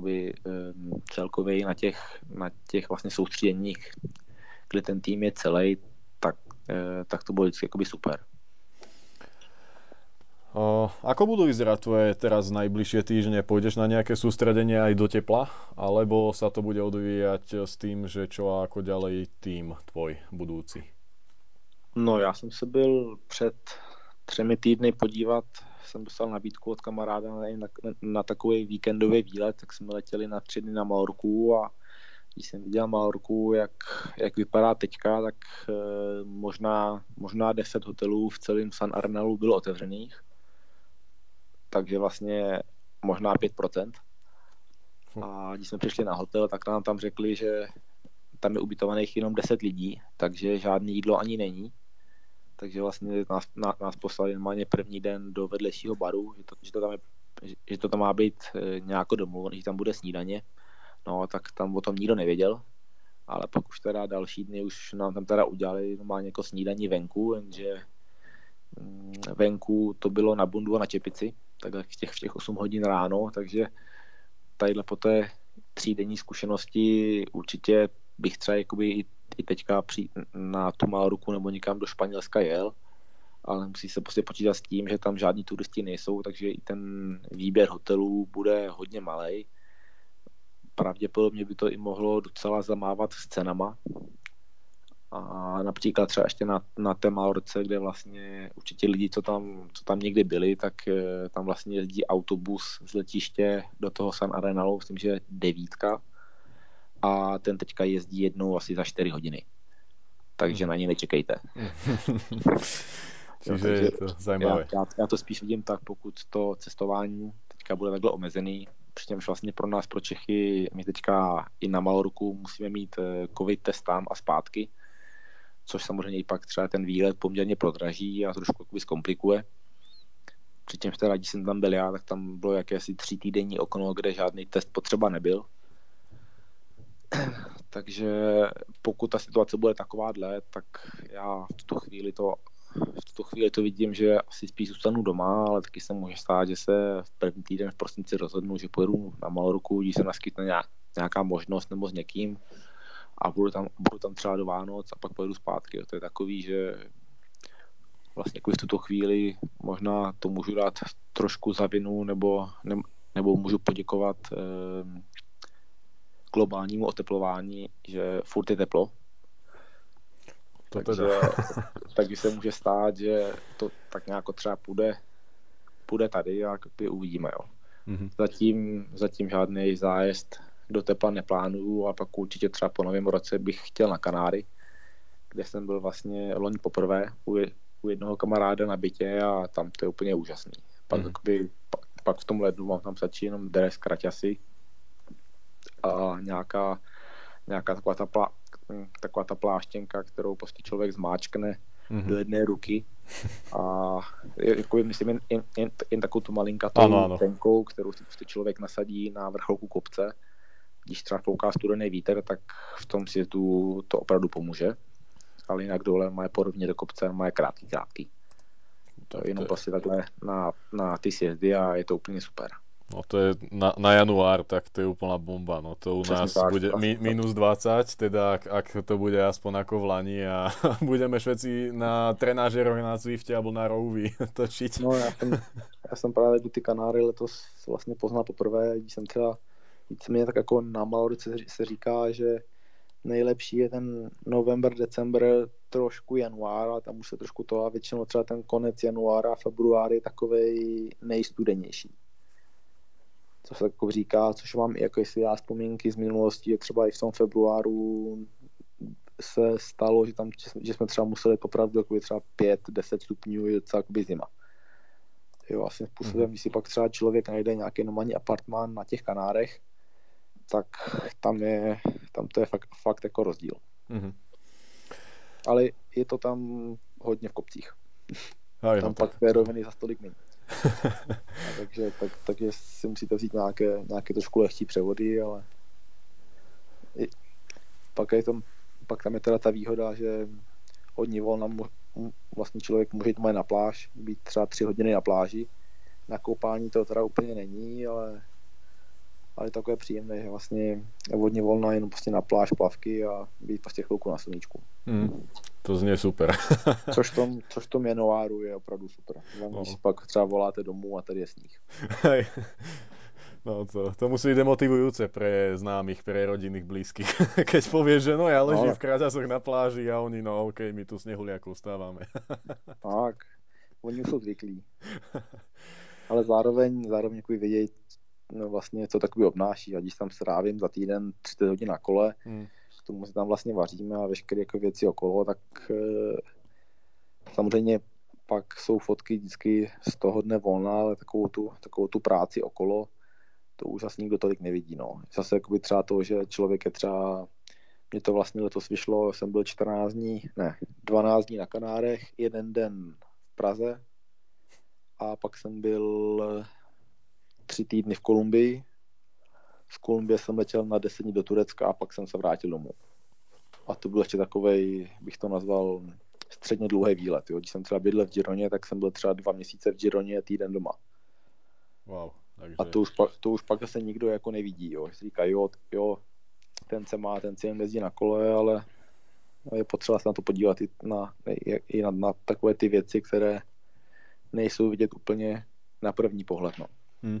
jakoby, 0.00 0.34
um, 0.44 1.02
celkově 1.10 1.66
na 1.66 1.74
těch, 1.74 1.98
na 2.34 2.50
těch 2.70 2.88
vlastně 2.88 3.10
soustředěních, 3.10 3.90
kde 4.70 4.82
ten 4.82 5.00
tým 5.00 5.22
je 5.22 5.32
celý, 5.32 5.76
tak, 6.20 6.36
uh, 6.70 7.04
tak 7.06 7.24
to 7.24 7.32
bylo 7.32 7.44
vždycky 7.44 7.64
jakoby 7.64 7.84
super. 7.84 8.18
O, 10.50 10.90
ako 11.06 11.30
budú 11.30 11.46
vyzerať 11.46 11.78
tvoje 11.78 12.08
teraz 12.18 12.50
najbližšie 12.50 13.06
týždne? 13.06 13.38
Pôjdeš 13.46 13.78
na 13.78 13.86
nejaké 13.86 14.18
sústredenie 14.18 14.82
aj 14.82 14.98
do 14.98 15.06
tepla? 15.06 15.46
Alebo 15.78 16.34
sa 16.34 16.50
to 16.50 16.58
bude 16.58 16.82
odvíjať 16.82 17.70
s 17.70 17.78
tým, 17.78 18.10
že 18.10 18.26
čo 18.26 18.58
a 18.58 18.66
ako 18.66 18.82
ďalej 18.82 19.30
tým 19.38 19.78
tvoj 19.94 20.18
budúci? 20.34 20.82
No 21.94 22.18
já 22.18 22.34
jsem 22.34 22.50
se 22.50 22.66
byl 22.66 23.16
před 23.26 23.54
třemi 24.24 24.56
týdny 24.56 24.92
podívat, 24.92 25.44
jsem 25.84 26.04
dostal 26.04 26.30
nabídku 26.30 26.70
od 26.70 26.80
kamaráda 26.80 27.30
na, 27.30 27.46
na, 27.56 27.68
na 28.02 28.22
takový 28.22 28.66
víkendový 28.66 29.22
výlet, 29.22 29.56
tak 29.56 29.72
jsme 29.72 29.94
letěli 29.94 30.28
na 30.28 30.40
tři 30.40 30.60
dny 30.60 30.72
na 30.72 30.84
Malorku 30.84 31.56
a 31.56 31.70
když 32.34 32.48
jsem 32.48 32.62
viděl 32.62 32.86
Malorku, 32.86 33.52
jak, 33.54 33.70
jak 34.18 34.36
vypadá 34.36 34.74
teďka, 34.74 35.22
tak 35.22 35.34
e, 35.68 35.72
možná, 36.24 37.04
možná 37.16 37.52
10 37.52 37.84
hotelů 37.84 38.28
v 38.28 38.38
celém 38.38 38.72
San 38.72 38.90
Arnelu 38.94 39.36
bylo 39.36 39.56
otevřených 39.56 40.20
takže 41.70 41.98
vlastně 41.98 42.58
možná 43.04 43.34
5%. 43.34 43.92
A 45.22 45.56
když 45.56 45.68
jsme 45.68 45.78
přišli 45.78 46.04
na 46.04 46.14
hotel, 46.14 46.48
tak 46.48 46.66
nám 46.66 46.82
tam 46.82 46.98
řekli, 46.98 47.36
že 47.36 47.66
tam 48.40 48.54
je 48.54 48.60
ubytovaných 48.60 49.16
jenom 49.16 49.34
10 49.34 49.62
lidí, 49.62 50.00
takže 50.16 50.58
žádné 50.58 50.90
jídlo 50.90 51.18
ani 51.18 51.36
není. 51.36 51.72
Takže 52.60 52.82
vlastně 52.82 53.24
nás, 53.30 53.48
nás 53.80 53.96
poslali 53.96 54.32
normálně 54.32 54.66
první 54.66 55.00
den 55.00 55.34
do 55.34 55.48
vedlejšího 55.48 55.96
baru, 55.96 56.34
že 56.36 56.44
to, 56.44 56.56
že 56.62 56.72
to, 56.72 56.80
tam, 56.80 56.92
je, 56.92 56.98
že 57.70 57.78
to 57.78 57.88
tam 57.88 58.00
má 58.00 58.12
být 58.12 58.34
e, 58.54 58.80
nějako 58.80 59.16
domluvené, 59.16 59.56
že 59.56 59.64
tam 59.64 59.76
bude 59.76 59.94
snídaně. 59.94 60.42
No, 61.06 61.26
tak 61.26 61.42
tam 61.52 61.76
o 61.76 61.80
tom 61.80 61.96
nikdo 61.96 62.14
nevěděl, 62.14 62.62
ale 63.26 63.46
pak 63.50 63.68
už 63.68 63.80
teda 63.80 64.06
další 64.06 64.44
dny 64.44 64.64
už 64.64 64.92
nám 64.92 65.14
tam 65.14 65.24
teda 65.24 65.44
udělali 65.44 65.96
normálně 65.96 66.28
jako 66.28 66.42
snídaní 66.42 66.88
venku, 66.88 67.34
jenže 67.34 67.74
mm, 68.80 69.12
venku 69.36 69.96
to 69.98 70.10
bylo 70.10 70.34
na 70.34 70.46
bundu 70.46 70.76
a 70.76 70.78
na 70.78 70.86
čepici, 70.86 71.34
takhle 71.60 71.82
v 71.82 71.96
těch, 71.96 72.10
v 72.10 72.18
těch 72.18 72.36
8 72.36 72.56
hodin 72.56 72.84
ráno, 72.84 73.30
takže 73.34 73.66
tadyhle 74.56 74.82
po 74.82 74.96
té 74.96 75.30
třídenní 75.74 76.16
zkušenosti 76.16 77.24
určitě 77.32 77.88
bych 78.18 78.38
třeba 78.38 78.56
jakoby 78.56 78.90
i, 78.90 79.04
i 79.38 79.42
teďka 79.42 79.82
přijít 79.82 80.10
na 80.34 80.72
tu 80.72 81.08
ruku 81.08 81.32
nebo 81.32 81.50
někam 81.50 81.78
do 81.78 81.86
Španělska 81.86 82.40
jel, 82.40 82.72
ale 83.44 83.68
musí 83.68 83.88
se 83.88 84.00
prostě 84.00 84.22
počítat 84.22 84.54
s 84.54 84.62
tím, 84.62 84.88
že 84.88 84.98
tam 84.98 85.18
žádní 85.18 85.44
turisti 85.44 85.82
nejsou, 85.82 86.22
takže 86.22 86.50
i 86.50 86.60
ten 86.60 86.80
výběr 87.30 87.68
hotelů 87.68 88.26
bude 88.26 88.68
hodně 88.70 89.00
malý. 89.00 89.46
Pravděpodobně 90.74 91.44
by 91.44 91.54
to 91.54 91.70
i 91.70 91.76
mohlo 91.76 92.20
docela 92.20 92.62
zamávat 92.62 93.12
s 93.12 93.28
cenama, 93.28 93.78
a 95.12 95.62
například 95.62 96.06
třeba 96.06 96.26
ještě 96.26 96.44
na, 96.44 96.62
na 96.78 96.94
té 96.94 97.10
Malorce, 97.10 97.62
kde 97.62 97.78
vlastně 97.78 98.50
určitě 98.54 98.86
lidi, 98.86 99.10
co 99.10 99.22
tam, 99.22 99.68
co 99.72 99.84
tam 99.84 99.98
někdy 99.98 100.24
byli, 100.24 100.56
tak 100.56 100.88
eh, 100.88 101.28
tam 101.28 101.44
vlastně 101.44 101.76
jezdí 101.76 102.06
autobus 102.06 102.62
z 102.86 102.94
letiště 102.94 103.62
do 103.80 103.90
toho 103.90 104.12
San 104.12 104.30
Arenalu, 104.34 104.76
myslím, 104.76 104.96
že 104.96 105.20
devítka 105.28 106.02
a 107.02 107.38
ten 107.38 107.58
teďka 107.58 107.84
jezdí 107.84 108.20
jednou 108.20 108.56
asi 108.56 108.74
za 108.74 108.84
4 108.84 109.10
hodiny. 109.10 109.44
Takže 110.36 110.66
na 110.66 110.76
ně 110.76 110.86
nečekejte. 110.86 111.34
Takže 113.46 113.68
je 113.68 113.90
to 113.90 114.06
zajímavé. 114.08 114.66
Já, 114.72 114.78
já, 114.78 114.86
já 114.98 115.06
to 115.06 115.18
spíš 115.18 115.42
vidím 115.42 115.62
tak, 115.62 115.80
pokud 115.84 116.14
to 116.30 116.54
cestování 116.58 117.32
teďka 117.70 117.76
bude 117.76 117.90
takhle 117.90 118.10
omezený, 118.10 118.68
přičemž 118.94 119.26
vlastně 119.26 119.52
pro 119.52 119.66
nás, 119.66 119.86
pro 119.86 120.00
Čechy, 120.00 120.70
my 120.74 120.84
teďka 120.84 121.46
i 121.60 121.68
na 121.68 121.80
Malorku 121.80 122.34
musíme 122.34 122.68
mít 122.68 122.96
eh, 122.98 123.28
covid 123.38 123.62
test 123.62 123.82
tam 123.82 124.06
a 124.10 124.14
zpátky, 124.14 124.68
což 125.64 125.84
samozřejmě 125.84 126.18
i 126.18 126.24
pak 126.24 126.46
třeba 126.46 126.68
ten 126.68 126.84
výlet 126.84 127.18
poměrně 127.18 127.56
prodraží 127.56 128.26
a 128.26 128.32
trošku 128.32 128.62
jakoby 128.62 128.80
zkomplikuje. 128.80 129.44
Přičemž 130.64 130.96
teda, 130.96 131.16
když 131.16 131.28
jsem 131.28 131.44
tam 131.44 131.60
byl 131.60 131.72
já, 131.72 131.92
tak 131.92 132.04
tam 132.04 132.40
bylo 132.40 132.52
jakési 132.52 132.94
tři 132.94 133.16
týdenní 133.16 133.58
okno, 133.58 133.94
kde 133.94 134.12
žádný 134.12 134.46
test 134.46 134.68
potřeba 134.72 135.08
nebyl. 135.08 135.44
Takže 137.70 138.40
pokud 138.82 139.06
ta 139.06 139.18
situace 139.18 139.56
bude 139.56 139.74
takováhle, 139.74 140.40
tak 140.50 140.64
já 141.10 141.46
v 141.52 141.56
tuto 141.56 141.80
chvíli 141.80 142.12
to 142.12 142.34
v 142.74 143.04
tuto 143.04 143.22
chvíli 143.22 143.50
to 143.50 143.62
vidím, 143.62 143.94
že 143.94 144.18
asi 144.20 144.48
spíš 144.48 144.68
zůstanu 144.68 145.02
doma, 145.02 145.44
ale 145.48 145.62
taky 145.62 145.80
se 145.80 145.92
může 145.92 146.16
stát, 146.16 146.48
že 146.48 146.56
se 146.56 147.02
v 147.02 147.10
první 147.18 147.42
týden 147.42 147.70
v 147.70 147.74
prosinci 147.74 148.16
rozhodnu, 148.16 148.56
že 148.56 148.68
pojedu 148.68 149.14
na 149.22 149.28
Malorku, 149.28 149.80
když 149.80 149.94
se 149.94 150.04
naskytne 150.04 150.44
nějaká 150.96 151.22
možnost 151.22 151.70
nebo 151.70 151.88
s 151.88 151.92
někým, 151.92 152.38
a 153.18 153.30
budu 153.30 153.50
tam, 153.50 153.68
budu 153.78 153.98
tam 153.98 154.14
třeba 154.14 154.36
do 154.36 154.44
Vánoc 154.44 154.88
a 154.92 154.96
pak 155.00 155.12
pojedu 155.12 155.34
zpátky. 155.34 155.82
To 155.90 155.96
je 155.96 156.00
takový, 156.00 156.42
že 156.42 156.74
vlastně 158.14 158.38
jako 158.38 158.50
v 158.50 158.56
tuto 158.56 158.78
chvíli 158.78 159.36
možná 159.62 160.12
to 160.18 160.28
můžu 160.28 160.54
dát 160.54 160.78
trošku 161.12 161.52
za 161.52 161.66
vinu 161.66 162.04
nebo, 162.04 162.48
ne, 162.64 162.76
nebo 163.14 163.36
můžu 163.36 163.58
poděkovat 163.58 164.16
eh, 164.32 164.36
globálnímu 166.34 166.86
oteplování, 166.86 167.68
že 167.88 168.20
furt 168.24 168.50
je 168.50 168.56
teplo. 168.56 168.90
To 170.68 170.82
takže, 170.82 171.02
takže 171.96 172.16
se 172.16 172.30
může 172.30 172.52
stát, 172.52 172.96
že 172.96 173.32
to 173.56 173.70
tak 173.92 174.06
nějak 174.06 174.24
třeba 174.34 174.56
půjde, 174.56 174.94
půjde 175.86 176.08
tady 176.08 176.44
a 176.44 176.58
uvidíme. 176.90 177.30
Jo. 177.32 177.48
Mm-hmm. 177.88 178.10
Zatím, 178.18 178.86
zatím 178.94 179.28
žádný 179.28 179.76
zájezd 179.76 180.36
do 180.70 180.82
tepla 180.82 181.10
neplánuju 181.10 181.86
a 181.86 181.92
pak 181.92 182.18
určitě 182.18 182.48
třeba 182.48 182.68
po 182.68 182.82
novém 182.82 183.06
roce 183.06 183.38
bych 183.38 183.68
chtěl 183.68 183.88
na 183.88 183.98
Kanáry, 183.98 184.46
kde 185.30 185.44
jsem 185.44 185.66
byl 185.66 185.80
vlastně 185.80 186.34
loni 186.34 186.58
poprvé 186.58 187.06
u, 187.26 187.36
u 187.82 187.88
jednoho 187.88 188.16
kamaráda 188.16 188.66
na 188.66 188.76
bytě 188.76 189.18
a 189.18 189.48
tam 189.48 189.70
to 189.70 189.84
je 189.84 189.88
úplně 189.88 190.14
úžasný. 190.14 190.52
Pak, 190.88 191.00
mm. 191.00 191.06
jakoby, 191.06 191.50
pak, 191.70 191.80
pak 192.04 192.18
v 192.18 192.24
tom 192.24 192.40
lednu 192.40 192.66
mám 192.66 192.80
tam 192.80 192.96
stačí 192.96 193.26
jenom 193.26 193.48
dres, 193.48 193.76
kraťasy 193.76 194.38
a 195.82 196.20
nějaká, 196.20 196.80
nějaká 197.46 197.74
taková 197.74 197.94
ta, 197.94 198.06
plá, 198.06 198.32
taková 199.00 199.24
ta 199.24 199.34
pláštěnka, 199.34 200.02
kterou 200.02 200.34
prostě 200.34 200.62
člověk 200.62 200.92
zmáčkne 200.92 201.58
mm-hmm. 201.90 202.06
do 202.06 202.18
jedné 202.18 202.44
ruky 202.44 202.84
a 203.58 203.62
jako 204.36 204.76
myslím 204.76 205.08
jen, 205.08 205.20
jen, 205.30 205.42
jen, 205.58 205.70
jen 205.90 206.00
takovou 206.00 206.20
tu 206.20 206.32
malinkatou 206.32 206.80
ano, 206.80 207.04
ano. 207.04 207.18
tenkou, 207.18 207.64
kterou 207.64 207.92
si 207.92 208.04
prostě 208.04 208.24
člověk 208.24 208.60
nasadí 208.60 209.10
na 209.10 209.30
vrcholku 209.30 209.66
kopce 209.66 210.14
když 210.84 211.02
třeba 211.02 211.20
fouká 211.20 211.52
studený 211.52 211.90
vítr, 211.90 212.22
tak 212.22 212.40
v 212.78 212.86
tom 212.86 213.06
sjezdu 213.06 213.82
to 213.88 213.98
opravdu 213.98 214.28
pomůže. 214.28 214.68
Ale 215.48 215.62
jinak 215.62 215.82
dole 215.82 216.10
má 216.10 216.28
podobně 216.28 216.66
do 216.66 216.74
kopce, 216.74 217.12
má 217.12 217.30
krátký, 217.30 217.66
krátký. 217.66 218.10
To 219.08 219.18
je 219.18 219.30
jenom 219.30 219.46
prostě 219.46 219.70
takhle 219.70 220.04
na, 220.22 220.52
na 220.72 220.96
ty 220.96 221.12
sjezdy 221.12 221.54
a 221.54 221.76
je 221.76 221.84
to 221.84 221.96
úplně 221.96 222.20
super. 222.20 222.50
No 222.94 223.02
to 223.06 223.18
je 223.18 223.30
na, 223.52 223.72
na 223.78 223.92
január, 223.92 224.44
tak 224.44 224.70
to 224.70 224.80
je 224.80 224.86
úplná 224.86 225.18
bomba. 225.18 225.60
No 225.60 225.74
to 225.78 225.96
u 225.96 226.02
Přesný 226.02 226.20
nás 226.20 226.32
tak, 226.32 226.50
bude 226.50 226.70
mi, 226.78 226.98
minus 227.00 227.34
20, 227.34 227.94
teda 227.96 228.32
ak, 228.32 228.46
ak 228.46 228.66
to 228.84 228.98
bude 228.98 229.14
aspoň 229.14 229.62
ako 229.62 229.78
v 229.78 229.84
Lani 229.84 230.18
a 230.26 230.50
budeme 230.82 231.18
všetci 231.18 231.70
na 231.70 232.14
trenážeroch 232.14 232.82
na 232.82 232.96
Zwifte 232.98 233.30
alebo 233.30 233.54
na 233.54 233.68
Rouvy 233.68 234.10
točiť. 234.36 234.80
No 234.82 234.92
já 234.92 235.10
jsem, 235.10 235.30
já 235.90 235.96
jsem 235.96 236.12
právě 236.12 236.40
ty 236.40 236.60
Kanáry 236.60 237.02
letos 237.02 237.46
vlastně 237.68 237.94
poznal 237.94 238.24
poprvé, 238.24 238.80
když 238.80 238.92
jsem 238.92 239.06
třeba 239.06 239.38
víceméně 239.90 240.26
tak 240.26 240.36
jako 240.36 240.60
na 240.60 240.84
Malorce 240.84 241.30
se 241.46 241.64
říká, 241.64 242.10
že 242.10 242.38
nejlepší 243.04 243.56
je 243.56 243.68
ten 243.68 244.10
november, 244.26 244.74
december, 244.74 245.48
trošku 245.68 246.16
január, 246.16 246.70
a 246.70 246.80
tam 246.80 246.98
už 246.98 247.08
se 247.08 247.16
trošku 247.16 247.42
to 247.42 247.64
a 247.64 247.68
většinou 247.68 248.04
třeba 248.04 248.24
ten 248.24 248.42
konec 248.42 248.82
januára, 248.82 249.34
február 249.34 249.92
je 249.92 250.00
takový 250.00 250.90
nejstudenější. 251.02 251.94
Co 253.42 253.54
se 253.54 253.64
jako 253.64 253.90
říká, 253.90 254.32
což 254.32 254.54
mám 254.54 254.76
i 254.76 254.82
jako 254.82 255.00
jestli 255.00 255.20
já 255.20 255.34
vzpomínky 255.34 255.92
z 255.92 255.96
minulosti, 255.96 256.50
že 256.50 256.58
třeba 256.58 256.88
i 256.88 256.90
v 256.90 256.98
tom 256.98 257.12
februáru 257.12 258.26
se 259.20 259.58
stalo, 259.58 260.06
že 260.06 260.14
tam, 260.14 260.30
že 260.60 260.74
jsme 260.74 260.86
třeba 260.86 261.04
museli 261.04 261.36
popravdu 261.36 261.78
jako 261.78 262.00
třeba 262.00 262.20
5-10 262.38 262.98
stupňů, 263.02 263.46
je 263.46 263.54
docela 263.54 263.78
jako 263.78 263.92
zima. 264.06 264.26
Jo, 265.50 265.60
vlastně 265.60 265.86
způsobem, 265.86 266.26
mm-hmm. 266.26 266.30
když 266.30 266.42
si 266.42 266.50
pak 266.50 266.68
třeba 266.68 266.88
člověk 266.88 267.28
najde 267.28 267.54
nějaký 267.54 267.84
normální 267.84 268.14
apartmán 268.14 268.74
na 268.74 268.84
těch 268.84 269.02
Kanárech, 269.02 269.60
tak 270.50 270.66
tam 271.20 271.36
je, 271.36 271.80
tam 272.12 272.28
to 272.28 272.40
je 272.40 272.46
fakt, 272.46 272.68
fakt 272.82 273.04
jako 273.04 273.24
rozdíl. 273.24 273.54
Mm-hmm. 273.90 274.12
Ale 275.46 275.64
je 275.96 276.04
to 276.04 276.18
tam 276.18 276.60
hodně 277.00 277.28
v 277.28 277.32
kopcích. 277.32 277.72
No, 278.62 278.80
tam 278.80 278.94
pak 278.94 279.18
té 279.18 279.32
roviny 279.32 279.64
za 279.64 279.70
stolik 279.70 280.00
není. 280.00 280.14
takže 281.58 281.92
tak, 282.00 282.10
takže 282.26 282.50
si 282.52 282.88
musíte 282.88 283.14
vzít 283.14 283.32
nějaké, 283.32 283.84
nějaké 283.88 284.14
trošku 284.14 284.40
lehčí 284.40 284.64
převody, 284.64 285.20
ale 285.20 285.44
i, 286.96 287.08
pak, 287.94 288.12
je 288.12 288.22
tam, 288.22 288.42
pak 288.86 289.02
tam 289.02 289.14
je 289.14 289.20
teda 289.20 289.38
ta 289.38 289.50
výhoda, 289.50 289.94
že 289.94 290.28
hodně 290.94 291.22
volna 291.22 291.48
vlastně 292.36 292.60
člověk 292.60 292.94
může 292.94 293.10
jít 293.10 293.18
na 293.18 293.42
pláž, 293.42 293.90
být 293.94 294.18
třeba 294.22 294.46
tři 294.46 294.64
hodiny 294.64 294.92
na 294.92 295.00
pláži. 295.00 295.48
Na 296.08 296.18
koupání 296.18 296.70
to 296.70 296.84
teda 296.84 297.02
úplně 297.02 297.34
není, 297.34 297.86
ale 297.86 298.22
ale 299.36 299.46
je 299.46 299.50
takové 299.50 299.76
příjemné, 299.76 300.22
že 300.22 300.30
vlastně 300.30 300.62
je 301.10 301.16
vodně 301.16 301.42
volná 301.42 301.72
jenom 301.72 301.90
prostě 301.90 302.10
na 302.10 302.20
pláž, 302.20 302.50
plavky 302.56 303.04
a 303.04 303.28
být 303.40 303.60
prostě 303.62 303.82
chvilku 303.82 304.10
na 304.10 304.18
sluníčku. 304.18 304.62
Mm, 304.86 305.28
to 305.62 305.76
zní 305.76 305.96
super. 305.96 306.32
což, 306.94 307.10
tom, 307.10 307.40
což 307.48 307.66
tom 307.66 307.86
Januáru 307.86 308.42
je 308.42 308.56
opravdu 308.56 308.88
super. 308.88 309.16
no. 309.40 309.62
Když 309.62 309.76
pak 309.76 310.06
třeba 310.06 310.24
voláte 310.24 310.62
domů 310.62 310.98
a 310.98 311.02
tady 311.02 311.20
je 311.20 311.26
sníh. 311.26 311.60
No 313.44 313.64
to, 313.64 313.92
to 313.96 314.04
musí 314.08 314.28
byť 314.28 314.36
demotivujúce 314.36 315.08
pre 315.08 315.56
známych, 315.56 316.04
pre 316.04 316.28
rodinných 316.28 316.68
blízkych. 316.68 317.08
Keď 317.50 317.62
povieš, 317.72 318.12
že 318.12 318.14
no 318.20 318.28
ja 318.28 318.44
ležím 318.44 318.68
no. 318.68 318.76
v 318.76 318.82
kráťasoch 318.84 319.24
na 319.24 319.40
pláži 319.40 319.88
a 319.88 319.96
oni, 320.04 320.20
no 320.20 320.52
OK, 320.52 320.60
my 320.76 320.84
tu 320.84 321.00
snehuliaku 321.00 321.56
stávame. 321.56 322.04
tak, 322.84 323.24
oni 323.80 324.04
jsou 324.04 324.20
zvyklí. 324.20 324.60
Ale 326.08 326.24
zároveň, 326.24 326.84
zároveň 326.88 327.16
jako 327.16 327.32
vědět, 327.32 327.72
no, 327.72 327.99
vlastně 328.32 328.88
co 328.88 328.98
takový 328.98 329.26
obnáší. 329.26 329.76
A 329.76 329.80
když 329.80 329.94
tam 329.94 330.10
strávím 330.10 330.58
za 330.58 330.68
týden 330.68 331.12
30 331.22 331.48
hodin 331.48 331.68
na 331.68 331.78
kole, 331.78 332.14
hmm. 332.18 332.46
k 332.82 332.86
tomu 332.86 333.06
si 333.06 333.12
tam 333.12 333.26
vlastně 333.26 333.54
vaříme 333.54 333.96
a 333.96 334.06
veškeré 334.06 334.40
jako 334.40 334.58
věci 334.58 334.86
okolo, 334.86 335.24
tak 335.24 335.38
e, 335.70 335.74
samozřejmě 337.32 337.80
pak 338.26 338.44
jsou 338.58 338.78
fotky 338.78 339.16
vždycky 339.16 339.70
z 339.90 339.96
toho 339.96 340.22
dne 340.22 340.38
volna, 340.38 340.72
ale 340.72 340.96
takovou 340.96 341.28
tu, 341.28 341.50
takovou 341.60 341.88
tu 341.88 342.00
práci 342.00 342.42
okolo, 342.42 342.88
to 343.56 343.68
už 343.68 343.82
asi 343.82 344.02
nikdo 344.02 344.18
tolik 344.18 344.40
nevidí. 344.40 344.76
No. 344.76 345.02
Zase 345.14 345.36
jakoby 345.36 345.60
třeba 345.60 345.82
to, 345.82 346.02
že 346.02 346.26
člověk 346.28 346.64
je 346.64 346.70
třeba, 346.70 347.28
mě 347.92 348.00
to 348.00 348.12
vlastně 348.12 348.42
letos 348.42 348.68
vyšlo, 348.68 349.12
jsem 349.12 349.32
byl 349.32 349.44
14 349.44 349.92
dní, 349.92 350.22
ne, 350.36 350.56
12 350.84 351.26
dní 351.26 351.36
na 351.36 351.46
Kanárech, 351.46 352.02
jeden 352.18 352.52
den 352.52 352.94
v 353.32 353.34
Praze 353.34 353.84
a 354.98 355.16
pak 355.16 355.36
jsem 355.36 355.60
byl 355.60 356.44
tři 357.50 357.64
týdny 357.64 357.94
v 357.94 358.00
Kolumbii. 358.00 358.64
Z 359.68 359.78
Kolumbie 359.78 360.18
jsem 360.18 360.38
letěl 360.38 360.64
na 360.64 360.78
deset 360.78 361.02
dní 361.02 361.12
do 361.12 361.22
Turecka 361.22 361.66
a 361.66 361.72
pak 361.72 361.92
jsem 361.92 362.06
se 362.06 362.18
vrátil 362.18 362.50
domů. 362.50 362.70
A 363.66 363.74
to 363.74 363.88
byl 363.88 364.00
ještě 364.00 364.16
takový, 364.16 364.90
bych 365.00 365.18
to 365.18 365.28
nazval, 365.28 365.82
středně 366.30 366.68
dlouhý 366.68 366.94
výlet. 366.94 367.30
Jo. 367.30 367.38
Když 367.38 367.50
jsem 367.50 367.62
třeba 367.62 367.78
bydlel 367.78 368.06
v 368.06 368.10
Gironě, 368.10 368.50
tak 368.50 368.66
jsem 368.66 368.78
byl 368.78 368.90
třeba 368.90 369.12
dva 369.12 369.32
měsíce 369.32 369.72
v 369.72 369.76
Gironě 369.76 370.18
a 370.18 370.22
týden 370.22 370.52
doma. 370.52 370.70
Wow, 371.86 372.10
takže... 372.40 372.54
A 372.58 372.64
to 372.64 372.80
už, 372.80 372.90
pak, 372.90 373.10
to 373.20 373.30
už 373.30 373.42
pak 373.42 373.60
zase 373.60 373.80
nikdo 373.80 374.08
jako 374.08 374.30
nevidí. 374.30 374.72
Jo. 374.72 374.88
Si 374.92 375.04
říká, 375.04 375.24
jo, 375.24 375.48
jo, 375.72 375.98
ten 376.66 376.86
se 376.86 376.96
má, 376.96 377.20
ten 377.20 377.36
si 377.36 377.46
jen 377.46 377.60
jezdí 377.60 377.80
na 377.80 377.90
kole, 377.90 378.32
ale 378.32 378.64
je 379.54 379.64
potřeba 379.64 379.98
se 379.98 380.08
na 380.08 380.12
to 380.12 380.22
podívat 380.22 380.60
i 380.60 380.68
na, 380.82 381.14
i 381.68 381.82
na, 381.82 381.90
na 381.90 382.12
takové 382.24 382.54
ty 382.54 382.68
věci, 382.68 383.02
které 383.02 383.40
nejsou 384.32 384.70
vidět 384.70 384.94
úplně 384.94 385.46
na 385.82 385.92
první 385.92 386.24
pohled. 386.24 386.58
No. 386.58 386.66
Hmm. 387.02 387.20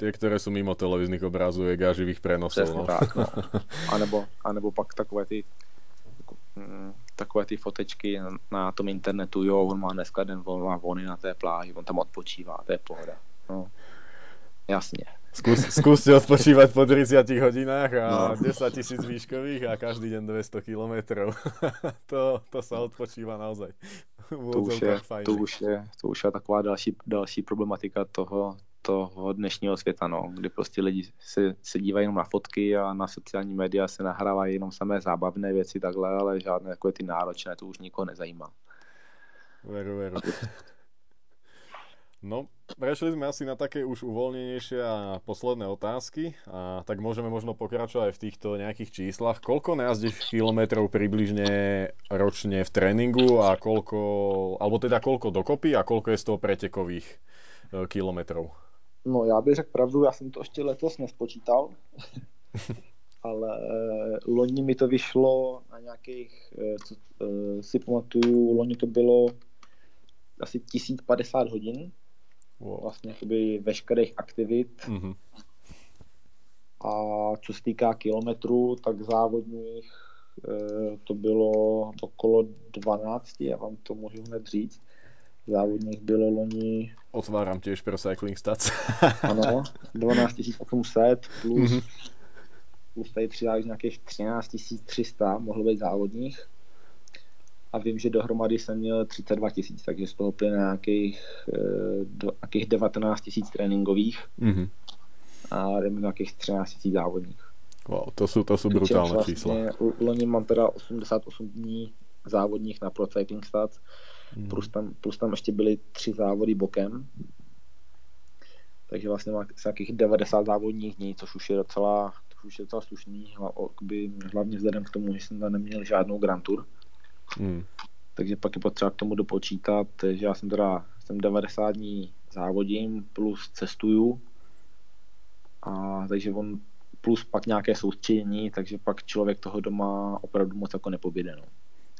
Tie, 0.00 0.10
ktoré 0.10 0.40
sú 0.42 0.50
mimo 0.50 0.74
televíznych 0.74 1.22
obrázovek 1.22 1.78
a 1.86 1.94
živých 1.94 2.18
prenosov. 2.18 2.72
no. 2.72 2.88
tak, 2.88 3.14
no. 3.14 3.26
A 3.92 3.98
nebo, 3.98 4.26
a 4.44 4.48
nebo 4.52 4.72
pak 4.72 4.94
takové 4.94 5.24
ty 5.24 5.44
mm, 6.56 6.92
takové 7.16 7.44
ty 7.44 7.56
fotečky 7.56 8.18
na 8.50 8.72
tom 8.72 8.88
internetu, 8.88 9.44
jo, 9.44 9.60
on 9.62 9.80
má 9.80 9.92
dneska 9.92 10.24
den 10.24 10.40
vol, 10.40 10.64
má 10.64 10.76
vony 10.76 11.04
na 11.04 11.16
té 11.16 11.34
pláži, 11.34 11.72
on 11.74 11.84
tam 11.84 11.98
odpočívá, 11.98 12.58
to 12.66 12.72
je 12.72 12.78
pohoda. 12.78 13.16
No. 13.50 13.68
Jasně. 14.68 15.04
Skús, 15.32 15.64
skúste 15.72 16.12
odpočívať 16.12 16.76
po 16.76 16.84
30 16.84 17.24
hodinách 17.40 17.92
a 18.04 18.36
no. 18.36 18.36
10 18.36 18.68
tisíc 18.76 19.00
výškových 19.00 19.64
a 19.64 19.80
každý 19.80 20.12
deň 20.12 20.28
200 20.28 20.60
kilometrov. 20.60 21.32
to, 22.12 22.44
to 22.52 22.58
sa 22.60 22.84
odpočíva 22.84 23.40
naozaj. 23.40 23.72
To 24.28 24.60
už, 24.60 24.76
je, 24.76 24.94
to, 25.24 25.32
už 25.32 25.52
je, 25.60 25.74
to 26.00 26.04
už 26.08 26.18
je 26.24 26.30
taková 26.30 26.62
další, 26.62 26.96
další 27.06 27.40
problematika 27.42 28.04
toho, 28.04 28.60
toho 28.82 29.32
dnešního 29.32 29.76
světa, 29.76 30.08
no, 30.08 30.32
kdy 30.34 30.48
prostě 30.48 30.82
lidi 30.82 31.02
se, 31.20 31.54
se 31.62 31.78
dívají 31.78 32.04
jenom 32.04 32.16
na 32.16 32.24
fotky 32.24 32.76
a 32.76 32.94
na 32.94 33.08
sociální 33.08 33.54
média 33.54 33.88
se 33.88 34.02
nahrávají 34.02 34.54
jenom 34.54 34.72
samé 34.72 35.00
zábavné 35.00 35.52
věci 35.52 35.80
takhle, 35.80 36.08
ale 36.08 36.40
žádné 36.40 36.70
takové 36.70 36.92
ty 36.92 37.02
náročné, 37.02 37.56
to 37.56 37.66
už 37.66 37.78
nikoho 37.78 38.04
nezajímá. 38.04 38.50
Veru, 39.64 39.96
veru. 39.96 40.16
No, 42.22 42.46
prešli 42.78 43.18
sme 43.18 43.26
asi 43.26 43.42
na 43.42 43.58
také 43.58 43.82
už 43.82 44.06
uvoľnenejšie 44.06 44.78
a 44.78 45.18
posledné 45.26 45.66
otázky, 45.66 46.38
a 46.46 46.86
tak 46.86 47.02
môžeme 47.02 47.26
možno 47.26 47.58
pokračovať 47.58 48.14
v 48.14 48.22
týchto 48.22 48.48
nejakých 48.62 48.94
číslach. 48.94 49.42
Koľko 49.42 49.74
najazdíš 49.74 50.30
kilometrov 50.30 50.86
približne 50.86 51.50
ročne 52.14 52.62
v 52.62 52.70
tréningu 52.70 53.42
a 53.42 53.58
koľko, 53.58 53.98
alebo 54.62 54.78
teda 54.78 55.02
koľko 55.02 55.34
dokopy 55.34 55.74
a 55.74 55.82
koľko 55.82 56.14
je 56.14 56.20
z 56.22 56.26
toho 56.30 56.38
pretekových 56.38 57.06
e, 57.10 57.16
kilometrov? 57.90 58.54
No 59.04 59.24
já 59.24 59.40
bych 59.40 59.54
řekl 59.54 59.70
pravdu, 59.72 60.04
já 60.04 60.12
jsem 60.12 60.30
to 60.30 60.40
ještě 60.40 60.62
letos 60.62 60.98
nespočítal, 60.98 61.70
ale 63.22 63.58
eh, 63.60 64.18
loni 64.26 64.62
mi 64.62 64.74
to 64.74 64.88
vyšlo 64.88 65.62
na 65.70 65.78
nějakých, 65.78 66.54
eh, 66.58 66.76
co 66.86 66.94
eh, 67.22 67.62
si 67.62 67.78
pamatuju, 67.78 68.56
loni 68.56 68.76
to 68.76 68.86
bylo 68.86 69.26
asi 70.40 70.60
1050 70.60 71.48
hodin, 71.48 71.92
wow. 72.60 72.80
vlastně 72.82 73.10
jakoby 73.10 73.58
veškerých 73.58 74.14
aktivit. 74.16 74.80
Mm-hmm. 74.80 75.14
A 76.84 76.92
co 77.36 77.52
se 77.52 77.62
týká 77.62 77.94
kilometrů, 77.94 78.76
tak 78.76 79.02
závodních 79.02 79.92
to 81.04 81.14
bylo 81.14 81.50
okolo 82.02 82.48
12, 82.72 83.40
já 83.40 83.56
vám 83.56 83.76
to 83.76 83.94
můžu 83.94 84.22
hned 84.22 84.46
říct 84.46 84.80
závodních 85.46 86.00
bylo 86.00 86.30
loni... 86.30 86.94
Otváram 87.10 87.60
tiež 87.60 87.82
pro 87.82 87.98
Cycling 87.98 88.38
Stats. 88.38 88.70
ano, 89.22 89.62
12 89.94 90.40
800 90.58 91.26
plus, 91.42 91.70
mm-hmm. 91.70 91.82
plus 92.94 93.12
tady 93.12 93.28
přidáš 93.28 93.64
nějakých 93.64 93.98
13 93.98 94.56
300 94.84 95.38
mohlo 95.38 95.64
být 95.64 95.78
závodních. 95.78 96.48
A 97.72 97.78
vím, 97.78 97.98
že 97.98 98.10
dohromady 98.10 98.58
jsem 98.58 98.78
měl 98.78 99.06
32 99.06 99.50
tisíc, 99.50 99.82
takže 99.82 100.06
z 100.06 100.14
toho 100.14 100.32
plyne 100.32 100.56
nějakých, 100.56 101.20
eh, 101.54 101.58
do, 102.04 102.30
nějakých 102.42 102.66
19 102.66 103.20
tisíc 103.20 103.50
tréninkových 103.50 104.18
mm-hmm. 104.38 104.68
a 105.50 105.80
nějakých 105.88 106.32
13 106.34 106.74
tisíc 106.74 106.92
závodních. 106.92 107.52
Wow, 107.88 108.04
to 108.14 108.26
jsou, 108.28 108.42
to 108.42 108.56
jsou 108.56 108.68
brutální 108.68 109.12
vlastně, 109.12 109.34
čísla. 109.34 109.54
Loni 110.00 110.26
mám 110.26 110.44
teda 110.44 110.68
88 110.68 111.48
dní 111.48 111.92
závodních 112.26 112.78
na 112.82 112.90
Pro 112.90 113.06
Cycling 113.06 113.44
Stats 113.44 113.80
Hmm. 114.36 114.48
Plus, 114.48 114.68
tam, 114.68 114.94
plus 115.00 115.18
tam 115.18 115.30
ještě 115.30 115.52
byly 115.52 115.78
tři 115.92 116.12
závody 116.12 116.54
bokem. 116.54 117.06
Takže 118.86 119.08
vlastně 119.08 119.32
má 119.32 119.46
nějakých 119.64 119.92
90 119.92 120.46
závodních 120.46 120.96
dní, 120.96 121.14
což 121.14 121.34
už 121.34 121.50
je 121.50 121.56
docela, 121.56 122.12
což 122.28 122.44
už 122.44 122.58
je 122.58 122.64
docela 122.64 122.82
slušný, 122.82 123.34
hlavně 124.32 124.56
vzhledem 124.56 124.84
k 124.84 124.90
tomu, 124.90 125.14
že 125.14 125.20
jsem 125.20 125.40
tam 125.40 125.52
neměl 125.52 125.84
žádnou 125.84 126.18
Grand 126.18 126.44
Tour. 126.44 126.66
Hmm. 127.38 127.64
Takže 128.14 128.36
pak 128.36 128.56
je 128.56 128.60
potřeba 128.60 128.90
k 128.90 128.96
tomu 128.96 129.14
dopočítat, 129.14 129.86
že 130.12 130.26
já 130.26 130.34
jsem 130.34 130.50
teda 130.50 130.86
jsem 131.04 131.18
90 131.18 131.70
dní 131.70 132.12
závodím 132.32 133.08
plus 133.12 133.50
cestuju. 133.52 134.20
A 135.62 136.06
takže 136.08 136.32
on 136.32 136.60
plus 137.00 137.24
pak 137.24 137.46
nějaké 137.46 137.74
soustředění, 137.74 138.50
takže 138.50 138.78
pak 138.78 139.04
člověk 139.04 139.38
toho 139.38 139.60
doma 139.60 140.18
opravdu 140.22 140.56
moc 140.56 140.72
jako 140.72 140.90
nepoběde. 140.90 141.36
No. 141.36 141.44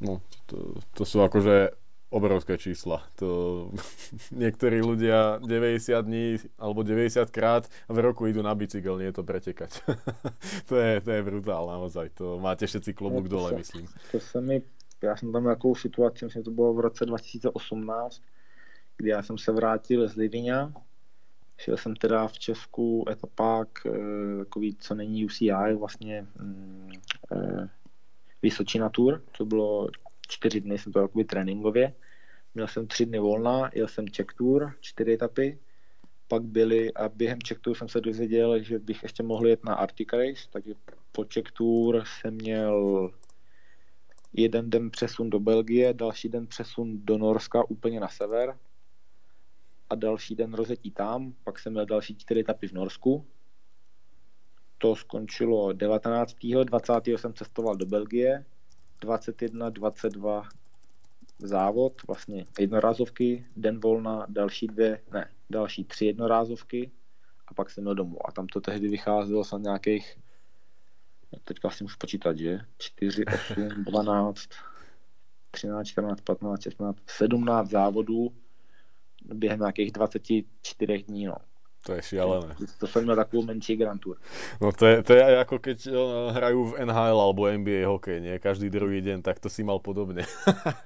No, 0.03 0.19
to, 0.51 0.75
to 0.99 1.07
sú 1.07 1.23
akože 1.23 1.79
obrovské 2.13 2.61
čísla. 2.61 3.01
To 3.17 3.73
niektorí 4.43 4.85
ľudia 4.85 5.41
90 5.41 5.97
dní 6.05 6.37
alebo 6.61 6.85
90 6.85 7.25
krát 7.33 7.65
v 7.89 7.99
roku 7.99 8.29
idú 8.29 8.45
na 8.45 8.53
bicykel, 8.53 9.01
nie 9.01 9.09
je 9.09 9.17
to 9.17 9.25
pretekať. 9.25 9.81
to, 10.69 10.77
je, 10.77 11.01
to 11.01 11.11
je 11.11 11.23
brutál 11.25 11.65
naozaj. 11.67 12.13
To 12.21 12.37
máte 12.37 12.69
všetci 12.69 12.93
klobúk 12.93 13.27
no, 13.27 13.41
dole, 13.41 13.49
myslím. 13.57 13.89
To 14.13 14.21
se 14.21 14.41
mi, 14.41 14.63
já 15.03 15.17
jsem 15.17 15.33
tam 15.33 15.43
nějakou 15.43 15.75
situaci, 15.75 16.25
myslím, 16.25 16.43
to 16.43 16.51
bylo 16.51 16.75
v 16.75 16.81
roce 16.81 17.07
2018, 17.07 18.23
kdy 18.97 19.09
já 19.11 19.23
jsem 19.23 19.39
se 19.39 19.53
vrátil 19.53 20.09
z 20.09 20.17
Livinia. 20.17 20.73
Šel 21.57 21.77
jsem 21.77 21.97
teda 21.97 22.29
v 22.29 22.39
Česku 22.39 23.05
etapák, 23.11 23.69
eh, 23.87 23.91
takový, 24.39 24.77
co 24.81 24.95
není 24.95 25.25
UCI, 25.25 25.75
vlastně 25.79 26.27
mm, 26.37 26.91
eh, 27.33 27.69
Vysočina 28.43 28.89
Tour, 28.89 29.23
to 29.39 29.45
bylo 29.45 29.89
čtyři 30.33 30.61
dny, 30.61 30.79
jsem 30.79 30.93
to 30.93 31.01
jakoby 31.01 31.25
tréninkově. 31.25 31.95
Měl 32.55 32.69
jsem 32.69 32.87
tři 32.87 33.07
dny 33.07 33.19
volna, 33.19 33.71
jel 33.75 33.89
jsem 33.89 34.09
Czech 34.09 34.27
Tour, 34.37 34.73
čtyři 34.81 35.13
etapy, 35.13 35.59
pak 36.29 36.43
byli, 36.43 36.95
a 36.95 37.09
během 37.09 37.39
Czech 37.43 37.59
Tour 37.59 37.77
jsem 37.77 37.89
se 37.89 38.01
dozvěděl, 38.01 38.63
že 38.63 38.79
bych 38.79 39.03
ještě 39.03 39.23
mohl 39.23 39.47
jet 39.47 39.65
na 39.65 39.75
Arctic 39.75 40.09
Race, 40.13 40.49
takže 40.51 40.75
po 41.13 41.25
Czech 41.25 41.45
Tour 41.53 42.03
jsem 42.07 42.35
měl 42.35 43.11
jeden 44.33 44.71
den 44.71 44.91
přesun 44.91 45.31
do 45.31 45.41
Belgie, 45.41 45.95
další 45.95 46.29
den 46.29 46.47
přesun 46.47 47.05
do 47.05 47.19
Norska 47.19 47.71
úplně 47.71 48.01
na 48.01 48.09
sever 48.09 48.59
a 49.91 49.95
další 49.95 50.35
den 50.35 50.55
rozetí 50.55 50.91
tam, 50.91 51.35
pak 51.45 51.59
jsem 51.59 51.73
měl 51.73 51.87
další 51.87 52.17
čtyři 52.17 52.41
etapy 52.41 52.69
v 52.69 52.73
Norsku. 52.73 53.27
To 54.79 54.97
skončilo 54.97 55.73
19. 55.73 56.37
20. 56.65 56.93
jsem 57.07 57.35
cestoval 57.35 57.77
do 57.77 57.87
Belgie, 57.87 58.45
21, 59.03 59.71
22 59.71 60.49
závod, 61.39 62.03
vlastně 62.07 62.47
jednorázovky, 62.59 63.47
den 63.57 63.81
volna, 63.81 64.27
další 64.29 64.67
dvě, 64.67 65.03
ne, 65.13 65.31
další 65.51 65.85
tři 65.85 66.07
jednorázovky 66.07 66.91
a 67.49 67.55
pak 67.55 67.71
jsem 67.71 67.85
měl 67.85 67.95
domů. 67.95 68.29
A 68.29 68.33
tam 68.33 68.47
to 68.47 68.61
tehdy 68.61 68.89
vycházelo 68.89 69.45
za 69.45 69.59
nějakých, 69.59 70.19
teďka 71.45 71.71
si 71.71 71.85
musím 71.85 71.99
počítat, 71.99 72.39
že? 72.39 72.61
4, 72.79 73.25
8, 73.25 73.69
12, 73.85 74.49
13, 75.51 75.87
14, 75.87 76.21
15, 76.21 76.63
16, 76.63 76.97
17 77.07 77.71
závodů 77.71 78.33
během 79.35 79.61
nějakých 79.61 79.93
24 79.93 81.03
dní, 81.03 81.25
no. 81.25 81.37
To 81.83 81.93
je 81.93 82.03
šialené. 82.03 82.55
To 82.79 82.87
jsem 82.87 83.03
měl 83.03 83.17
takovou 83.17 83.43
menší 83.43 83.77
Grand 83.77 84.01
Tour. 84.01 84.17
No 84.61 84.73
to 84.73 84.87
je, 84.87 85.03
to 85.03 85.13
je 85.13 85.39
ako 85.39 85.59
keď 85.59 85.79
eh, 85.87 85.95
hrajú 86.33 86.61
v 86.65 86.73
NHL 86.87 87.19
alebo 87.19 87.51
NBA 87.51 87.91
hokej, 87.91 88.23
nie? 88.23 88.39
Každý 88.39 88.71
druhý 88.71 89.03
deň, 89.03 89.23
tak 89.23 89.43
to 89.43 89.51
si 89.51 89.67
mal 89.67 89.83
podobne. 89.83 90.23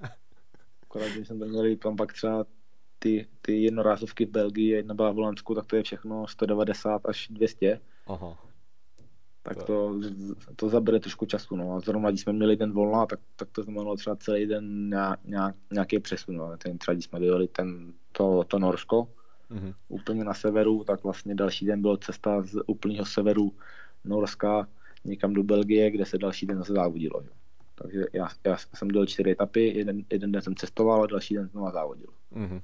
Akorát, 0.89 1.13
když 1.13 1.29
jsme 1.29 1.47
měli 1.47 1.77
tam 1.77 1.97
pak 1.97 2.13
třeba 2.13 2.45
ty, 2.99 3.27
ty 3.43 3.63
jednorázovky 3.63 4.27
v 4.27 4.31
Belgii, 4.31 4.69
jedna 4.69 4.95
byla 4.95 5.11
v 5.11 5.15
Holandsku, 5.15 5.55
tak 5.55 5.67
to 5.67 5.77
je 5.77 5.83
všechno 5.83 6.27
190 6.27 7.07
až 7.07 7.29
200. 7.31 7.81
Aha. 8.07 8.39
Tak 9.43 9.63
to, 9.63 10.01
to 10.57 10.69
zabere 10.69 11.01
trošku 11.01 11.27
času. 11.27 11.57
No. 11.57 11.77
A 11.77 11.81
zrovna, 11.81 12.11
když 12.11 12.21
jsme 12.21 12.33
měli 12.33 12.57
den 12.57 12.73
volna, 12.73 13.07
tak, 13.07 13.21
tak 13.37 13.49
to 13.51 13.63
znamenalo 13.63 13.97
třeba 13.97 14.17
celý 14.17 14.47
den 14.47 14.91
nějak, 15.25 15.55
nějaký 15.73 15.99
přesun. 15.99 16.37
No. 16.37 16.57
Ten, 16.57 16.79
třeba 16.79 16.95
když 16.95 17.05
jsme 17.05 17.21
dojeli 17.21 17.49
ten, 17.49 17.93
to, 18.13 18.45
to 18.45 18.59
Norsko, 18.59 19.09
mm-hmm. 19.51 19.75
úplně 19.89 20.25
na 20.25 20.35
severu, 20.35 20.85
tak 20.85 21.05
vlastně 21.05 21.35
další 21.35 21.67
den 21.67 21.83
byla 21.83 21.97
cesta 21.97 22.43
z 22.43 22.63
úplného 22.67 23.05
severu 23.05 23.53
Norska 24.05 24.69
někam 25.05 25.35
do 25.35 25.43
Belgie, 25.43 25.91
kde 25.91 26.05
se 26.07 26.19
další 26.19 26.47
den 26.47 26.59
zase 26.59 26.73
závodilo. 26.73 27.21
Jo. 27.21 27.31
Takže 27.75 28.05
já, 28.13 28.29
já 28.45 28.57
jsem 28.75 28.89
dělal 28.89 29.07
čtyři 29.07 29.31
etapy, 29.31 29.79
jeden, 29.79 30.03
jeden 30.13 30.33
den 30.33 30.43
jsem 30.43 30.55
cestoval 30.55 31.03
a 31.03 31.07
další 31.07 31.35
den 31.35 31.49
znova 31.49 31.71
závodil. 31.71 32.09
Mm-hmm. 32.37 32.61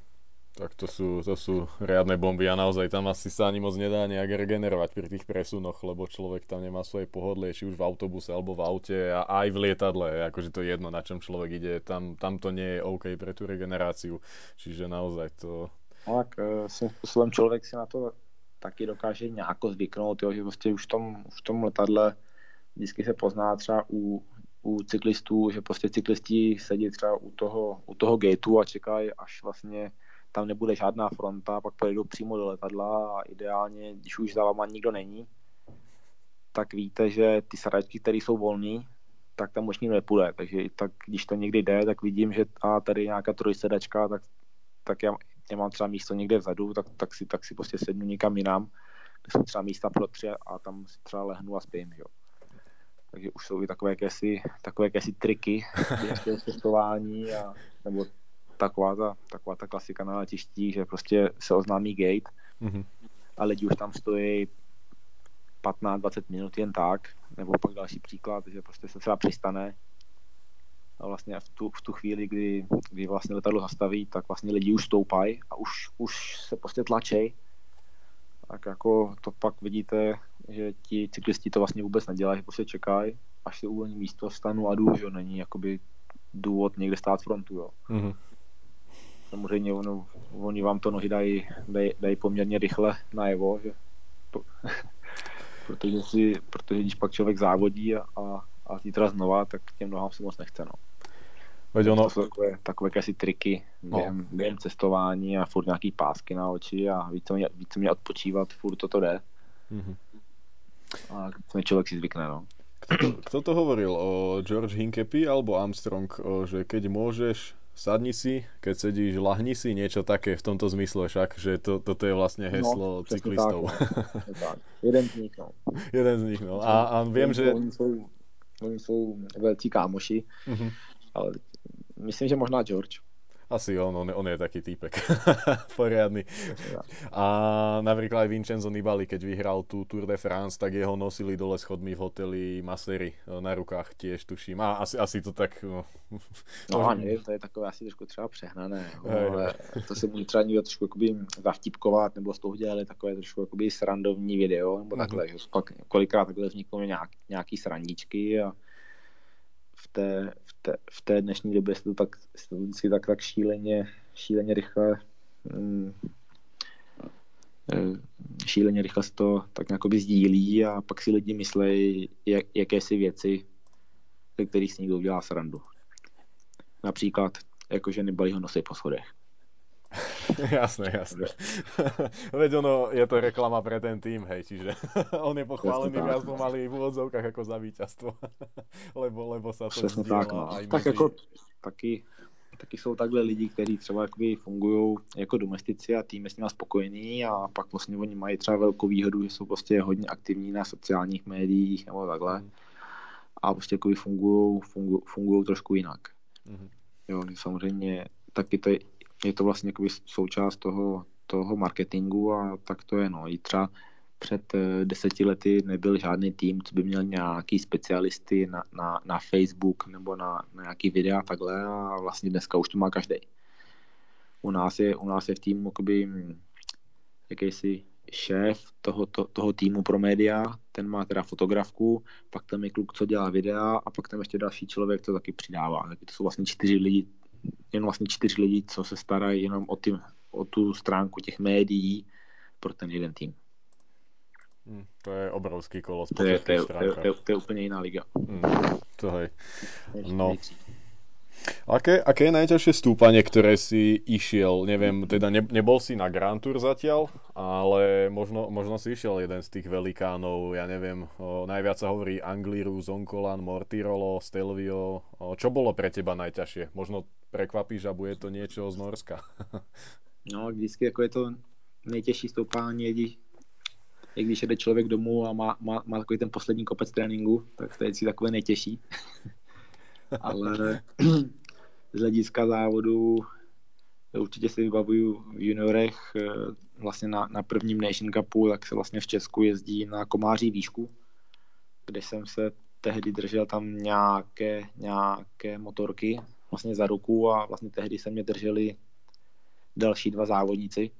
Tak 0.53 0.77
to 0.77 0.85
sú, 0.85 1.25
to 1.25 1.33
sú 1.33 1.65
riadne 1.81 2.21
bomby 2.21 2.45
a 2.45 2.53
naozaj 2.53 2.93
tam 2.93 3.09
asi 3.09 3.33
sa 3.33 3.49
ani 3.49 3.57
moc 3.57 3.73
nedá 3.73 4.05
nejak 4.05 4.37
regenerovať 4.37 4.93
pri 4.93 5.09
tých 5.09 5.25
presunoch, 5.25 5.81
lebo 5.81 6.05
človek 6.05 6.45
tam 6.45 6.61
nemá 6.61 6.85
svoje 6.85 7.09
pohodlie, 7.09 7.57
či 7.57 7.65
už 7.65 7.81
v 7.81 7.85
autobuse 7.89 8.37
alebo 8.37 8.53
v 8.53 8.61
aute 8.61 9.17
a 9.17 9.25
aj 9.25 9.49
v 9.49 9.61
lietadle, 9.65 10.29
akože 10.29 10.53
to 10.53 10.61
je 10.61 10.77
jedno, 10.77 10.93
na 10.93 11.01
čom 11.01 11.25
človek 11.25 11.57
ide, 11.57 11.81
tam, 11.81 12.21
tam 12.21 12.37
to 12.37 12.53
nie 12.53 12.77
je 12.77 12.85
OK 12.85 13.17
pre 13.17 13.33
tú 13.33 13.49
regeneráciu, 13.49 14.21
čiže 14.61 14.93
naozaj 14.93 15.33
to... 15.41 15.73
No 16.09 16.17
tak 16.17 16.39
e, 16.39 16.69
svým 16.69 16.91
způsobem 16.91 17.31
člověk 17.31 17.67
si 17.67 17.77
na 17.77 17.87
to 17.87 18.13
taky 18.59 18.87
dokáže 18.87 19.29
nějak 19.29 19.59
zvyknout, 19.71 20.23
jo, 20.23 20.33
že 20.33 20.43
prostě 20.43 20.73
už 20.73 20.85
v 20.85 20.89
tom, 20.89 21.25
v 21.31 21.43
tom 21.43 21.65
letadle 21.65 22.17
vždycky 22.77 23.05
se 23.05 23.15
pozná 23.15 23.57
třeba 23.57 23.85
u, 23.91 24.25
u 24.63 24.83
cyklistů, 24.83 25.51
že 25.51 25.61
prostě 25.61 25.89
cyklisti 25.89 26.59
sedí 26.59 26.91
třeba 26.91 27.17
u 27.17 27.31
toho, 27.31 27.83
u 27.87 27.95
toho 27.95 28.17
gateu 28.17 28.59
a 28.59 28.65
čekají, 28.65 29.15
až 29.15 29.43
vlastně 29.43 29.93
tam 30.33 30.47
nebude 30.47 30.77
žádná 30.77 31.09
fronta, 31.09 31.61
pak 31.61 31.75
pojedou 31.75 32.05
přímo 32.05 32.37
do 32.37 32.47
letadla 32.47 33.19
a 33.19 33.23
ideálně, 33.23 33.95
když 33.95 34.19
už 34.19 34.35
za 34.35 34.45
váma 34.45 34.67
nikdo 34.67 34.91
není, 34.91 35.27
tak 36.53 36.75
víte, 36.75 37.11
že 37.11 37.43
ty 37.49 37.57
saračky, 37.57 37.99
které 37.99 38.17
jsou 38.17 38.37
volné, 38.37 38.85
tak 39.37 39.53
tam 39.53 39.69
už 39.69 39.81
nikdo 39.81 39.95
nepůjde. 39.95 40.33
Takže 40.37 40.59
tak, 40.77 40.91
když 41.07 41.27
to 41.27 41.35
někdy 41.35 41.63
jde, 41.63 41.85
tak 41.87 42.03
vidím, 42.03 42.33
že 42.33 42.45
a 42.63 42.81
tady 42.81 43.05
nějaká 43.05 43.33
trojsedačka, 43.33 44.09
tak, 44.09 44.23
tak 44.85 45.03
já, 45.03 45.13
já, 45.53 45.59
mám 45.59 45.71
třeba 45.71 45.89
místo 45.89 46.15
někde 46.15 46.39
vzadu, 46.39 46.75
tak, 46.75 46.87
tak, 46.97 47.15
si, 47.15 47.27
tak 47.27 47.45
si 47.45 47.55
prostě 47.55 47.79
sednu 47.79 48.07
někam 48.07 48.37
jinam, 48.37 48.65
kde 49.23 49.31
jsou 49.33 49.43
třeba 49.43 49.63
místa 49.63 49.91
pro 49.91 50.07
tři 50.07 50.29
a 50.47 50.59
tam 50.59 50.87
si 50.87 50.99
třeba 51.03 51.23
lehnu 51.23 51.57
a 51.57 51.61
spím. 51.61 51.93
Jo. 51.93 52.05
Takže 53.11 53.31
už 53.31 53.47
jsou 53.47 53.63
i 53.63 53.67
takové 53.67 53.91
jakési, 53.91 54.43
takové 54.63 54.87
jakési 54.87 55.13
triky 55.13 55.65
během 56.03 56.41
cestování 56.41 57.33
a, 57.33 57.55
nebo 57.85 58.07
taková 58.57 58.97
ta, 58.97 59.17
taková 59.31 59.57
ta 59.57 59.67
klasika 59.67 60.05
na 60.05 60.19
letiští, 60.19 60.73
že 60.73 60.85
prostě 60.85 61.31
se 61.39 61.55
oznámí 61.55 61.95
gate 61.95 62.33
mm-hmm. 62.63 62.85
a 63.37 63.45
lidi 63.45 63.67
už 63.67 63.77
tam 63.77 63.93
stojí 63.93 64.49
15-20 65.63 66.23
minut 66.29 66.59
jen 66.59 66.73
tak, 66.73 67.09
nebo 67.37 67.53
pak 67.61 67.75
další 67.75 68.01
příklad, 68.01 68.45
že 68.47 68.63
prostě 68.63 68.89
se 68.89 68.99
třeba 68.99 69.17
přistane 69.17 69.75
vlastně 71.07 71.41
v 71.41 71.49
tu, 71.49 71.71
v 71.75 71.83
tu 71.83 71.93
chvíli, 71.93 72.27
kdy, 72.27 72.67
kdy 72.91 73.07
vlastně 73.07 73.35
letadlo 73.35 73.61
zastaví, 73.61 74.07
tak 74.07 74.29
vlastně 74.29 74.53
lidi 74.53 74.73
už 74.73 74.85
stoupají 74.85 75.41
a 75.51 75.57
už, 75.57 75.71
už 75.99 76.41
se 76.41 76.57
prostě 76.57 76.85
tlačej. 76.85 77.35
Tak 78.49 78.67
jako 78.67 79.15
to 79.21 79.31
pak 79.31 79.63
vidíte, 79.63 80.15
že 80.49 80.73
ti 80.73 81.09
cyklisti 81.13 81.51
to 81.51 81.61
vlastně 81.61 81.83
vůbec 81.83 82.07
nedělají, 82.07 82.39
že 82.39 82.43
prostě 82.43 82.65
čekají, 82.65 83.19
až 83.45 83.61
se 83.61 83.67
uvolní 83.67 83.97
místo, 83.97 84.31
stanu 84.31 84.69
a 84.69 84.75
jdu, 84.75 84.97
že 84.97 85.11
není 85.11 85.39
jakoby 85.39 85.81
důvod 86.35 86.79
někde 86.79 86.97
stát 86.97 87.23
frontu, 87.23 87.55
jo. 87.55 87.71
Mm-hmm 87.91 88.15
samozřejmě 89.33 89.73
ono, 89.73 90.07
oni 90.33 90.63
vám 90.63 90.79
to 90.79 90.91
nohy 90.91 91.09
dají, 91.09 91.49
dají, 91.69 91.91
dají 92.01 92.17
poměrně 92.17 92.59
rychle 92.59 92.97
najevo, 93.15 93.61
že 93.63 93.73
protože, 95.67 96.03
si, 96.03 96.33
protože 96.51 96.81
když 96.81 96.95
pak 96.95 97.13
člověk 97.13 97.39
závodí 97.39 97.97
a, 97.97 98.05
a, 98.67 98.79
zítra 98.79 99.09
znova, 99.09 99.45
tak 99.45 99.63
těm 99.79 99.91
nohám 99.91 100.11
se 100.11 100.23
moc 100.23 100.39
nechce. 100.39 100.65
No. 100.65 100.71
Veď 101.75 101.89
ono... 101.89 102.03
To 102.03 102.11
jsou 102.11 102.23
takové, 102.23 102.59
takové 102.63 102.87
jakési 102.87 103.15
triky 103.15 103.63
během, 103.83 104.19
no. 104.19 104.25
během 104.33 104.59
cestování 104.59 105.39
a 105.39 105.47
furt 105.47 105.67
nějaký 105.67 105.93
pásky 105.93 106.35
na 106.35 106.49
oči 106.49 106.89
a 106.89 107.11
více 107.11 107.35
mě, 107.35 107.49
více 107.55 107.79
mě 107.79 107.91
odpočívat, 107.91 108.53
furt 108.53 108.77
toto 108.77 109.01
jde. 109.01 109.21
Mm-hmm. 109.73 109.97
A 111.11 111.31
člověk 111.65 111.89
si 111.89 111.97
zvykne, 111.97 112.29
no. 112.29 112.47
Kto 112.81 112.97
to, 112.99 113.13
kto 113.13 113.39
to 113.43 113.55
hovoril? 113.55 113.93
O 113.95 114.43
George 114.43 114.75
Hinkepy 114.75 115.29
alebo 115.29 115.55
Armstrong? 115.55 116.11
O, 116.19 116.47
že 116.51 116.67
keď 116.67 116.91
môžeš 116.91 117.55
sadni 117.73 118.13
si, 118.13 118.45
keď 118.59 118.75
sedíš, 118.75 119.23
lahni 119.23 119.55
si, 119.55 119.73
niečo 119.73 120.03
také 120.03 120.37
v 120.37 120.43
tomto 120.43 120.69
zmysle 120.69 121.09
však, 121.09 121.39
že 121.39 121.63
to, 121.63 121.79
toto 121.79 122.05
je 122.05 122.15
vlastne 122.15 122.51
no, 122.51 122.53
heslo 122.53 122.89
no, 123.01 123.07
cyklistov. 123.07 123.71
Tak, 123.71 124.27
no. 124.29 124.35
tak. 124.45 124.57
Jeden 124.83 125.05
z 125.09 125.15
nich, 125.15 125.35
no. 125.39 125.47
Jeden 125.95 126.17
z 126.19 126.25
nich, 126.27 126.43
no. 126.43 126.61
A, 126.61 126.75
a 126.83 126.97
viem, 127.07 127.33
že... 127.33 127.55
Oni 127.55 127.73
jsou, 127.73 127.91
oni 128.63 128.79
jsou 128.79 129.17
velcí 129.39 129.71
kámoši, 129.71 130.25
uh-huh. 130.47 130.71
ale 131.15 131.33
myslím, 131.97 132.29
že 132.29 132.37
možná 132.37 132.63
George. 132.63 133.01
Asi 133.53 133.79
on, 133.79 133.97
on, 133.97 134.09
on 134.15 134.27
je 134.29 134.39
taký 134.41 134.65
týpek. 134.65 134.97
Poriadny. 135.77 136.25
A 137.13 137.25
napríklad 137.85 138.25
aj 138.25 138.33
Vincenzo 138.33 138.73
Nibali, 138.73 139.05
keď 139.05 139.21
vyhral 139.29 139.61
tú 139.69 139.85
Tour 139.85 140.09
de 140.09 140.17
France, 140.17 140.57
tak 140.57 140.73
jeho 140.73 140.97
nosili 140.97 141.37
dole 141.37 141.61
schodmi 141.61 141.93
v 141.93 142.01
hoteli 142.01 142.43
Masery 142.65 143.13
eh, 143.13 143.41
na 143.45 143.53
rukách 143.53 143.93
tiež, 144.01 144.25
tuším. 144.25 144.57
A 144.65 144.81
asi, 144.81 144.97
asi 144.97 145.21
to 145.21 145.37
tak... 145.37 145.61
No, 145.61 145.85
no 146.73 146.95
nevím, 146.95 147.21
to 147.21 147.33
je 147.33 147.39
takové 147.39 147.69
asi 147.69 147.85
trošku 147.85 148.07
třeba 148.07 148.29
přehnané. 148.29 148.91
Hej, 149.09 149.29
ale 149.29 149.55
to 149.89 149.95
se 149.95 150.07
může 150.07 150.25
třeba 150.25 150.43
někdo 150.43 150.63
trošku 150.63 150.85
jakoby 150.85 151.17
zavtipkovat, 151.39 152.15
nebo 152.15 152.35
z 152.35 152.39
toho 152.39 152.57
dělali 152.57 152.87
takové 152.87 153.15
trošku 153.15 153.41
jakoby 153.41 153.71
srandovní 153.71 154.37
video, 154.37 154.79
nebo 154.79 154.97
takhle. 154.97 155.25
Uh-huh. 155.25 155.49
Pak 155.51 155.73
kolikrát 155.89 156.25
takhle 156.25 156.49
vzniknou 156.49 156.81
nějak, 156.81 157.11
nějaký 157.29 157.57
srandičky 157.57 158.41
a 158.41 158.53
v 159.83 159.89
té, 159.89 160.33
v 160.45 160.53
té, 160.63 160.77
v 160.91 161.03
té 161.03 161.23
dnešní 161.23 161.55
době 161.55 161.75
se 161.75 161.83
to 161.83 161.95
tak, 161.95 162.17
se 162.37 162.49
to 162.49 162.57
vždycky 162.57 162.91
tak, 162.91 163.07
tak 163.07 163.21
šíleně, 163.21 163.89
šíleně 164.15 164.55
rychle 164.55 165.01
mm, 165.45 165.93
eh, 167.73 168.01
šíleně 168.47 168.83
rychle 168.83 169.03
se 169.03 169.13
to 169.13 169.45
tak 169.53 169.69
nějakoby 169.69 170.01
sdílí 170.01 170.65
a 170.65 170.81
pak 170.81 171.01
si 171.01 171.11
lidi 171.11 171.35
myslejí 171.35 172.09
jak, 172.27 172.47
jakési 172.55 172.97
věci, 172.97 173.45
ze 174.39 174.47
kterých 174.47 174.73
si 174.73 174.83
někdo 174.83 174.97
udělá 174.97 175.21
srandu. 175.21 175.63
Například, 176.85 177.39
jakože 177.71 178.03
nebalí 178.03 178.33
ho 178.33 178.41
nosí 178.41 178.63
po 178.63 178.75
schodech. 178.75 179.05
jasné, 180.51 180.93
jasné. 180.95 181.27
Veď 182.41 182.55
ono, 182.55 182.89
je 182.93 183.07
to 183.07 183.21
reklama 183.21 183.63
pre 183.63 183.81
ten 183.81 184.01
tým, 184.01 184.25
hej, 184.25 184.45
čiže 184.45 184.75
on 185.29 185.39
je 185.39 185.45
pochválený 185.45 186.01
viac 186.01 186.25
pomaly 186.25 186.69
v 186.69 186.75
úvodzovkách 186.75 187.25
ako 187.33 187.43
za 187.45 187.57
víťazstvo, 187.59 188.11
lebo, 188.95 189.21
lebo 189.37 189.53
sa 189.53 189.69
to 189.69 189.85
Přesně 189.85 190.05
tak, 190.05 190.33
no. 190.33 190.53
aj 190.53 190.67
tak 190.67 190.87
jako 190.87 191.11
taky, 191.61 192.05
taky 192.59 192.77
jsou 192.79 192.95
takhle 192.95 193.21
lidi, 193.21 193.49
kteří 193.49 193.79
třeba 193.79 194.03
jakoby 194.03 194.37
fungují 194.37 194.97
jako 195.17 195.39
domestici 195.39 195.97
a 195.97 196.03
tým 196.03 196.25
je 196.25 196.31
s 196.31 196.37
nimi 196.37 196.51
spokojený 196.51 197.25
a 197.25 197.49
pak 197.53 197.73
vlastně 197.73 197.97
oni 197.97 198.15
mají 198.15 198.37
třeba 198.37 198.57
velkou 198.57 198.89
výhodu, 198.89 199.23
že 199.23 199.31
jsou 199.31 199.47
prostě 199.47 199.83
hodně 199.83 200.07
aktivní 200.07 200.53
na 200.53 200.65
sociálních 200.65 201.27
médiích 201.27 201.87
nebo 201.87 202.07
takhle. 202.07 202.45
A 203.43 203.55
prostě 203.55 203.75
jakoby 203.75 203.95
fungují, 203.95 204.61
fungují, 205.05 205.45
trošku 205.45 205.75
jinak. 205.75 206.01
Mm. 206.47 206.69
Jo, 207.09 207.23
samozřejmě 207.35 208.05
taky 208.33 208.59
to 208.59 208.69
je 208.71 208.79
je 209.25 209.33
to 209.33 209.45
vlastně 209.45 209.73
součást 210.07 210.57
toho, 210.57 211.07
toho 211.27 211.57
marketingu 211.57 212.33
a 212.33 212.59
tak 212.65 212.85
to 212.85 212.99
je. 212.99 213.11
No. 213.11 213.29
I 213.29 213.39
třeba 213.39 213.71
před 214.19 214.55
eh, 214.55 214.85
deseti 214.85 215.25
lety 215.25 215.63
nebyl 215.67 215.99
žádný 215.99 216.33
tým, 216.33 216.63
co 216.63 216.75
by 216.75 216.83
měl 216.83 217.03
nějaký 217.03 217.59
specialisty 217.59 218.47
na, 218.47 218.63
na, 218.73 219.01
na 219.05 219.19
Facebook 219.31 219.87
nebo 219.87 220.17
na, 220.17 220.43
na 220.55 220.63
nějaký 220.63 220.91
videa 220.91 221.23
takhle 221.23 221.65
a 221.65 221.97
vlastně 222.01 222.31
dneska 222.31 222.59
už 222.59 222.69
to 222.69 222.79
má 222.79 222.91
každý. 222.91 223.17
U 224.43 224.51
nás 224.51 224.79
je, 224.79 224.97
u 224.97 225.09
nás 225.09 225.29
je 225.29 225.35
v 225.35 225.39
týmu 225.39 225.69
jakoby, 225.69 226.07
hm, 226.07 226.41
jakýsi 227.31 227.85
šéf 228.13 228.65
toho, 228.81 229.07
to, 229.07 229.25
toho 229.25 229.53
týmu 229.53 229.83
pro 229.83 229.99
média, 229.99 230.45
ten 230.73 230.89
má 230.89 231.05
teda 231.05 231.23
fotografku, 231.23 232.05
pak 232.31 232.45
tam 232.47 232.65
je 232.65 232.71
kluk, 232.71 232.93
co 232.93 233.07
dělá 233.07 233.31
videa 233.31 233.81
a 233.87 233.91
pak 233.91 234.09
tam 234.09 234.19
ještě 234.21 234.39
další 234.39 234.67
člověk, 234.67 235.03
co 235.03 235.13
taky 235.13 235.33
přidává. 235.33 235.83
Taky 235.89 236.05
to 236.05 236.13
jsou 236.13 236.25
vlastně 236.25 236.45
čtyři 236.45 236.75
lidi, 236.77 237.07
jen 237.73 237.83
vlastně 237.83 238.07
čtyři 238.11 238.43
lidi, 238.43 238.63
co 238.69 238.85
se 238.85 238.97
starají 238.97 239.43
jenom 239.43 239.65
o, 239.69 239.77
tým, 239.77 240.01
o 240.31 240.45
tu 240.45 240.75
stránku 240.75 241.21
těch 241.21 241.39
médií 241.39 242.07
pro 242.61 242.75
ten 242.75 242.91
jeden 242.91 243.15
tým. 243.15 243.35
Hmm, 244.67 244.87
to 245.03 245.11
je 245.11 245.31
obrovský 245.31 245.83
kolos. 245.83 246.09
To 246.17 246.25
je, 246.25 246.39
to, 246.39 246.53
je, 246.53 246.59
to, 246.65 246.85
je, 246.85 246.95
to, 246.95 247.07
je, 247.07 247.15
to 247.15 247.33
je 247.33 247.37
úplně 247.37 247.63
jiná 247.63 247.81
liga. 247.81 248.05
Hmm, 248.29 248.43
to 248.97 249.11
hej. 249.11 249.29
No. 250.13 250.37
Aké, 251.67 252.03
aké 252.03 252.29
je 252.29 252.37
najťažšie 252.37 252.73
stúpanie, 252.75 253.23
ktoré 253.23 253.55
si 253.55 253.99
išiel? 254.07 254.67
Neviem, 254.67 255.07
teda 255.07 255.31
ne, 255.31 255.43
nebol 255.47 255.79
si 255.79 255.95
na 255.95 256.11
Grand 256.11 256.43
Tour 256.43 256.59
zatiaľ, 256.59 257.09
ale 257.33 258.11
možno, 258.11 258.51
možno 258.51 258.77
si 258.77 258.93
išiel 258.93 259.23
jeden 259.23 259.41
z 259.41 259.49
tých 259.49 259.67
velikánov, 259.71 260.59
ja 260.59 260.67
neviem, 260.67 261.07
o, 261.17 261.47
najviac 261.47 261.79
sa 261.79 261.91
hovorí 261.91 262.19
Angliru, 262.19 262.79
Zonkolan, 262.83 263.43
Mortirolo, 263.43 264.19
Stelvio. 264.19 265.07
O, 265.23 265.39
čo 265.39 265.55
bolo 265.55 265.71
pre 265.73 265.89
teba 265.89 266.19
najťažšie? 266.19 266.75
Možno 266.75 267.07
prekvapíš 267.31 267.89
a 267.89 267.97
bude 267.97 268.19
to 268.19 268.29
niečo 268.29 268.69
z 268.69 268.77
Norska. 268.77 269.23
no, 270.33 270.51
vždycky 270.51 270.85
jako 270.85 271.03
je 271.03 271.09
to 271.09 271.23
nejtěžší 271.87 272.29
stoupání, 272.29 272.93
když 272.93 273.19
i 274.17 274.25
když 274.25 274.43
jede 274.43 274.57
člověk 274.57 274.89
domů 274.89 275.27
a 275.27 275.33
má, 275.33 275.57
má, 275.61 275.83
má 275.87 275.99
takový 275.99 276.19
ten 276.19 276.31
poslední 276.31 276.65
kopec 276.65 276.91
tréninku, 276.91 277.47
tak 277.57 277.77
to 277.77 277.85
je 277.85 277.95
si 277.95 278.05
takové 278.05 278.31
nejtěžší. 278.31 278.81
Ale 280.21 280.83
z 281.93 282.01
hlediska 282.01 282.47
závodu 282.47 283.19
určitě 284.19 284.49
si 284.49 284.63
vybavuju 284.63 285.25
v 285.37 285.43
juniorech 285.43 285.97
eh, 286.17 286.29
vlastně 286.79 287.09
na, 287.09 287.29
na 287.31 287.43
prvním 287.43 287.81
Nation 287.81 288.13
Cupu, 288.13 288.49
tak 288.49 288.67
se 288.67 288.75
vlastně 288.75 289.01
v 289.01 289.07
Česku 289.07 289.43
jezdí 289.43 289.87
na 289.87 290.05
Komáří 290.05 290.51
výšku, 290.51 290.91
kde 291.87 292.03
jsem 292.03 292.27
se 292.27 292.51
tehdy 292.81 293.13
držel 293.13 293.47
tam 293.47 293.77
nějaké, 293.77 294.63
nějaké 294.77 295.59
motorky 295.59 296.21
vlastně 296.51 296.75
za 296.75 296.87
ruku 296.87 297.31
a 297.31 297.47
vlastně 297.47 297.71
tehdy 297.71 297.99
se 297.99 298.11
mě 298.11 298.23
drželi 298.23 298.77
další 299.77 300.11
dva 300.11 300.27
závodníci 300.27 300.91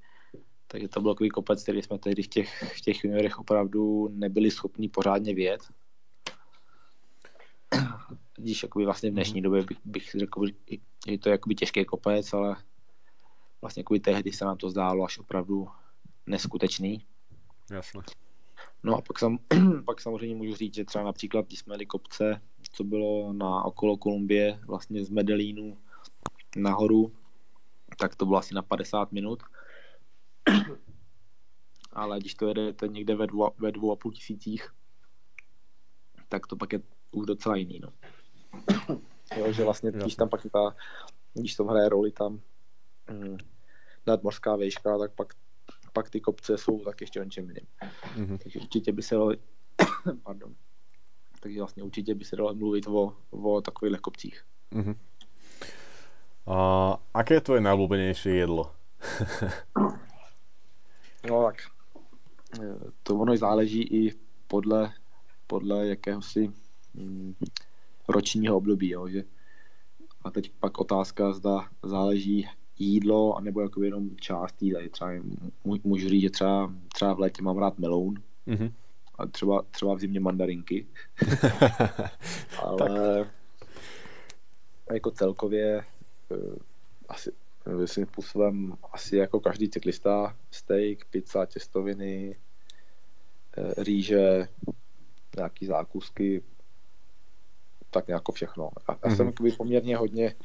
takže 0.73 0.87
to 0.87 1.01
byl 1.01 1.13
takový 1.13 1.29
kopec, 1.29 1.63
který 1.63 1.81
jsme 1.81 1.97
tehdy 1.97 2.23
v 2.23 2.27
těch, 2.27 2.63
v 2.77 2.81
těch 2.81 3.03
juniorech 3.03 3.39
opravdu 3.39 4.07
nebyli 4.07 4.51
schopni 4.51 4.89
pořádně 4.89 5.33
vět. 5.33 5.61
Když 8.37 8.63
jakoby 8.63 8.85
vlastně 8.85 9.09
v 9.09 9.13
dnešní 9.13 9.41
mhm. 9.41 9.43
době 9.43 9.63
bych, 9.63 9.77
bych 9.85 10.11
řekl, 10.15 10.45
že 10.47 10.53
je 11.07 11.17
to 11.17 11.29
jakoby 11.29 11.55
těžký 11.55 11.85
kopec, 11.85 12.33
ale 12.33 12.55
vlastně 13.61 13.79
jakoby 13.79 13.99
tehdy 13.99 14.31
se 14.31 14.45
nám 14.45 14.57
to 14.57 14.69
zdálo 14.69 15.05
až 15.05 15.19
opravdu 15.19 15.67
neskutečný. 16.25 17.05
Jasně. 17.71 18.01
No 18.83 18.97
a 18.97 19.01
pak, 19.01 19.19
sam, 19.19 19.37
pak 19.85 20.01
samozřejmě 20.01 20.35
můžu 20.35 20.55
říct, 20.55 20.75
že 20.75 20.85
třeba 20.85 21.03
například, 21.03 21.45
když 21.47 21.59
jsme 21.59 21.73
jeli 21.73 21.85
kopce, 21.85 22.41
co 22.71 22.83
bylo 22.83 23.33
na 23.33 23.63
okolo 23.63 23.97
Kolumbie, 23.97 24.59
vlastně 24.67 25.05
z 25.05 25.09
Medelínu 25.09 25.77
nahoru, 26.55 27.11
tak 27.99 28.15
to 28.15 28.25
bylo 28.25 28.37
asi 28.37 28.53
na 28.53 28.61
50 28.61 29.11
minut 29.11 29.43
ale 31.93 32.19
když 32.19 32.35
to 32.35 32.47
jedete 32.47 32.87
někde 32.87 33.15
ve 33.15 33.27
dvou, 33.27 33.51
ve 33.57 33.71
dvou 33.71 33.91
a 33.91 33.95
půl 33.95 34.11
tisících, 34.11 34.73
tak 36.29 36.47
to 36.47 36.55
pak 36.55 36.73
je 36.73 36.81
už 37.11 37.25
docela 37.25 37.55
jiný, 37.55 37.79
no. 37.79 37.93
Jo, 39.37 39.51
že 39.51 39.63
vlastně, 39.63 39.91
když 39.91 40.15
tam 40.15 40.29
pak 40.29 40.41
ta, 40.51 40.75
když 41.33 41.55
to 41.55 41.63
hraje 41.63 41.89
roli 41.89 42.11
tam 42.11 42.41
mm, 43.11 43.37
nadmořská 44.07 44.55
výška, 44.55 44.97
tak 44.97 45.11
pak, 45.11 45.33
pak 45.93 46.09
ty 46.09 46.21
kopce 46.21 46.57
jsou 46.57 46.79
tak 46.79 47.01
ještě 47.01 47.21
o 47.21 47.23
něčem 47.23 47.47
jiným. 47.47 47.67
Mm-hmm. 48.15 48.37
Takže 48.37 48.59
určitě 48.59 48.91
by 48.91 49.01
se 49.01 49.15
dalo, 49.15 49.31
pardon, 50.23 50.55
takže 51.39 51.59
vlastně 51.59 51.83
určitě 51.83 52.15
by 52.15 52.25
se 52.25 52.35
dalo 52.35 52.55
mluvit 52.55 52.87
o, 52.87 53.15
o 53.31 53.61
takových 53.61 53.99
kopcích. 53.99 54.43
Mm-hmm. 54.71 54.95
A 56.47 56.99
aké 57.13 57.39
je 57.39 57.41
tvoje 57.41 57.61
najblúbenejšie 57.63 58.35
jedlo? 58.35 58.71
No 61.23 61.47
tak 61.47 61.55
eh, 62.59 62.91
to 63.03 63.15
ono 63.15 63.37
záleží 63.37 63.81
i 63.87 64.11
podle, 64.47 64.91
podle 65.47 65.87
jakéhosi 65.87 66.51
mm, 66.93 67.35
ročního 68.07 68.57
období, 68.57 68.89
jo, 68.89 69.07
že 69.07 69.23
a 70.23 70.31
teď 70.31 70.51
pak 70.59 70.79
otázka, 70.79 71.33
zda 71.33 71.67
záleží 71.83 72.49
jídlo, 72.79 73.37
anebo 73.37 73.61
jako 73.61 73.83
jenom 73.83 74.15
část 74.15 74.61
jídla. 74.61 74.81
Třeba 74.91 75.11
můžu 75.83 76.09
říct, 76.09 76.21
že 76.21 76.29
třeba, 76.29 76.73
třeba 76.93 77.13
v 77.13 77.19
létě 77.19 77.41
mám 77.41 77.57
rád 77.57 77.79
meloun, 77.79 78.15
mm-hmm. 78.47 78.73
a 79.15 79.25
třeba, 79.25 79.61
třeba 79.71 79.95
v 79.95 79.99
zimě 79.99 80.19
mandarinky. 80.19 80.87
Ale 82.63 83.29
jako 84.91 85.11
celkově 85.11 85.85
eh, 86.31 86.55
asi 87.09 87.31
svým 87.85 88.05
způsobem 88.05 88.73
asi 88.93 89.17
jako 89.17 89.39
každý 89.39 89.69
cyklista, 89.69 90.37
steak, 90.51 91.05
pizza, 91.05 91.45
těstoviny, 91.45 92.35
eh, 93.57 93.83
rýže, 93.83 94.47
nějaký 95.37 95.65
zákusky, 95.65 96.43
tak 97.93 98.07
nějak 98.07 98.23
všechno. 98.33 98.69
Já, 98.89 98.97
já 99.05 99.15
jsem 99.15 99.29
mm-hmm. 99.29 99.57
poměrně 99.57 99.97
hodně 99.97 100.35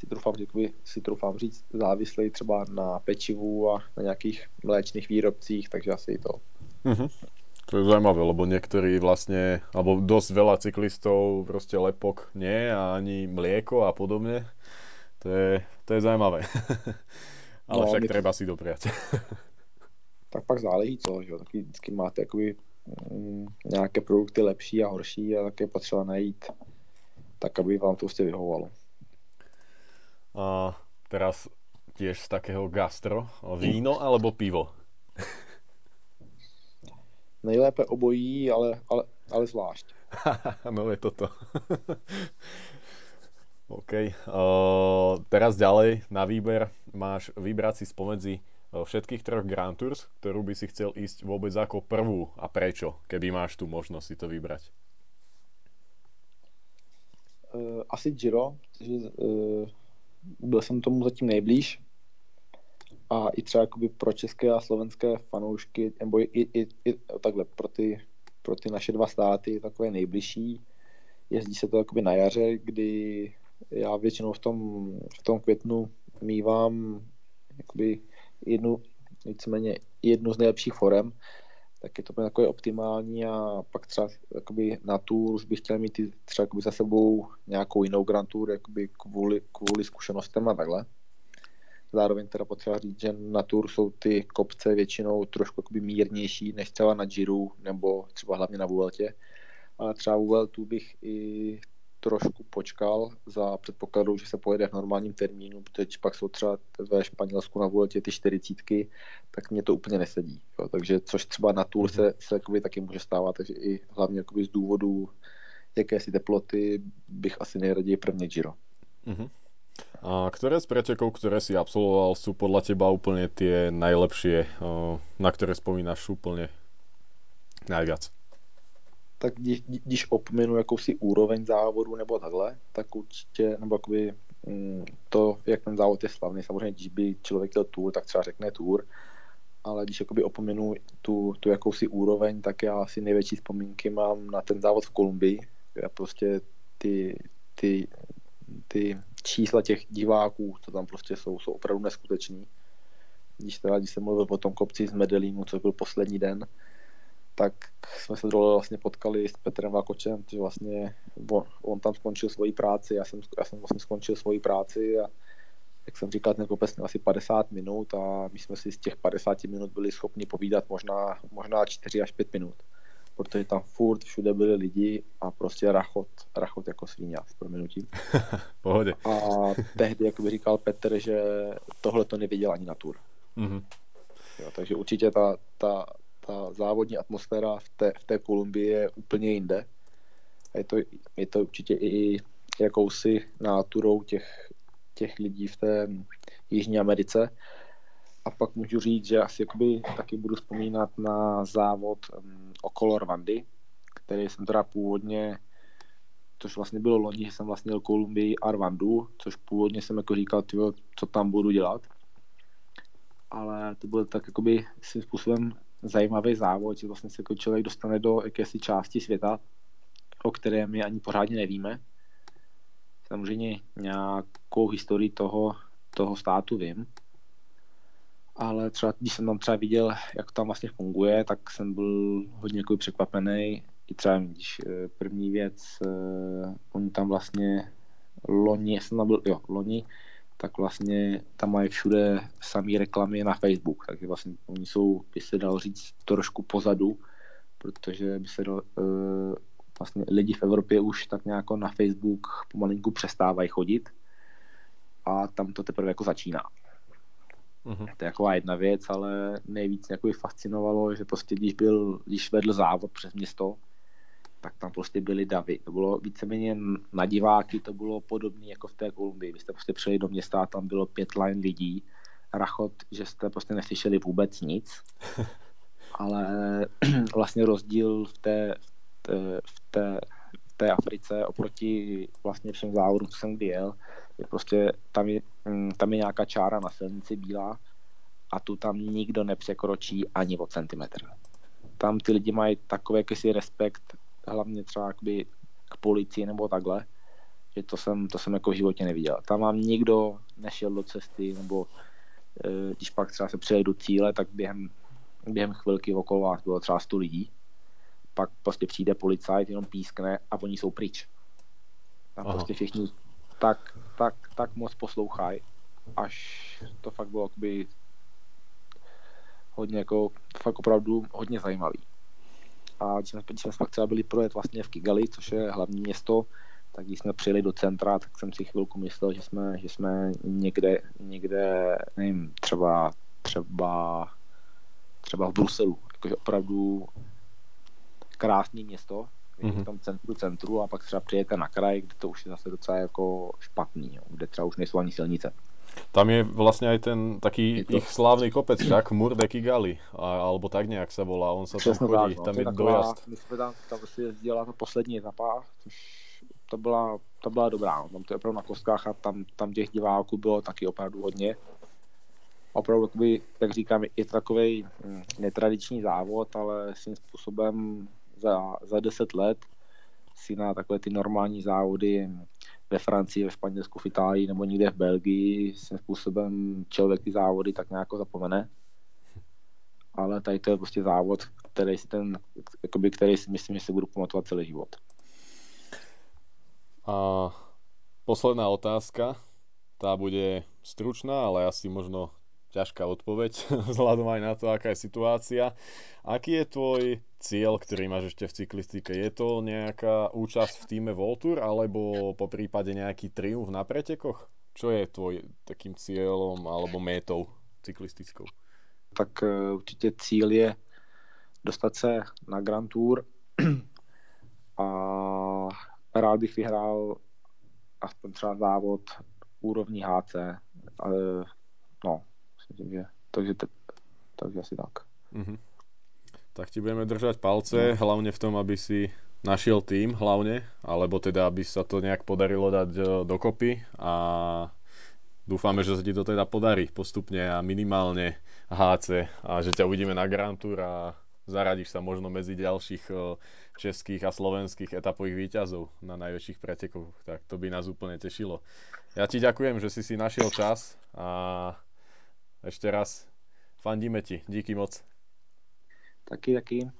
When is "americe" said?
196.78-197.36